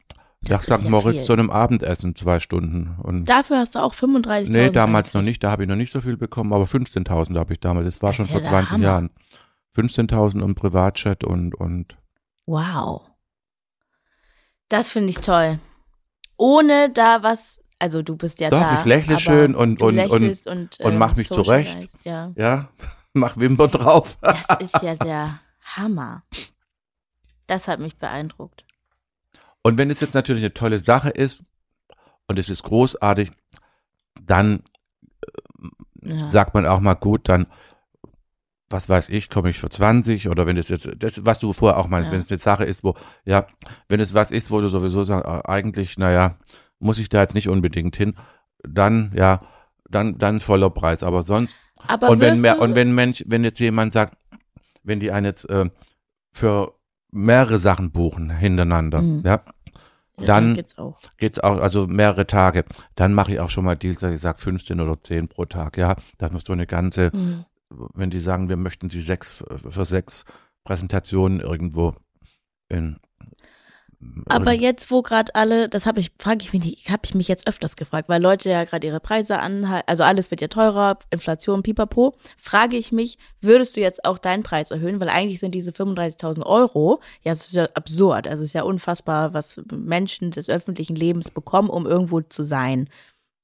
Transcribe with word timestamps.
nach 0.49 0.63
St. 0.63 0.69
ja 0.69 0.77
Moritz 0.89 1.17
viel. 1.17 1.25
zu 1.25 1.33
einem 1.33 1.49
Abendessen, 1.49 2.15
zwei 2.15 2.39
Stunden. 2.39 2.95
Und 3.03 3.25
Dafür 3.25 3.57
hast 3.59 3.75
du 3.75 3.79
auch 3.79 3.93
35.000. 3.93 4.51
nee, 4.53 4.69
damals 4.69 5.13
noch 5.13 5.21
nicht, 5.23 5.43
da 5.43 5.51
habe 5.51 5.63
ich 5.63 5.69
noch 5.69 5.75
nicht 5.75 5.91
so 5.91 5.99
viel 6.01 6.15
bekommen, 6.15 6.53
aber 6.53 6.63
15.000 6.63 7.37
habe 7.37 7.53
ich 7.53 7.59
damals. 7.59 7.85
Das 7.85 8.01
war 8.01 8.09
Das 8.09 8.15
schon 8.17 8.25
vor 8.27 8.35
ja 8.37 8.41
der 8.41 8.49
20 8.49 8.73
Hammer. 8.73 8.83
Jahren. 8.83 9.09
15.000 9.75 10.41
und 10.41 10.55
Privatchat 10.55 11.23
und, 11.23 11.53
und 11.53 11.97
Wow. 12.45 13.01
Das 14.69 14.89
finde 14.89 15.09
ich 15.09 15.19
toll. 15.19 15.59
Ohne 16.37 16.91
da 16.91 17.23
was, 17.23 17.61
also 17.79 18.01
du 18.03 18.15
bist 18.15 18.39
ja 18.39 18.49
Doch, 18.49 18.59
da. 18.61 18.79
ich 18.79 18.85
lächle 18.85 19.19
schön 19.19 19.53
und- 19.55 19.81
und- 19.81 19.97
und- 19.99 20.47
und, 20.47 20.47
und 20.47 20.77
ähm, 20.79 20.97
mach 20.97 21.15
mich 21.15 21.27
zurecht. 21.29 21.89
Ja. 22.03 22.31
ja, 22.35 22.69
mach 23.17 23.37
Wimpern 23.37 23.71
drauf. 23.71 24.17
Das 24.21 24.45
ist 24.59 24.81
ja 24.83 24.95
der 24.95 25.39
Hammer. 25.75 26.23
Das 27.47 27.67
hat 27.67 27.79
mich 27.79 27.97
beeindruckt. 27.97 28.65
Und 29.63 29.77
wenn 29.77 29.89
es 29.89 29.99
jetzt 30.01 30.13
natürlich 30.13 30.43
eine 30.43 30.53
tolle 30.53 30.79
Sache 30.79 31.09
ist 31.09 31.43
und 32.27 32.39
es 32.39 32.49
ist 32.49 32.63
großartig, 32.63 33.31
dann 34.21 34.63
Ja. 36.01 36.27
sagt 36.27 36.53
man 36.53 36.65
auch 36.65 36.79
mal 36.79 36.93
gut, 36.93 37.27
dann, 37.27 37.47
was 38.69 38.87
weiß 38.89 39.09
ich, 39.09 39.29
komme 39.29 39.49
ich 39.49 39.59
für 39.59 39.69
20 39.69 40.29
oder 40.29 40.45
wenn 40.45 40.57
es 40.57 40.69
jetzt, 40.69 40.89
das, 40.97 41.25
was 41.25 41.39
du 41.39 41.51
vorher 41.53 41.77
auch 41.79 41.87
meinst, 41.87 42.07
Ja. 42.07 42.13
wenn 42.13 42.19
es 42.21 42.29
eine 42.31 42.39
Sache 42.39 42.63
ist, 42.65 42.83
wo, 42.83 42.95
ja, 43.25 43.45
wenn 43.89 43.99
es 43.99 44.13
was 44.13 44.31
ist, 44.31 44.51
wo 44.51 44.61
du 44.61 44.69
sowieso 44.69 45.03
sagst, 45.03 45.25
ah, 45.25 45.41
eigentlich, 45.45 45.97
naja, 45.97 46.37
muss 46.79 46.99
ich 46.99 47.09
da 47.09 47.21
jetzt 47.21 47.33
nicht 47.35 47.49
unbedingt 47.49 47.95
hin, 47.97 48.15
dann, 48.63 49.11
ja, 49.15 49.41
dann, 49.89 50.17
dann 50.17 50.39
voller 50.39 50.69
Preis, 50.69 51.03
aber 51.03 51.23
sonst, 51.23 51.55
Aber 51.87 52.09
und 52.09 52.19
wenn 52.19 52.41
mehr, 52.41 52.59
und 52.59 52.75
wenn 52.75 52.93
Mensch, 52.93 53.23
wenn 53.27 53.43
jetzt 53.43 53.59
jemand 53.59 53.93
sagt, 53.93 54.17
wenn 54.83 54.99
die 54.99 55.11
einen 55.11 55.25
jetzt 55.25 55.49
äh, 55.49 55.69
für 56.31 56.73
mehrere 57.11 57.57
Sachen 57.59 57.91
buchen 57.91 58.29
hintereinander, 58.29 59.01
Mhm. 59.01 59.21
ja, 59.25 59.41
ja, 60.19 60.25
dann- 60.25 60.53
geht's 60.55 60.77
auch. 60.77 60.99
geht's 61.17 61.39
auch, 61.39 61.57
also 61.57 61.87
mehrere 61.87 62.25
Tage, 62.27 62.65
dann 62.95 63.13
mache 63.13 63.33
ich 63.33 63.39
auch 63.39 63.49
schon 63.49 63.65
mal 63.65 63.75
Deals, 63.75 63.99
dass 63.99 64.13
ich 64.13 64.21
sage 64.21 64.39
15 64.39 64.79
oder 64.81 65.01
10 65.01 65.27
pro 65.27 65.45
Tag, 65.45 65.77
ja, 65.77 65.95
das 66.17 66.31
muss 66.31 66.45
so 66.45 66.53
eine 66.53 66.65
ganze, 66.67 67.11
Mhm. 67.13 67.45
wenn 67.69 68.09
die 68.09 68.19
sagen, 68.19 68.49
wir 68.49 68.57
möchten 68.57 68.89
sie 68.89 69.01
sechs 69.01 69.43
für 69.69 69.85
sechs 69.85 70.23
Präsentationen 70.63 71.39
irgendwo 71.39 71.95
in 72.69 72.97
Aber 74.27 74.51
jetzt, 74.51 74.91
wo 74.91 75.01
gerade 75.01 75.33
alle, 75.33 75.69
das 75.69 75.87
habe 75.87 75.99
ich, 75.99 76.11
frage 76.19 76.39
ich 76.41 76.53
mich 76.53 76.63
nicht, 76.63 76.89
habe 76.89 77.01
ich 77.05 77.15
mich 77.15 77.27
jetzt 77.27 77.47
öfters 77.47 77.75
gefragt, 77.75 78.09
weil 78.09 78.21
Leute 78.21 78.49
ja 78.49 78.63
gerade 78.63 78.85
ihre 78.85 78.99
Preise 78.99 79.39
anhalten, 79.39 79.85
also 79.87 80.03
alles 80.03 80.29
wird 80.29 80.41
ja 80.41 80.47
teurer, 80.49 80.99
Inflation, 81.09 81.63
pipapo, 81.63 82.15
frage 82.37 82.77
ich 82.77 82.91
mich, 82.91 83.17
würdest 83.41 83.75
du 83.75 83.81
jetzt 83.81 84.05
auch 84.05 84.19
deinen 84.19 84.43
Preis 84.43 84.69
erhöhen? 84.69 84.99
Weil 84.99 85.09
eigentlich 85.09 85.39
sind 85.39 85.55
diese 85.55 85.71
35.000 85.71 86.45
Euro, 86.45 86.99
ja, 87.23 87.31
es 87.31 87.47
ist 87.47 87.55
ja 87.55 87.67
absurd, 87.73 88.27
also 88.27 88.43
es 88.43 88.49
ist 88.49 88.53
ja 88.53 88.63
unfassbar, 88.63 89.33
was 89.33 89.61
Menschen 89.73 90.29
des 90.29 90.47
öffentlichen 90.47 90.95
Lebens 90.95 91.31
bekommen, 91.31 91.69
um 91.69 91.87
irgendwo 91.87 92.21
zu 92.21 92.43
sein. 92.43 92.89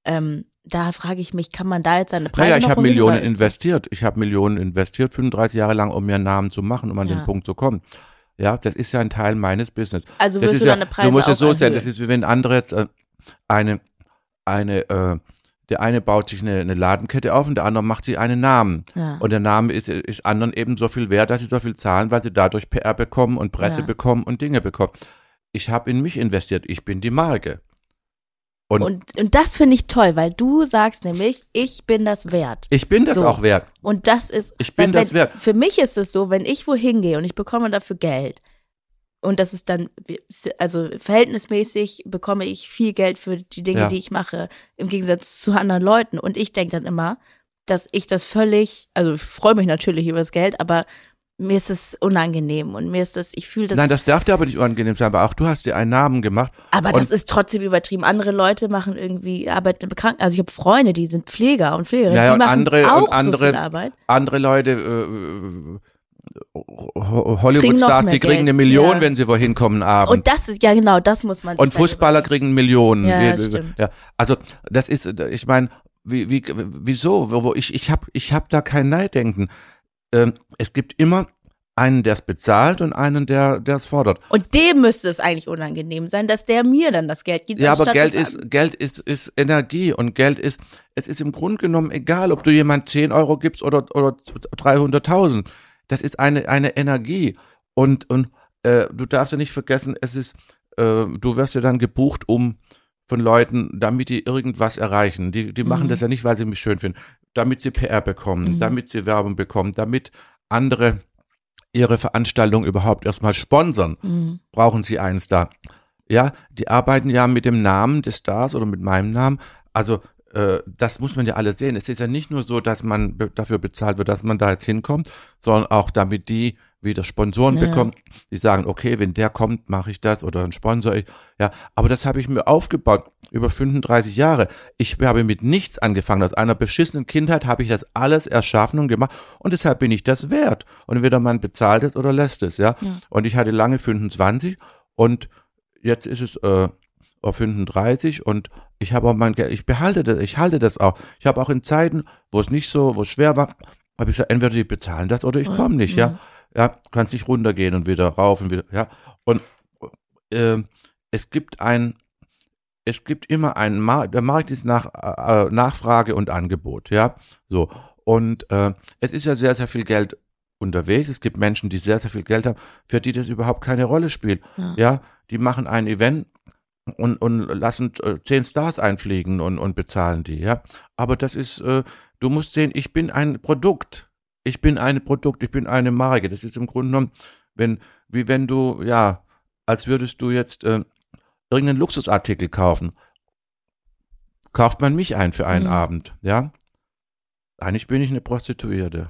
Ähm, 0.05 0.45
da 0.65 0.91
frage 0.91 1.19
ich 1.19 1.33
mich, 1.33 1.51
kann 1.51 1.67
man 1.67 1.81
da 1.83 1.97
jetzt 1.97 2.11
seine 2.11 2.29
Preise 2.29 2.49
Naja, 2.51 2.57
ich 2.57 2.69
habe 2.69 2.81
Millionen 2.81 3.21
investiert. 3.21 3.87
Ich 3.89 4.03
habe 4.03 4.19
Millionen 4.19 4.57
investiert, 4.57 5.13
35 5.13 5.57
Jahre 5.57 5.73
lang, 5.73 5.91
um 5.91 6.05
mir 6.05 6.15
einen 6.15 6.23
Namen 6.23 6.49
zu 6.49 6.61
machen, 6.61 6.91
um 6.91 6.99
an 6.99 7.07
Ja. 7.07 7.15
den 7.15 7.23
Punkt 7.25 7.45
zu 7.45 7.53
kommen. 7.53 7.81
Ja, 8.37 8.57
das 8.57 8.75
ist 8.75 8.91
ja 8.91 8.99
ein 8.99 9.09
Teil 9.09 9.35
meines 9.35 9.71
Business. 9.71 10.05
Also 10.17 10.39
das 10.39 10.49
wirst 10.49 10.55
ist 10.55 10.63
du 10.63 10.67
ja, 10.67 10.73
deine 10.75 10.85
Preise 10.87 11.07
so 11.07 11.11
muss 11.11 11.27
es 11.27 11.37
so 11.37 11.53
sein. 11.53 11.73
Das 11.73 11.85
ist 11.85 11.99
wie 11.99 12.07
wenn 12.07 12.23
andere 12.23 12.55
jetzt 12.55 12.73
äh, 12.73 12.87
eine, 13.47 13.79
eine, 14.45 14.89
äh, 14.89 15.17
der 15.69 15.81
eine 15.81 16.01
baut 16.01 16.29
sich 16.29 16.41
eine, 16.41 16.59
eine 16.59 16.73
Ladenkette 16.73 17.33
auf 17.33 17.47
und 17.47 17.55
der 17.55 17.65
andere 17.65 17.83
macht 17.83 18.05
sich 18.05 18.17
einen 18.17 18.39
Namen. 18.39 18.85
Ja. 18.95 19.17
Und 19.19 19.29
der 19.31 19.39
Name 19.39 19.71
ist, 19.71 19.87
ist 19.87 20.25
anderen 20.25 20.51
eben 20.53 20.77
so 20.77 20.87
viel 20.87 21.09
wert, 21.09 21.29
dass 21.29 21.41
sie 21.41 21.47
so 21.47 21.59
viel 21.59 21.75
zahlen, 21.75 22.11
weil 22.11 22.23
sie 22.23 22.31
dadurch 22.33 22.69
PR 22.69 22.93
bekommen 22.93 23.37
und 23.37 23.51
Presse 23.51 23.81
Ja. 23.81 23.85
bekommen 23.85 24.23
und 24.23 24.41
Dinge 24.41 24.61
bekommen. 24.61 24.93
Ich 25.51 25.69
habe 25.69 25.89
in 25.91 26.01
mich 26.01 26.17
investiert. 26.17 26.65
Ich 26.67 26.83
bin 26.83 27.01
die 27.01 27.11
Marke. 27.11 27.61
Und, 28.81 28.81
Und, 29.15 29.19
und 29.19 29.35
das 29.35 29.57
finde 29.57 29.75
ich 29.75 29.87
toll, 29.87 30.15
weil 30.15 30.31
du 30.33 30.65
sagst 30.65 31.03
nämlich, 31.05 31.41
ich 31.53 31.85
bin 31.85 32.05
das 32.05 32.31
wert. 32.31 32.65
ich 32.69 32.89
bin 32.89 33.05
das 33.05 33.15
So. 33.15 33.25
auch 33.27 33.41
wert. 33.41 33.67
Und 33.81 34.07
das 34.07 34.29
ist. 34.29 34.55
Ich 34.57 34.75
bin 34.75 34.93
weil, 34.93 35.01
das 35.03 35.13
wenn, 35.13 35.19
wert. 35.19 35.31
Für 35.33 35.53
mich 35.53 35.77
ist 35.79 35.97
es 35.97 36.11
so, 36.11 36.29
wenn 36.29 36.45
ich 36.45 36.67
wohin 36.67 37.01
gehe 37.01 37.17
und 37.17 37.23
ich 37.25 37.35
bekomme 37.35 37.69
dafür 37.69 37.95
Geld, 37.95 38.39
und 39.21 39.39
das 39.39 39.53
ist 39.53 39.69
dann, 39.69 39.89
also 40.57 40.89
verhältnismäßig 40.99 42.03
bekomme 42.05 42.45
ich 42.45 42.67
viel 42.69 42.91
Geld 42.91 43.17
für 43.17 43.37
die 43.37 43.63
Dinge, 43.63 43.81
Ja. 43.81 43.87
die 43.87 43.97
ich 43.97 44.11
mache, 44.11 44.49
im 44.75 44.89
Gegensatz 44.89 45.39
zu 45.39 45.53
anderen 45.53 45.81
Leuten. 45.81 46.19
Und 46.19 46.35
ich 46.35 46.51
denke 46.51 46.71
dann 46.71 46.85
immer, 46.85 47.17
dass 47.65 47.87
ich 47.93 48.07
das 48.07 48.25
völlig, 48.25 48.89
also 48.93 49.13
ich 49.13 49.21
freue 49.21 49.55
mich 49.55 49.67
natürlich 49.67 50.07
über 50.09 50.17
das 50.19 50.31
Geld, 50.31 50.59
aber 50.59 50.83
mir 51.39 51.57
ist 51.57 51.69
es 51.71 51.97
unangenehm 51.99 52.75
und 52.75 52.89
mir 52.91 53.01
ist 53.01 53.17
das, 53.17 53.31
ich 53.33 53.47
fühle 53.47 53.67
das. 53.67 53.77
Nein, 53.77 53.89
das 53.89 54.03
darf 54.03 54.23
dir 54.23 54.33
aber 54.33 54.45
nicht 54.45 54.57
unangenehm 54.57 54.93
sein, 54.95 55.07
aber 55.07 55.23
auch 55.25 55.33
du 55.33 55.45
hast 55.47 55.65
dir 55.65 55.75
einen 55.75 55.89
Namen 55.89 56.21
gemacht. 56.21 56.53
aber 56.71 56.91
das 56.91 57.09
ist 57.11 57.27
trotzdem 57.27 57.61
übertrieben. 57.63 58.03
Andere 58.03 58.31
Leute 58.31 58.69
machen 58.69 58.95
irgendwie 58.95 59.49
Arbeit 59.49 59.83
im 59.83 59.89
Kranken. 59.89 60.21
Also 60.21 60.35
ich 60.35 60.39
habe 60.39 60.51
Freunde, 60.51 60.93
die 60.93 61.07
sind 61.07 61.27
Pfleger 61.29 61.75
und 61.75 61.87
Pflegerinnen, 61.87 62.15
Naja, 62.15 62.29
die 62.29 62.33
und 62.33 62.39
machen 62.39 62.51
andere- 62.51 62.93
auch 62.93 63.01
und 63.03 63.11
andere- 63.11 63.45
so 63.45 63.51
viel 63.51 63.55
Arbeit. 63.55 63.93
Andere 64.07 64.37
Leute, 64.37 64.71
äh, 64.71 65.79
Ho- 66.55 67.41
Hollywood-Stars, 67.41 68.05
die 68.07 68.19
kriegen 68.19 68.29
Geld. 68.29 68.39
eine 68.39 68.53
Million, 68.53 68.95
Ja. 68.95 69.01
wenn 69.01 69.15
sie 69.15 69.27
wohin 69.27 69.53
kommen 69.55 69.83
abends. 69.83 70.11
Und 70.13 70.27
das 70.27 70.47
ist, 70.47 70.63
ja 70.63 70.73
genau, 70.73 70.99
das 70.99 71.23
muss 71.23 71.43
man 71.43 71.57
sich 71.57 71.61
Und 71.61 71.73
Fußballer 71.73 72.19
überlegen. 72.19 72.45
kriegen 72.45 72.53
Millionen. 72.53 73.05
Ja, 73.05 73.31
das 73.31 73.49
ja. 73.77 73.89
Also 74.17 74.35
das 74.69 74.89
ist, 74.89 75.05
ich 75.31 75.47
meine, 75.47 75.69
wie, 76.03 76.29
wie, 76.29 76.43
wieso? 76.81 77.53
Ich, 77.55 77.73
ich 77.73 77.89
habe 77.91 78.07
ich 78.13 78.33
hab 78.33 78.49
da 78.49 78.61
kein 78.61 78.89
Neiddenken. 78.89 79.49
Ähm, 80.13 80.33
es 80.57 80.71
gibt 80.71 80.93
immer 80.97 81.27
einen, 81.75 82.03
der 82.03 82.13
es 82.13 82.21
bezahlt 82.21 82.81
und 82.81 82.93
einen, 82.93 83.25
der 83.25 83.59
der 83.59 83.77
es 83.77 83.87
fordert. 83.87 84.19
Und 84.29 84.53
dem 84.53 84.81
müsste 84.81 85.09
es 85.09 85.19
eigentlich 85.19 85.47
unangenehm 85.47 86.07
sein, 86.07 86.27
dass 86.27 86.45
der 86.45 86.63
mir 86.63 86.91
dann 86.91 87.07
das 87.07 87.23
Geld 87.23 87.47
gibt. 87.47 87.59
Ja, 87.59 87.71
aber 87.71 87.91
Geld 87.91 88.13
ist, 88.13 88.51
Geld 88.51 88.75
ist, 88.75 88.99
ist 88.99 89.33
Energie 89.37 89.91
und 89.91 90.13
Geld 90.13 90.37
ist, 90.37 90.59
es 90.93 91.07
ist 91.07 91.19
im 91.19 91.31
Grunde 91.31 91.57
genommen 91.57 91.89
egal, 91.89 92.31
ob 92.31 92.43
du 92.43 92.51
jemand 92.51 92.89
10 92.89 93.11
Euro 93.11 93.37
gibst 93.39 93.63
oder, 93.63 93.85
oder 93.95 94.15
300.000. 94.55 95.49
Das 95.87 96.01
ist 96.01 96.19
eine, 96.19 96.47
eine 96.47 96.77
Energie. 96.77 97.35
Und, 97.73 98.07
und 98.09 98.29
äh, 98.61 98.85
du 98.93 99.05
darfst 99.07 99.31
ja 99.31 99.37
nicht 99.37 99.51
vergessen, 99.51 99.95
es 99.99 100.15
ist, 100.15 100.35
äh, 100.77 101.05
du 101.19 101.35
wirst 101.37 101.55
ja 101.55 101.61
dann 101.61 101.79
gebucht, 101.79 102.29
um 102.29 102.57
von 103.07 103.19
Leuten, 103.19 103.69
damit 103.73 104.09
die 104.09 104.23
irgendwas 104.25 104.77
erreichen. 104.77 105.31
Die, 105.31 105.53
die 105.53 105.63
machen 105.63 105.85
Mhm. 105.85 105.89
das 105.89 106.01
ja 106.01 106.07
nicht, 106.07 106.23
weil 106.23 106.37
sie 106.37 106.45
mich 106.45 106.59
schön 106.59 106.79
finden, 106.79 106.99
damit 107.33 107.61
sie 107.61 107.71
PR 107.71 108.01
bekommen, 108.01 108.53
Mhm. 108.53 108.59
damit 108.59 108.89
sie 108.89 109.05
Werbung 109.05 109.35
bekommen, 109.35 109.71
damit 109.73 110.11
andere 110.49 110.99
ihre 111.73 111.97
Veranstaltung 111.97 112.65
überhaupt 112.65 113.05
erstmal 113.05 113.33
sponsern 113.33 113.97
Mhm. 114.01 114.39
brauchen 114.51 114.83
sie 114.83 114.99
einen 114.99 115.19
Star. 115.19 115.49
Ja, 116.09 116.31
die 116.51 116.67
arbeiten 116.67 117.09
ja 117.09 117.27
mit 117.27 117.45
dem 117.45 117.61
Namen 117.61 118.01
des 118.01 118.17
Stars 118.17 118.53
oder 118.55 118.65
mit 118.65 118.81
meinem 118.81 119.11
Namen. 119.11 119.39
Also 119.71 120.01
äh, 120.33 120.59
das 120.65 120.99
muss 120.99 121.15
man 121.15 121.25
ja 121.27 121.35
alles 121.35 121.57
sehen. 121.59 121.75
Es 121.75 121.87
ist 121.89 121.99
ja 121.99 122.07
nicht 122.07 122.31
nur 122.31 122.41
so, 122.43 122.59
dass 122.59 122.81
man 122.83 123.17
be 123.17 123.29
dafür 123.29 123.59
bezahlt 123.59 123.97
wird, 123.99 124.09
dass 124.09 124.23
man 124.23 124.37
da 124.39 124.49
jetzt 124.51 124.65
hinkommt, 124.65 125.09
sondern 125.39 125.67
auch 125.67 125.91
damit 125.91 126.27
die 126.27 126.57
wieder 126.83 127.03
Sponsoren 127.03 127.57
Ja. 127.57 127.65
bekommen, 127.67 127.91
die 128.31 128.37
sagen, 128.37 128.65
okay, 128.65 128.99
wenn 128.99 129.13
der 129.13 129.29
kommt, 129.29 129.69
mache 129.69 129.91
ich 129.91 130.01
das 130.01 130.23
oder 130.23 130.43
ein 130.43 130.51
Sponsor. 130.51 130.95
Ich, 130.95 131.05
ja, 131.39 131.51
aber 131.75 131.89
das 131.89 132.05
habe 132.05 132.19
ich 132.19 132.27
mir 132.27 132.47
aufgebaut 132.47 133.05
über 133.31 133.49
35 133.49 134.15
Jahre. 134.15 134.47
Ich 134.77 134.97
habe 135.01 135.23
mit 135.23 135.41
nichts 135.41 135.79
angefangen. 135.79 136.23
Aus 136.23 136.33
einer 136.33 136.55
beschissenen 136.55 137.05
Kindheit 137.05 137.45
habe 137.45 137.63
ich 137.63 137.69
das 137.69 137.85
alles 137.93 138.27
erschaffen 138.27 138.79
und 138.79 138.87
gemacht 138.87 139.11
und 139.39 139.53
deshalb 139.53 139.79
bin 139.79 139.91
ich 139.91 140.03
das 140.03 140.29
wert. 140.29 140.65
Und 140.85 140.97
entweder 140.97 141.19
man 141.19 141.39
bezahlt 141.39 141.83
es 141.83 141.95
oder 141.95 142.13
lässt 142.13 142.43
es, 142.43 142.57
ja. 142.57 142.75
Ja. 142.81 142.97
Und 143.09 143.25
ich 143.25 143.35
hatte 143.35 143.51
lange 143.51 143.79
25 143.79 144.57
und 144.95 145.29
jetzt 145.81 146.05
ist 146.05 146.21
es 146.21 146.35
äh, 146.37 146.67
auf 147.21 147.35
35 147.37 148.25
und 148.25 148.49
ich 148.79 148.93
habe 148.93 149.09
auch 149.09 149.13
mein 149.13 149.33
Geld, 149.33 149.51
ich 149.51 149.65
behalte 149.65 150.03
das, 150.03 150.19
ich 150.19 150.37
halte 150.37 150.59
das 150.59 150.77
auch. 150.77 150.97
Ich 151.19 151.25
habe 151.25 151.41
auch 151.41 151.49
in 151.49 151.63
Zeiten, 151.63 152.03
wo 152.31 152.39
es 152.39 152.49
nicht 152.49 152.69
so, 152.69 152.95
wo 152.95 153.03
es 153.03 153.07
schwer 153.07 153.37
war, 153.37 153.55
habe 153.97 154.09
ich 154.11 154.17
gesagt, 154.17 154.31
entweder 154.31 154.53
die 154.53 154.63
bezahlen 154.63 155.07
das 155.07 155.23
oder 155.23 155.39
ich 155.39 155.51
komme 155.51 155.75
nicht, 155.75 155.95
ja. 155.95 156.07
Ja, 156.07 156.19
kannst 156.91 157.13
nicht 157.13 157.27
runtergehen 157.27 157.75
und 157.75 157.87
wieder 157.87 158.07
rauf 158.09 158.41
und 158.41 158.51
wieder, 158.51 158.63
ja. 158.71 158.87
Und 159.23 159.41
äh, 160.31 160.57
es 161.11 161.29
gibt 161.29 161.59
ein, 161.59 161.95
es 162.85 163.03
gibt 163.03 163.27
immer 163.27 163.57
einen 163.57 163.79
Markt, 163.79 164.13
der 164.13 164.21
Markt 164.21 164.51
ist 164.51 164.65
nach 164.65 164.93
äh, 164.93 165.49
Nachfrage 165.49 166.15
und 166.15 166.29
Angebot, 166.29 166.89
ja. 166.89 167.15
So. 167.47 167.69
Und 168.05 168.49
äh, 168.51 168.73
es 168.99 169.13
ist 169.13 169.25
ja 169.25 169.35
sehr, 169.35 169.55
sehr 169.55 169.67
viel 169.67 169.85
Geld 169.85 170.17
unterwegs. 170.59 171.09
Es 171.09 171.21
gibt 171.21 171.37
Menschen, 171.37 171.69
die 171.69 171.77
sehr, 171.77 171.99
sehr 171.99 172.09
viel 172.09 172.23
Geld 172.23 172.45
haben, 172.45 172.59
für 172.87 172.99
die 172.99 173.11
das 173.11 173.29
überhaupt 173.29 173.63
keine 173.63 173.85
Rolle 173.85 174.09
spielt. 174.09 174.41
Ja. 174.57 174.73
Ja, 174.77 175.01
die 175.29 175.37
machen 175.37 175.67
ein 175.67 175.87
Event 175.87 176.27
und, 176.97 177.17
und 177.17 177.39
lassen 177.47 177.91
äh, 178.03 178.19
zehn 178.21 178.43
Stars 178.43 178.79
einfliegen 178.79 179.39
und, 179.39 179.57
und 179.57 179.75
bezahlen 179.75 180.23
die, 180.23 180.39
ja. 180.39 180.61
Aber 180.97 181.15
das 181.15 181.35
ist, 181.35 181.61
äh, 181.61 181.83
du 182.19 182.29
musst 182.29 182.53
sehen, 182.53 182.71
ich 182.73 182.91
bin 182.91 183.11
ein 183.11 183.41
Produkt. 183.41 184.09
Ich 184.43 184.61
bin 184.61 184.77
ein 184.77 185.03
Produkt, 185.03 185.41
ich 185.43 185.51
bin 185.51 185.67
eine 185.67 185.91
Marke. 185.91 186.29
Das 186.29 186.43
ist 186.43 186.57
im 186.57 186.67
Grunde 186.67 186.87
genommen, 186.89 187.11
wenn, 187.55 187.79
wie 188.07 188.27
wenn 188.27 188.47
du, 188.47 188.81
ja, 188.83 189.23
als 189.65 189.87
würdest 189.87 190.21
du 190.21 190.31
jetzt 190.31 190.63
äh, 190.63 190.83
irgendeinen 191.49 191.79
Luxusartikel 191.79 192.49
kaufen. 192.49 192.93
Kauft 194.51 194.81
man 194.81 194.95
mich 194.95 195.15
ein 195.15 195.31
für 195.31 195.47
einen 195.47 195.65
Mhm. 195.65 195.71
Abend, 195.71 196.15
ja? 196.21 196.51
Eigentlich 197.57 197.87
bin 197.87 198.01
ich 198.01 198.09
eine 198.09 198.21
Prostituierte. 198.21 199.09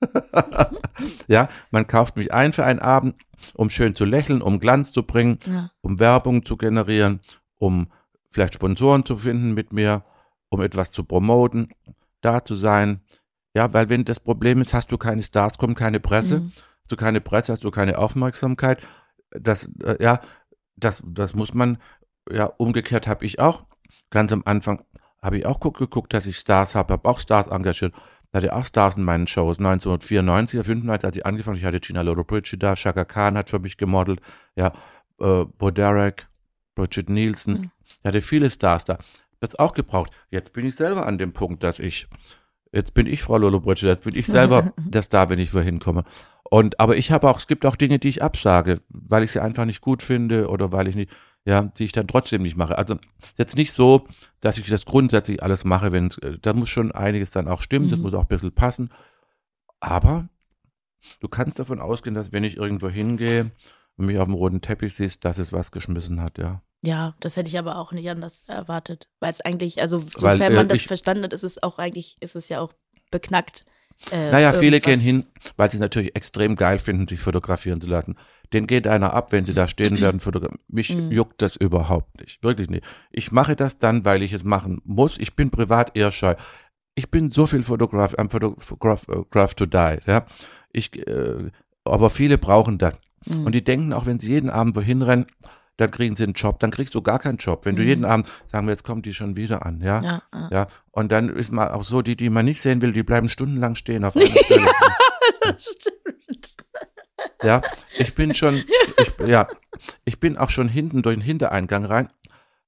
ja, 1.28 1.48
man 1.70 1.86
kauft 1.86 2.16
mich 2.16 2.32
ein 2.32 2.52
für 2.52 2.64
einen 2.64 2.78
Abend, 2.80 3.16
um 3.54 3.68
schön 3.70 3.94
zu 3.94 4.04
lächeln, 4.04 4.42
um 4.42 4.60
Glanz 4.60 4.92
zu 4.92 5.02
bringen, 5.02 5.38
Ja. 5.44 5.70
um 5.82 5.98
Werbung 6.00 6.44
zu 6.44 6.56
generieren, 6.56 7.20
um 7.56 7.90
vielleicht 8.30 8.54
Sponsoren 8.54 9.04
zu 9.04 9.16
finden 9.18 9.52
mit 9.52 9.72
mir, 9.72 10.04
um 10.48 10.60
etwas 10.62 10.90
zu 10.90 11.04
promoten, 11.04 11.68
da 12.20 12.44
zu 12.44 12.54
sein. 12.54 13.00
Ja, 13.54 13.72
weil 13.72 13.88
wenn 13.88 14.04
das 14.04 14.20
Problem 14.20 14.60
ist, 14.60 14.74
hast 14.74 14.92
du 14.92 14.98
keine 14.98 15.22
Stars, 15.22 15.58
kommt 15.58 15.76
keine 15.76 16.00
Presse, 16.00 16.40
Mhm. 16.40 16.52
hast 16.82 16.92
du 16.92 16.96
keine 16.96 17.20
Presse, 17.20 17.52
hast 17.52 17.64
du 17.64 17.70
keine 17.70 17.98
Aufmerksamkeit. 17.98 18.80
Das, 19.30 19.68
äh, 19.82 19.96
ja, 20.02 20.20
das, 20.76 21.02
das 21.06 21.34
muss 21.34 21.52
man, 21.54 21.78
ja, 22.30 22.44
umgekehrt 22.44 23.06
habe 23.08 23.24
ich 23.24 23.38
auch, 23.40 23.64
ganz 24.10 24.32
am 24.32 24.42
Anfang 24.44 24.84
habe 25.22 25.38
ich 25.38 25.46
auch 25.46 25.60
guck, 25.60 25.78
geguckt, 25.78 26.14
dass 26.14 26.26
ich 26.26 26.36
Stars 26.36 26.74
habe, 26.74 26.94
habe 26.94 27.08
auch 27.08 27.20
Stars 27.20 27.48
engagiert. 27.48 27.92
Da 28.32 28.36
hatte 28.38 28.54
auch 28.54 28.64
Stars 28.64 28.96
in 28.96 29.02
meinen 29.02 29.26
Shows. 29.26 29.58
1994, 29.58 30.64
95, 30.64 31.04
als 31.04 31.16
ich 31.16 31.26
angefangen 31.26 31.58
ich 31.58 31.64
hatte 31.64 31.80
Gina 31.80 32.02
Lollobrigida, 32.02 32.76
Shaka 32.76 33.04
Khan 33.04 33.36
hat 33.36 33.50
für 33.50 33.58
mich 33.58 33.76
gemodelt, 33.76 34.20
ja, 34.54 34.72
äh, 35.20 35.44
Bo 35.44 35.70
Derek, 35.72 36.28
Bridget 36.76 37.10
Nielsen. 37.10 37.54
Mhm. 37.54 37.70
Ich 37.98 38.04
hatte 38.04 38.22
viele 38.22 38.48
Stars 38.50 38.84
da. 38.84 38.98
Das 39.40 39.58
auch 39.58 39.72
gebraucht. 39.72 40.10
Jetzt 40.30 40.52
bin 40.52 40.64
ich 40.66 40.76
selber 40.76 41.06
an 41.06 41.18
dem 41.18 41.32
Punkt, 41.32 41.62
dass 41.64 41.78
ich, 41.80 42.06
jetzt 42.72 42.94
bin 42.94 43.06
ich 43.06 43.22
Frau 43.22 43.38
Lollobrigida, 43.38 43.88
jetzt 43.90 44.04
bin 44.04 44.14
ich 44.14 44.26
selber 44.26 44.72
der 44.78 45.02
Star, 45.02 45.30
wenn 45.30 45.38
ich 45.38 45.52
wohin 45.54 45.78
komme. 45.80 46.04
Und, 46.50 46.80
aber 46.80 46.96
ich 46.96 47.10
habe 47.12 47.28
auch, 47.28 47.38
es 47.38 47.46
gibt 47.46 47.64
auch 47.64 47.76
Dinge, 47.76 47.98
die 47.98 48.08
ich 48.08 48.22
absage, 48.22 48.80
weil 48.88 49.22
ich 49.22 49.32
sie 49.32 49.42
einfach 49.42 49.64
nicht 49.64 49.80
gut 49.80 50.02
finde 50.02 50.48
oder 50.48 50.72
weil 50.72 50.88
ich 50.88 50.96
nicht, 50.96 51.10
ja, 51.44 51.62
die 51.62 51.84
ich 51.84 51.92
dann 51.92 52.06
trotzdem 52.08 52.42
nicht 52.42 52.56
mache. 52.56 52.76
Also 52.76 52.94
ist 53.22 53.38
jetzt 53.38 53.56
nicht 53.56 53.72
so, 53.72 54.06
dass 54.40 54.58
ich 54.58 54.68
das 54.68 54.84
grundsätzlich 54.84 55.42
alles 55.42 55.64
mache, 55.64 55.92
wenn 55.92 56.10
da 56.42 56.52
muss 56.52 56.68
schon 56.68 56.92
einiges 56.92 57.30
dann 57.30 57.48
auch 57.48 57.62
stimmen, 57.62 57.88
das 57.88 57.98
Mhm. 57.98 58.04
muss 58.04 58.14
auch 58.14 58.22
ein 58.22 58.28
bisschen 58.28 58.52
passen. 58.52 58.90
Aber 59.80 60.28
du 61.20 61.28
kannst 61.28 61.58
davon 61.58 61.80
ausgehen, 61.80 62.14
dass 62.14 62.32
wenn 62.32 62.44
ich 62.44 62.56
irgendwo 62.56 62.88
hingehe 62.88 63.52
und 63.96 64.06
mich 64.06 64.18
auf 64.18 64.26
dem 64.26 64.34
roten 64.34 64.60
Teppich 64.60 64.94
siehst, 64.94 65.24
dass 65.24 65.38
es 65.38 65.52
was 65.52 65.72
geschmissen 65.72 66.20
hat, 66.20 66.36
ja. 66.38 66.62
Ja, 66.82 67.12
das 67.20 67.36
hätte 67.36 67.48
ich 67.48 67.58
aber 67.58 67.76
auch 67.76 67.92
nicht 67.92 68.08
anders 68.08 68.42
erwartet. 68.46 69.08
Weil 69.20 69.30
es 69.30 69.40
eigentlich, 69.42 69.80
also 69.82 70.02
Weil, 70.22 70.36
sofern 70.38 70.52
äh, 70.52 70.56
man 70.56 70.68
das 70.68 70.78
ich- 70.78 70.86
verstanden 70.86 71.24
hat, 71.24 71.32
ist 71.32 71.44
es 71.44 71.62
auch 71.62 71.78
eigentlich, 71.78 72.16
ist 72.20 72.36
es 72.36 72.48
ja 72.48 72.60
auch 72.60 72.72
beknackt. 73.10 73.64
Äh, 74.10 74.30
Naja, 74.30 74.54
viele 74.54 74.76
irgendwas- 74.78 74.94
gehen 74.94 75.00
hin, 75.00 75.26
weil 75.58 75.70
sie 75.70 75.76
es 75.76 75.80
natürlich 75.82 76.16
extrem 76.16 76.56
geil 76.56 76.78
finden, 76.78 77.06
sich 77.06 77.20
fotografieren 77.20 77.82
zu 77.82 77.88
lassen. 77.90 78.16
Den 78.54 78.66
geht 78.66 78.86
einer 78.86 79.12
ab, 79.12 79.30
wenn 79.32 79.44
sie 79.44 79.52
da 79.52 79.68
stehen 79.68 80.00
werden. 80.00 80.20
fotogra- 80.20 80.56
Mich 80.68 80.96
Mhm. 80.96 81.12
juckt 81.12 81.42
das 81.42 81.56
überhaupt 81.56 82.18
nicht. 82.18 82.42
Wirklich 82.42 82.70
nicht. 82.70 82.82
Ich 83.10 83.30
mache 83.30 83.56
das 83.56 83.76
dann, 83.76 84.06
weil 84.06 84.22
ich 84.22 84.32
es 84.32 84.42
machen 84.42 84.80
muss. 84.84 85.18
Ich 85.18 85.36
bin 85.36 85.50
privat 85.50 85.94
eher 85.98 86.12
scheu. 86.12 86.34
Ich 86.94 87.10
bin 87.10 87.30
so 87.30 87.46
viel 87.46 87.62
Fotograf, 87.62 88.14
am 88.16 88.30
Fotograf 88.30 89.06
äh, 89.08 89.22
Graph 89.30 89.52
to 89.54 89.66
die. 89.66 89.98
Ja? 90.06 90.24
Ich, 90.72 90.96
äh, 91.06 91.50
aber 91.84 92.08
viele 92.08 92.38
brauchen 92.38 92.78
das. 92.78 92.98
Mhm. 93.26 93.44
Und 93.46 93.54
die 93.54 93.62
denken 93.62 93.92
auch, 93.92 94.06
wenn 94.06 94.18
sie 94.18 94.28
jeden 94.32 94.48
Abend 94.48 94.76
wohin 94.76 95.02
rennen, 95.02 95.26
dann 95.80 95.90
kriegen 95.90 96.14
sie 96.16 96.24
einen 96.24 96.34
Job. 96.34 96.58
Dann 96.60 96.70
kriegst 96.70 96.94
du 96.94 97.02
gar 97.02 97.18
keinen 97.18 97.38
Job. 97.38 97.64
Wenn 97.64 97.74
du 97.76 97.82
Mhm. 97.82 97.88
jeden 97.88 98.04
Abend, 98.04 98.28
sagen 98.46 98.66
wir, 98.66 98.72
jetzt 98.72 98.84
kommt 98.84 99.06
die 99.06 99.14
schon 99.14 99.36
wieder 99.36 99.64
an. 99.64 99.80
Ja? 99.80 100.02
Ja, 100.02 100.22
ja. 100.34 100.48
Ja, 100.52 100.66
und 100.90 101.10
dann 101.10 101.28
ist 101.30 101.52
man 101.52 101.68
auch 101.68 101.84
so, 101.84 102.02
die, 102.02 102.16
die 102.16 102.30
man 102.30 102.44
nicht 102.44 102.60
sehen 102.60 102.82
will, 102.82 102.92
die 102.92 103.02
bleiben 103.02 103.28
stundenlang 103.28 103.74
stehen 103.74 104.04
auf 104.04 104.14
einer 104.16 104.26
Stelle. 104.26 104.68
Stimmt. 105.58 106.56
Ja, 107.42 107.62
ich 107.98 108.14
bin 108.14 108.34
schon, 108.34 108.62
ich, 108.98 109.26
ja, 109.26 109.48
ich 110.04 110.20
bin 110.20 110.36
auch 110.36 110.50
schon 110.50 110.68
hinten 110.68 111.02
durch 111.02 111.16
den 111.16 111.22
Hintereingang 111.22 111.84
rein, 111.84 112.08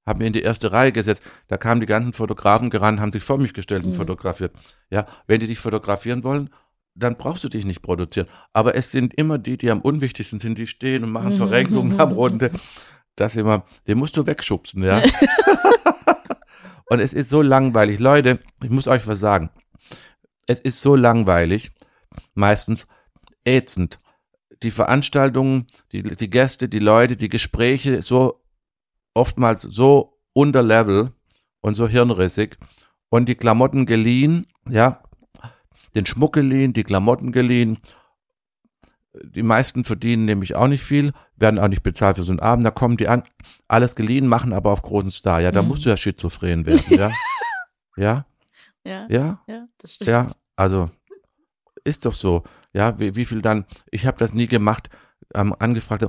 habe 0.05 0.19
mir 0.19 0.27
in 0.27 0.33
die 0.33 0.41
erste 0.41 0.71
Reihe 0.71 0.91
gesetzt. 0.91 1.21
Da 1.47 1.57
kamen 1.57 1.79
die 1.81 1.85
ganzen 1.87 2.13
Fotografen 2.13 2.69
gerannt, 2.69 2.99
haben 2.99 3.11
sich 3.11 3.23
vor 3.23 3.37
mich 3.37 3.53
gestellt 3.53 3.83
und 3.83 3.91
Mhm. 3.91 3.97
fotografiert. 3.97 4.53
Ja, 4.89 5.05
wenn 5.27 5.39
die 5.39 5.47
dich 5.47 5.59
fotografieren 5.59 6.23
wollen, 6.23 6.49
dann 6.95 7.17
brauchst 7.17 7.43
du 7.43 7.49
dich 7.49 7.65
nicht 7.65 7.81
produzieren. 7.81 8.27
Aber 8.51 8.75
es 8.75 8.91
sind 8.91 9.15
immer 9.15 9.37
die, 9.39 9.57
die 9.57 9.71
am 9.71 9.81
unwichtigsten 9.81 10.39
sind, 10.39 10.57
die 10.59 10.67
stehen 10.67 11.03
und 11.03 11.11
machen 11.11 11.31
Mhm. 11.33 11.37
Verrenkungen 11.37 11.99
am 11.99 12.11
Runde. 12.11 12.51
Das 13.15 13.35
immer, 13.35 13.65
den 13.87 13.97
musst 13.97 14.17
du 14.17 14.25
wegschubsen, 14.25 14.83
ja. 14.83 15.01
und 16.85 16.99
es 16.99 17.13
ist 17.13 17.29
so 17.29 17.41
langweilig. 17.41 17.99
Leute, 17.99 18.39
ich 18.63 18.69
muss 18.69 18.87
euch 18.87 19.07
was 19.07 19.19
sagen. 19.19 19.49
Es 20.47 20.59
ist 20.59 20.81
so 20.81 20.95
langweilig, 20.95 21.71
meistens 22.33 22.87
ätzend. 23.45 23.99
Die 24.63 24.71
Veranstaltungen, 24.71 25.67
die, 25.91 26.03
die 26.03 26.29
Gäste, 26.29 26.69
die 26.69 26.79
Leute, 26.79 27.17
die 27.17 27.29
Gespräche 27.29 28.01
so 28.01 28.41
oftmals 29.13 29.61
so 29.61 30.19
unter 30.33 30.63
Level 30.63 31.11
und 31.61 31.75
so 31.75 31.87
hirnrissig 31.87 32.57
und 33.09 33.29
die 33.29 33.35
Klamotten 33.35 33.85
geliehen, 33.85 34.47
ja, 34.67 35.03
den 35.95 36.05
Schmuck 36.05 36.33
geliehen, 36.33 36.73
die 36.73 36.83
Klamotten 36.83 37.31
geliehen. 37.31 37.77
Die 39.21 39.43
meisten 39.43 39.83
verdienen 39.83 40.25
nämlich 40.25 40.55
auch 40.55 40.67
nicht 40.67 40.83
viel, 40.83 41.11
werden 41.35 41.59
auch 41.59 41.67
nicht 41.67 41.83
bezahlt 41.83 42.17
für 42.17 42.23
so 42.23 42.31
einen 42.31 42.39
Abend, 42.39 42.65
da 42.65 42.71
kommen 42.71 42.97
die 42.97 43.07
an, 43.07 43.23
alles 43.67 43.95
geliehen, 43.95 44.27
machen 44.27 44.53
aber 44.53 44.71
auf 44.71 44.81
großen 44.81 45.11
Star. 45.11 45.39
Ja, 45.39 45.51
da 45.51 45.61
Mhm. 45.61 45.67
musst 45.67 45.85
du 45.85 45.89
ja 45.89 45.97
schizophren 45.97 46.65
werden, 46.65 46.83
ja. 46.97 47.11
Ja, 47.95 48.25
Ja, 48.83 49.05
ja, 49.09 49.41
ja, 49.47 49.67
das 49.77 49.93
stimmt. 49.95 50.09
ja, 50.09 50.27
also 50.55 50.89
ist 51.83 52.05
doch 52.07 52.13
so. 52.13 52.43
Ja, 52.73 52.99
wie, 52.99 53.15
wie 53.15 53.25
viel 53.25 53.41
dann, 53.43 53.65
ich 53.91 54.07
habe 54.07 54.17
das 54.17 54.33
nie 54.33 54.47
gemacht, 54.47 54.89
ähm, 55.35 55.53
angefragt, 55.59 56.07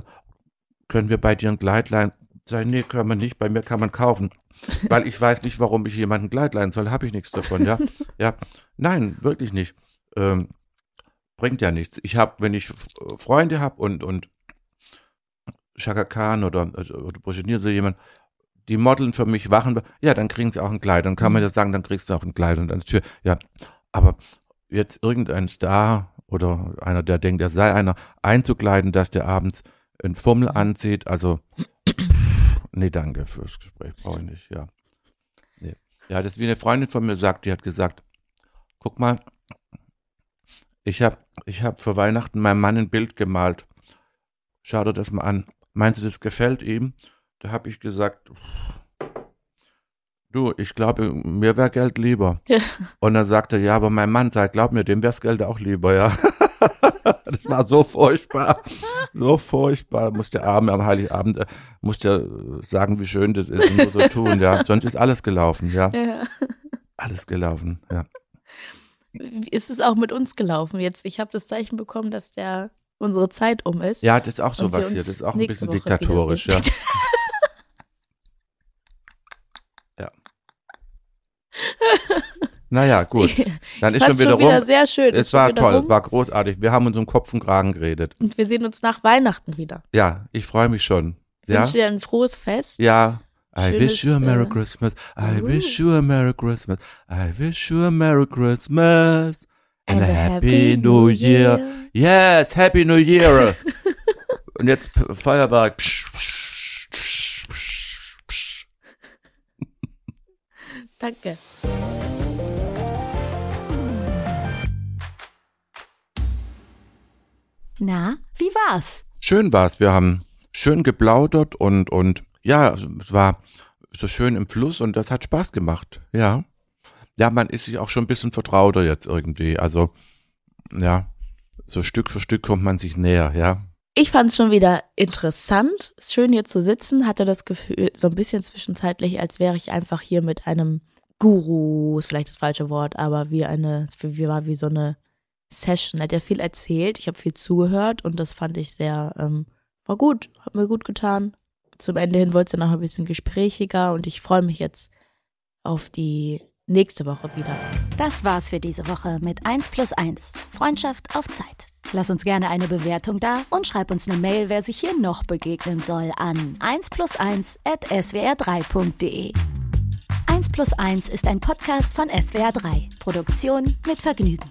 können 0.89 1.11
wir 1.11 1.19
bei 1.19 1.35
dir 1.35 1.51
ein 1.51 1.59
Kleid 1.59 1.91
leihen? 1.91 2.13
Sag, 2.47 2.67
nee, 2.67 2.83
können 2.83 3.09
wir 3.11 3.17
nicht, 3.17 3.39
bei 3.39 3.49
mir 3.51 3.63
kann 3.63 3.81
man 3.81 3.93
kaufen. 3.93 4.31
Weil 4.89 5.07
ich 5.07 5.21
weiß 5.21 5.43
nicht, 5.43 5.61
warum 5.61 5.85
ich 5.85 5.95
jemanden 5.97 6.27
ein 6.27 6.31
Kleid 6.31 6.55
leihen 6.55 6.73
soll, 6.73 6.91
habe 6.91 7.07
ich 7.07 7.13
nichts 7.13 7.33
davon, 7.33 7.67
ja. 7.67 7.79
Ja, 8.19 8.35
nein, 8.79 9.19
wirklich 9.21 9.53
nicht. 9.53 9.75
Ähm, 10.17 10.49
bringt 11.37 11.61
ja 11.61 11.71
nichts. 11.71 12.01
Ich 12.03 12.17
habe, 12.17 12.35
wenn 12.39 12.55
ich 12.55 12.71
F- 12.71 12.87
Freunde 13.19 13.61
habe 13.61 13.81
und, 13.83 14.05
und 14.05 14.31
Chaka 15.77 16.05
Khan 16.05 16.45
oder, 16.45 16.71
also, 16.75 16.95
oder 16.95 17.21
Brogenier, 17.21 17.59
so 17.59 17.69
jemand, 17.69 17.97
die 18.69 18.77
modeln 18.77 19.13
für 19.13 19.27
mich 19.27 19.51
Wachen, 19.51 19.81
ja, 20.01 20.15
dann 20.15 20.29
kriegen 20.29 20.53
sie 20.53 20.61
auch 20.61 20.71
ein 20.71 20.81
Kleid. 20.81 21.05
Dann 21.05 21.17
kann 21.17 21.33
man 21.33 21.43
ja 21.43 21.51
sagen, 21.51 21.73
dann 21.73 21.83
kriegst 21.83 22.09
du 22.09 22.15
auch 22.15 22.23
ein 22.23 22.35
Kleid 22.35 22.59
und 22.59 22.73
an 22.73 22.79
der 22.81 22.87
Tür. 22.87 23.03
Ja, 23.23 23.39
aber 23.93 24.17
jetzt 24.69 25.01
irgendein 25.03 25.49
Star 25.49 26.15
oder 26.27 26.75
einer, 26.81 27.03
der 27.03 27.19
denkt, 27.19 27.43
er 27.43 27.51
sei 27.51 27.73
einer, 27.75 27.95
einzukleiden, 28.23 28.93
dass 28.93 29.11
der 29.11 29.27
abends 29.27 29.63
ein 30.03 30.15
Fummel 30.15 30.49
anzieht, 30.49 31.07
also 31.07 31.41
nee, 32.73 32.91
danke 32.91 33.27
fürs 33.27 33.59
Gespräch, 33.59 33.95
brauche 34.03 34.21
ich 34.21 34.31
nicht, 34.31 34.51
ja. 34.51 34.67
Nee. 35.61 35.77
Ja, 36.09 36.23
das 36.23 36.33
ist 36.33 36.39
wie 36.39 36.45
eine 36.45 36.57
Freundin 36.57 36.89
von 36.89 37.07
mir 37.07 37.17
sagt, 37.17 37.45
die 37.45 37.53
hat 37.53 37.63
gesagt, 37.63 38.03
guck 38.79 38.99
mal, 38.99 39.21
ich 40.85 41.03
habe 41.03 41.17
ich 41.47 41.63
hab 41.63 41.83
für 41.83 41.97
Weihnachten 41.97 42.41
meinem 42.41 42.61
Mann 42.61 42.77
ein 42.77 42.91
Bild 42.91 43.17
gemalt. 43.17 43.67
Schau 44.63 44.85
dir 44.85 44.93
das 44.93 45.11
mal 45.11 45.23
an. 45.23 45.47
Meinst 45.73 46.01
du, 46.01 46.05
das 46.05 46.21
gefällt 46.21 46.63
ihm? 46.63 46.95
Da 47.41 47.51
habe 47.51 47.69
ich 47.69 47.81
gesagt, 47.81 48.31
du, 50.31 50.53
ich 50.57 50.75
glaube, 50.75 51.13
mir 51.13 51.57
wäre 51.57 51.71
Geld 51.71 51.99
lieber. 51.99 52.41
Ja. 52.49 52.59
Und 53.01 53.15
dann 53.15 53.25
sagte 53.25 53.57
er, 53.57 53.63
ja, 53.63 53.77
aber 53.77 53.91
mein 53.91 54.11
Mann 54.11 54.31
sagt, 54.31 54.53
glaub 54.53 54.73
mir, 54.73 54.85
dem 54.85 55.03
wär's 55.03 55.21
Geld 55.21 55.43
auch 55.43 55.59
lieber, 55.59 55.95
ja. 55.95 56.17
das 57.25 57.49
war 57.49 57.65
so 57.65 57.83
furchtbar. 57.83 58.63
So 59.13 59.37
furchtbar. 59.37 60.11
Muss 60.11 60.31
der 60.31 60.45
Abend 60.45 60.71
am 60.71 60.85
Heiligabend, 60.85 61.39
äh, 61.39 61.47
muss 61.81 61.99
der 61.99 62.17
äh, 62.17 62.63
sagen, 62.63 63.01
wie 63.01 63.07
schön 63.07 63.33
das 63.33 63.49
ist 63.49 63.71
und 63.71 63.77
nur 63.77 63.91
so 63.91 64.09
tun, 64.09 64.41
ja. 64.41 64.65
Sonst 64.65 64.85
ist 64.85 64.97
alles 64.97 65.23
gelaufen, 65.23 65.73
ja. 65.73 65.91
Ja. 65.93 66.23
Alles 66.97 67.27
gelaufen, 67.27 67.81
ja. 67.91 68.05
Ist 69.51 69.71
es 69.71 69.81
auch 69.81 69.97
mit 69.97 70.13
uns 70.13 70.37
gelaufen 70.37 70.81
jetzt? 70.81 71.05
Ich 71.05 71.21
habe 71.21 71.31
das 71.33 71.47
Zeichen 71.47 71.77
bekommen, 71.77 72.11
dass 72.11 72.33
der 72.33 72.71
unsere 72.99 73.29
Zeit 73.29 73.65
um 73.67 73.81
ist. 73.83 74.03
Ja, 74.03 74.19
das 74.19 74.29
ist 74.35 74.41
auch 74.41 74.55
sowas 74.55 74.89
hier. 74.89 74.97
Das 74.99 75.09
ist 75.09 75.23
auch 75.23 75.35
ein 75.35 75.47
bisschen 75.47 75.69
Woche 75.69 75.77
diktatorisch, 75.77 76.47
ja. 76.49 76.61
ja. 80.01 80.11
Naja, 82.71 83.05
gut. 83.05 83.31
Dann 83.81 83.95
Ich 83.95 84.01
ist 84.01 84.07
schon 84.07 84.19
wieder 84.19 84.31
schon 84.33 84.41
wieder 84.41 84.57
rum. 84.59 84.65
sehr 84.65 84.87
schön. 84.87 85.15
Es 85.15 85.33
war 85.33 85.55
toll, 85.55 85.77
rum. 85.77 85.89
war 85.89 86.01
großartig. 86.01 86.61
Wir 86.61 86.73
haben 86.73 86.87
uns 86.87 86.97
um 86.97 87.07
Kopf 87.07 87.33
und 87.33 87.41
Kragen 87.41 87.73
geredet. 87.73 88.15
Und 88.21 88.37
wir 88.37 88.47
sehen 88.47 88.65
uns 88.65 88.83
nach 88.83 89.05
Weihnachten 89.05 89.57
wieder. 89.57 89.85
Ja, 89.95 90.27
ich 90.33 90.47
freue 90.47 90.69
mich 90.69 90.83
schon. 90.83 91.17
Ich 91.47 91.55
Ja, 91.55 91.61
wünsche 91.61 91.75
dir 91.75 91.87
ein 91.87 92.01
frohes 92.01 92.37
Fest. 92.37 92.79
ja. 92.79 93.21
I 93.57 93.71
Schönes, 93.71 93.81
wish 93.81 94.05
you 94.05 94.15
a 94.15 94.21
Merry 94.21 94.45
äh, 94.45 94.49
Christmas. 94.49 94.95
I 95.17 95.39
uh. 95.39 95.47
wish 95.47 95.79
you 95.79 95.93
a 95.95 96.03
Merry 96.03 96.35
Christmas. 96.35 96.79
I 97.09 97.31
wish 97.39 97.71
you 97.71 97.85
a 97.85 97.91
Merry 97.91 98.27
Christmas. 98.27 99.47
And, 99.87 100.03
a 100.03 100.07
Happy 100.07 100.77
New 100.77 101.09
Year. 101.09 101.89
Yes, 101.93 102.55
Happy 102.55 102.85
New 102.85 102.97
Year. 102.97 103.55
und 104.59 104.67
jetzt 104.67 104.91
Feuerwerk. 105.13 105.77
Psch, 105.77 106.11
psch, 106.13 106.89
psch, 106.91 107.47
psch, 107.49 108.19
psch. 108.27 108.67
Danke. 110.99 111.39
Na, 117.79 118.17
wie 118.37 118.51
war's? 118.55 119.05
Schön 119.21 119.53
war's. 119.53 119.79
Wir 119.79 119.93
haben 119.93 120.25
schön 120.51 120.83
geplaudert 120.83 121.55
und, 121.55 121.91
und 121.91 122.25
ja, 122.45 122.73
es 122.73 123.13
war 123.13 123.43
so 123.91 124.09
schön 124.09 124.37
im 124.37 124.49
Fluss 124.49 124.81
und 124.81 124.97
das 124.97 125.11
hat 125.11 125.25
Spaß 125.25 125.53
gemacht. 125.53 126.01
Ja. 126.13 126.45
Ja, 127.19 127.31
man 127.31 127.49
ist 127.49 127.67
sich 127.67 127.79
auch 127.79 127.89
schon 127.89 128.05
ein 128.05 128.09
bisschen 128.09 128.33
vertrauter 128.33 128.85
jetzt 128.85 129.07
irgendwie. 129.07 129.59
Also, 129.59 129.91
ja, 130.73 131.09
so 131.65 131.83
Stück 131.83 132.11
für 132.11 132.21
Stück 132.21 132.43
kommt 132.43 132.63
man 132.63 132.79
sich 132.79 132.97
näher, 132.97 133.33
ja. 133.35 133.65
Ich 133.97 134.11
fand 134.11 134.31
es 134.31 134.37
schon 134.37 134.51
wieder 134.51 134.83
interessant. 134.97 135.95
Schön 136.01 136.33
hier 136.33 136.45
zu 136.45 136.61
sitzen. 136.61 137.07
Hatte 137.07 137.25
das 137.25 137.45
Gefühl, 137.45 137.91
so 137.95 138.09
ein 138.09 138.17
bisschen 138.17 138.43
zwischenzeitlich, 138.43 139.21
als 139.21 139.39
wäre 139.39 139.57
ich 139.57 139.71
einfach 139.71 140.01
hier 140.01 140.21
mit 140.21 140.49
einem 140.49 140.81
Guru, 141.21 141.99
ist 142.01 142.09
vielleicht 142.09 142.29
das 142.29 142.39
falsche 142.39 142.69
Wort, 142.71 142.99
aber 142.99 143.31
wie 143.31 143.45
eine, 143.45 143.87
wie 144.01 144.29
war 144.29 144.47
wie 144.47 144.57
so 144.57 144.67
eine 144.67 144.97
Session. 145.53 146.01
Er 146.01 146.05
hat 146.05 146.13
ja 146.13 146.21
viel 146.21 146.41
erzählt, 146.41 146.99
ich 146.99 147.07
habe 147.07 147.17
viel 147.17 147.35
zugehört 147.35 148.05
und 148.05 148.19
das 148.19 148.33
fand 148.33 148.57
ich 148.57 148.73
sehr, 148.73 149.15
ähm, 149.17 149.47
war 149.85 149.97
gut, 149.97 150.29
hat 150.41 150.57
mir 150.57 150.67
gut 150.67 150.85
getan. 150.85 151.37
Zum 151.79 151.97
Ende 151.97 152.19
hin 152.19 152.33
wurde 152.33 152.47
es 152.47 152.59
noch 152.59 152.71
ein 152.71 152.81
bisschen 152.81 153.05
gesprächiger 153.05 153.93
und 153.93 154.07
ich 154.07 154.21
freue 154.21 154.43
mich 154.43 154.59
jetzt 154.59 154.91
auf 155.63 155.89
die 155.89 156.41
nächste 156.67 157.07
Woche 157.07 157.31
wieder. 157.37 157.57
Das 157.97 158.25
war's 158.25 158.49
für 158.49 158.61
diese 158.61 158.87
Woche 158.89 159.19
mit 159.23 159.47
1 159.47 159.69
plus 159.69 159.93
1. 159.93 160.33
Freundschaft 160.53 161.15
auf 161.15 161.27
Zeit. 161.29 161.67
Lass 161.93 162.11
uns 162.11 162.25
gerne 162.25 162.49
eine 162.49 162.67
Bewertung 162.67 163.19
da 163.19 163.43
und 163.51 163.67
schreib 163.67 163.91
uns 163.91 164.09
eine 164.09 164.19
Mail, 164.19 164.49
wer 164.49 164.63
sich 164.63 164.79
hier 164.79 164.99
noch 164.99 165.23
begegnen 165.25 165.81
soll, 165.81 166.11
an 166.17 166.55
1 166.61 166.91
plus 166.91 167.17
1 167.17 167.61
at 167.65 167.85
swr3.de. 167.87 169.33
1 170.27 170.49
plus 170.51 170.73
1 170.73 171.09
ist 171.09 171.29
ein 171.29 171.41
Podcast 171.41 171.95
von 171.95 172.09
SWR3. 172.09 172.99
Produktion 172.99 173.65
mit 173.87 173.99
Vergnügen. 173.99 174.51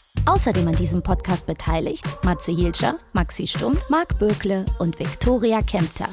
Außerdem 0.25 0.67
an 0.67 0.75
diesem 0.75 1.01
Podcast 1.01 1.47
beteiligt 1.47 2.05
Matze 2.23 2.51
Hilscher, 2.51 2.97
Maxi 3.13 3.47
Stumm, 3.47 3.77
Marc 3.89 4.19
Bökle 4.19 4.65
und 4.79 4.99
Viktoria 4.99 5.61
Kempter. 5.61 6.07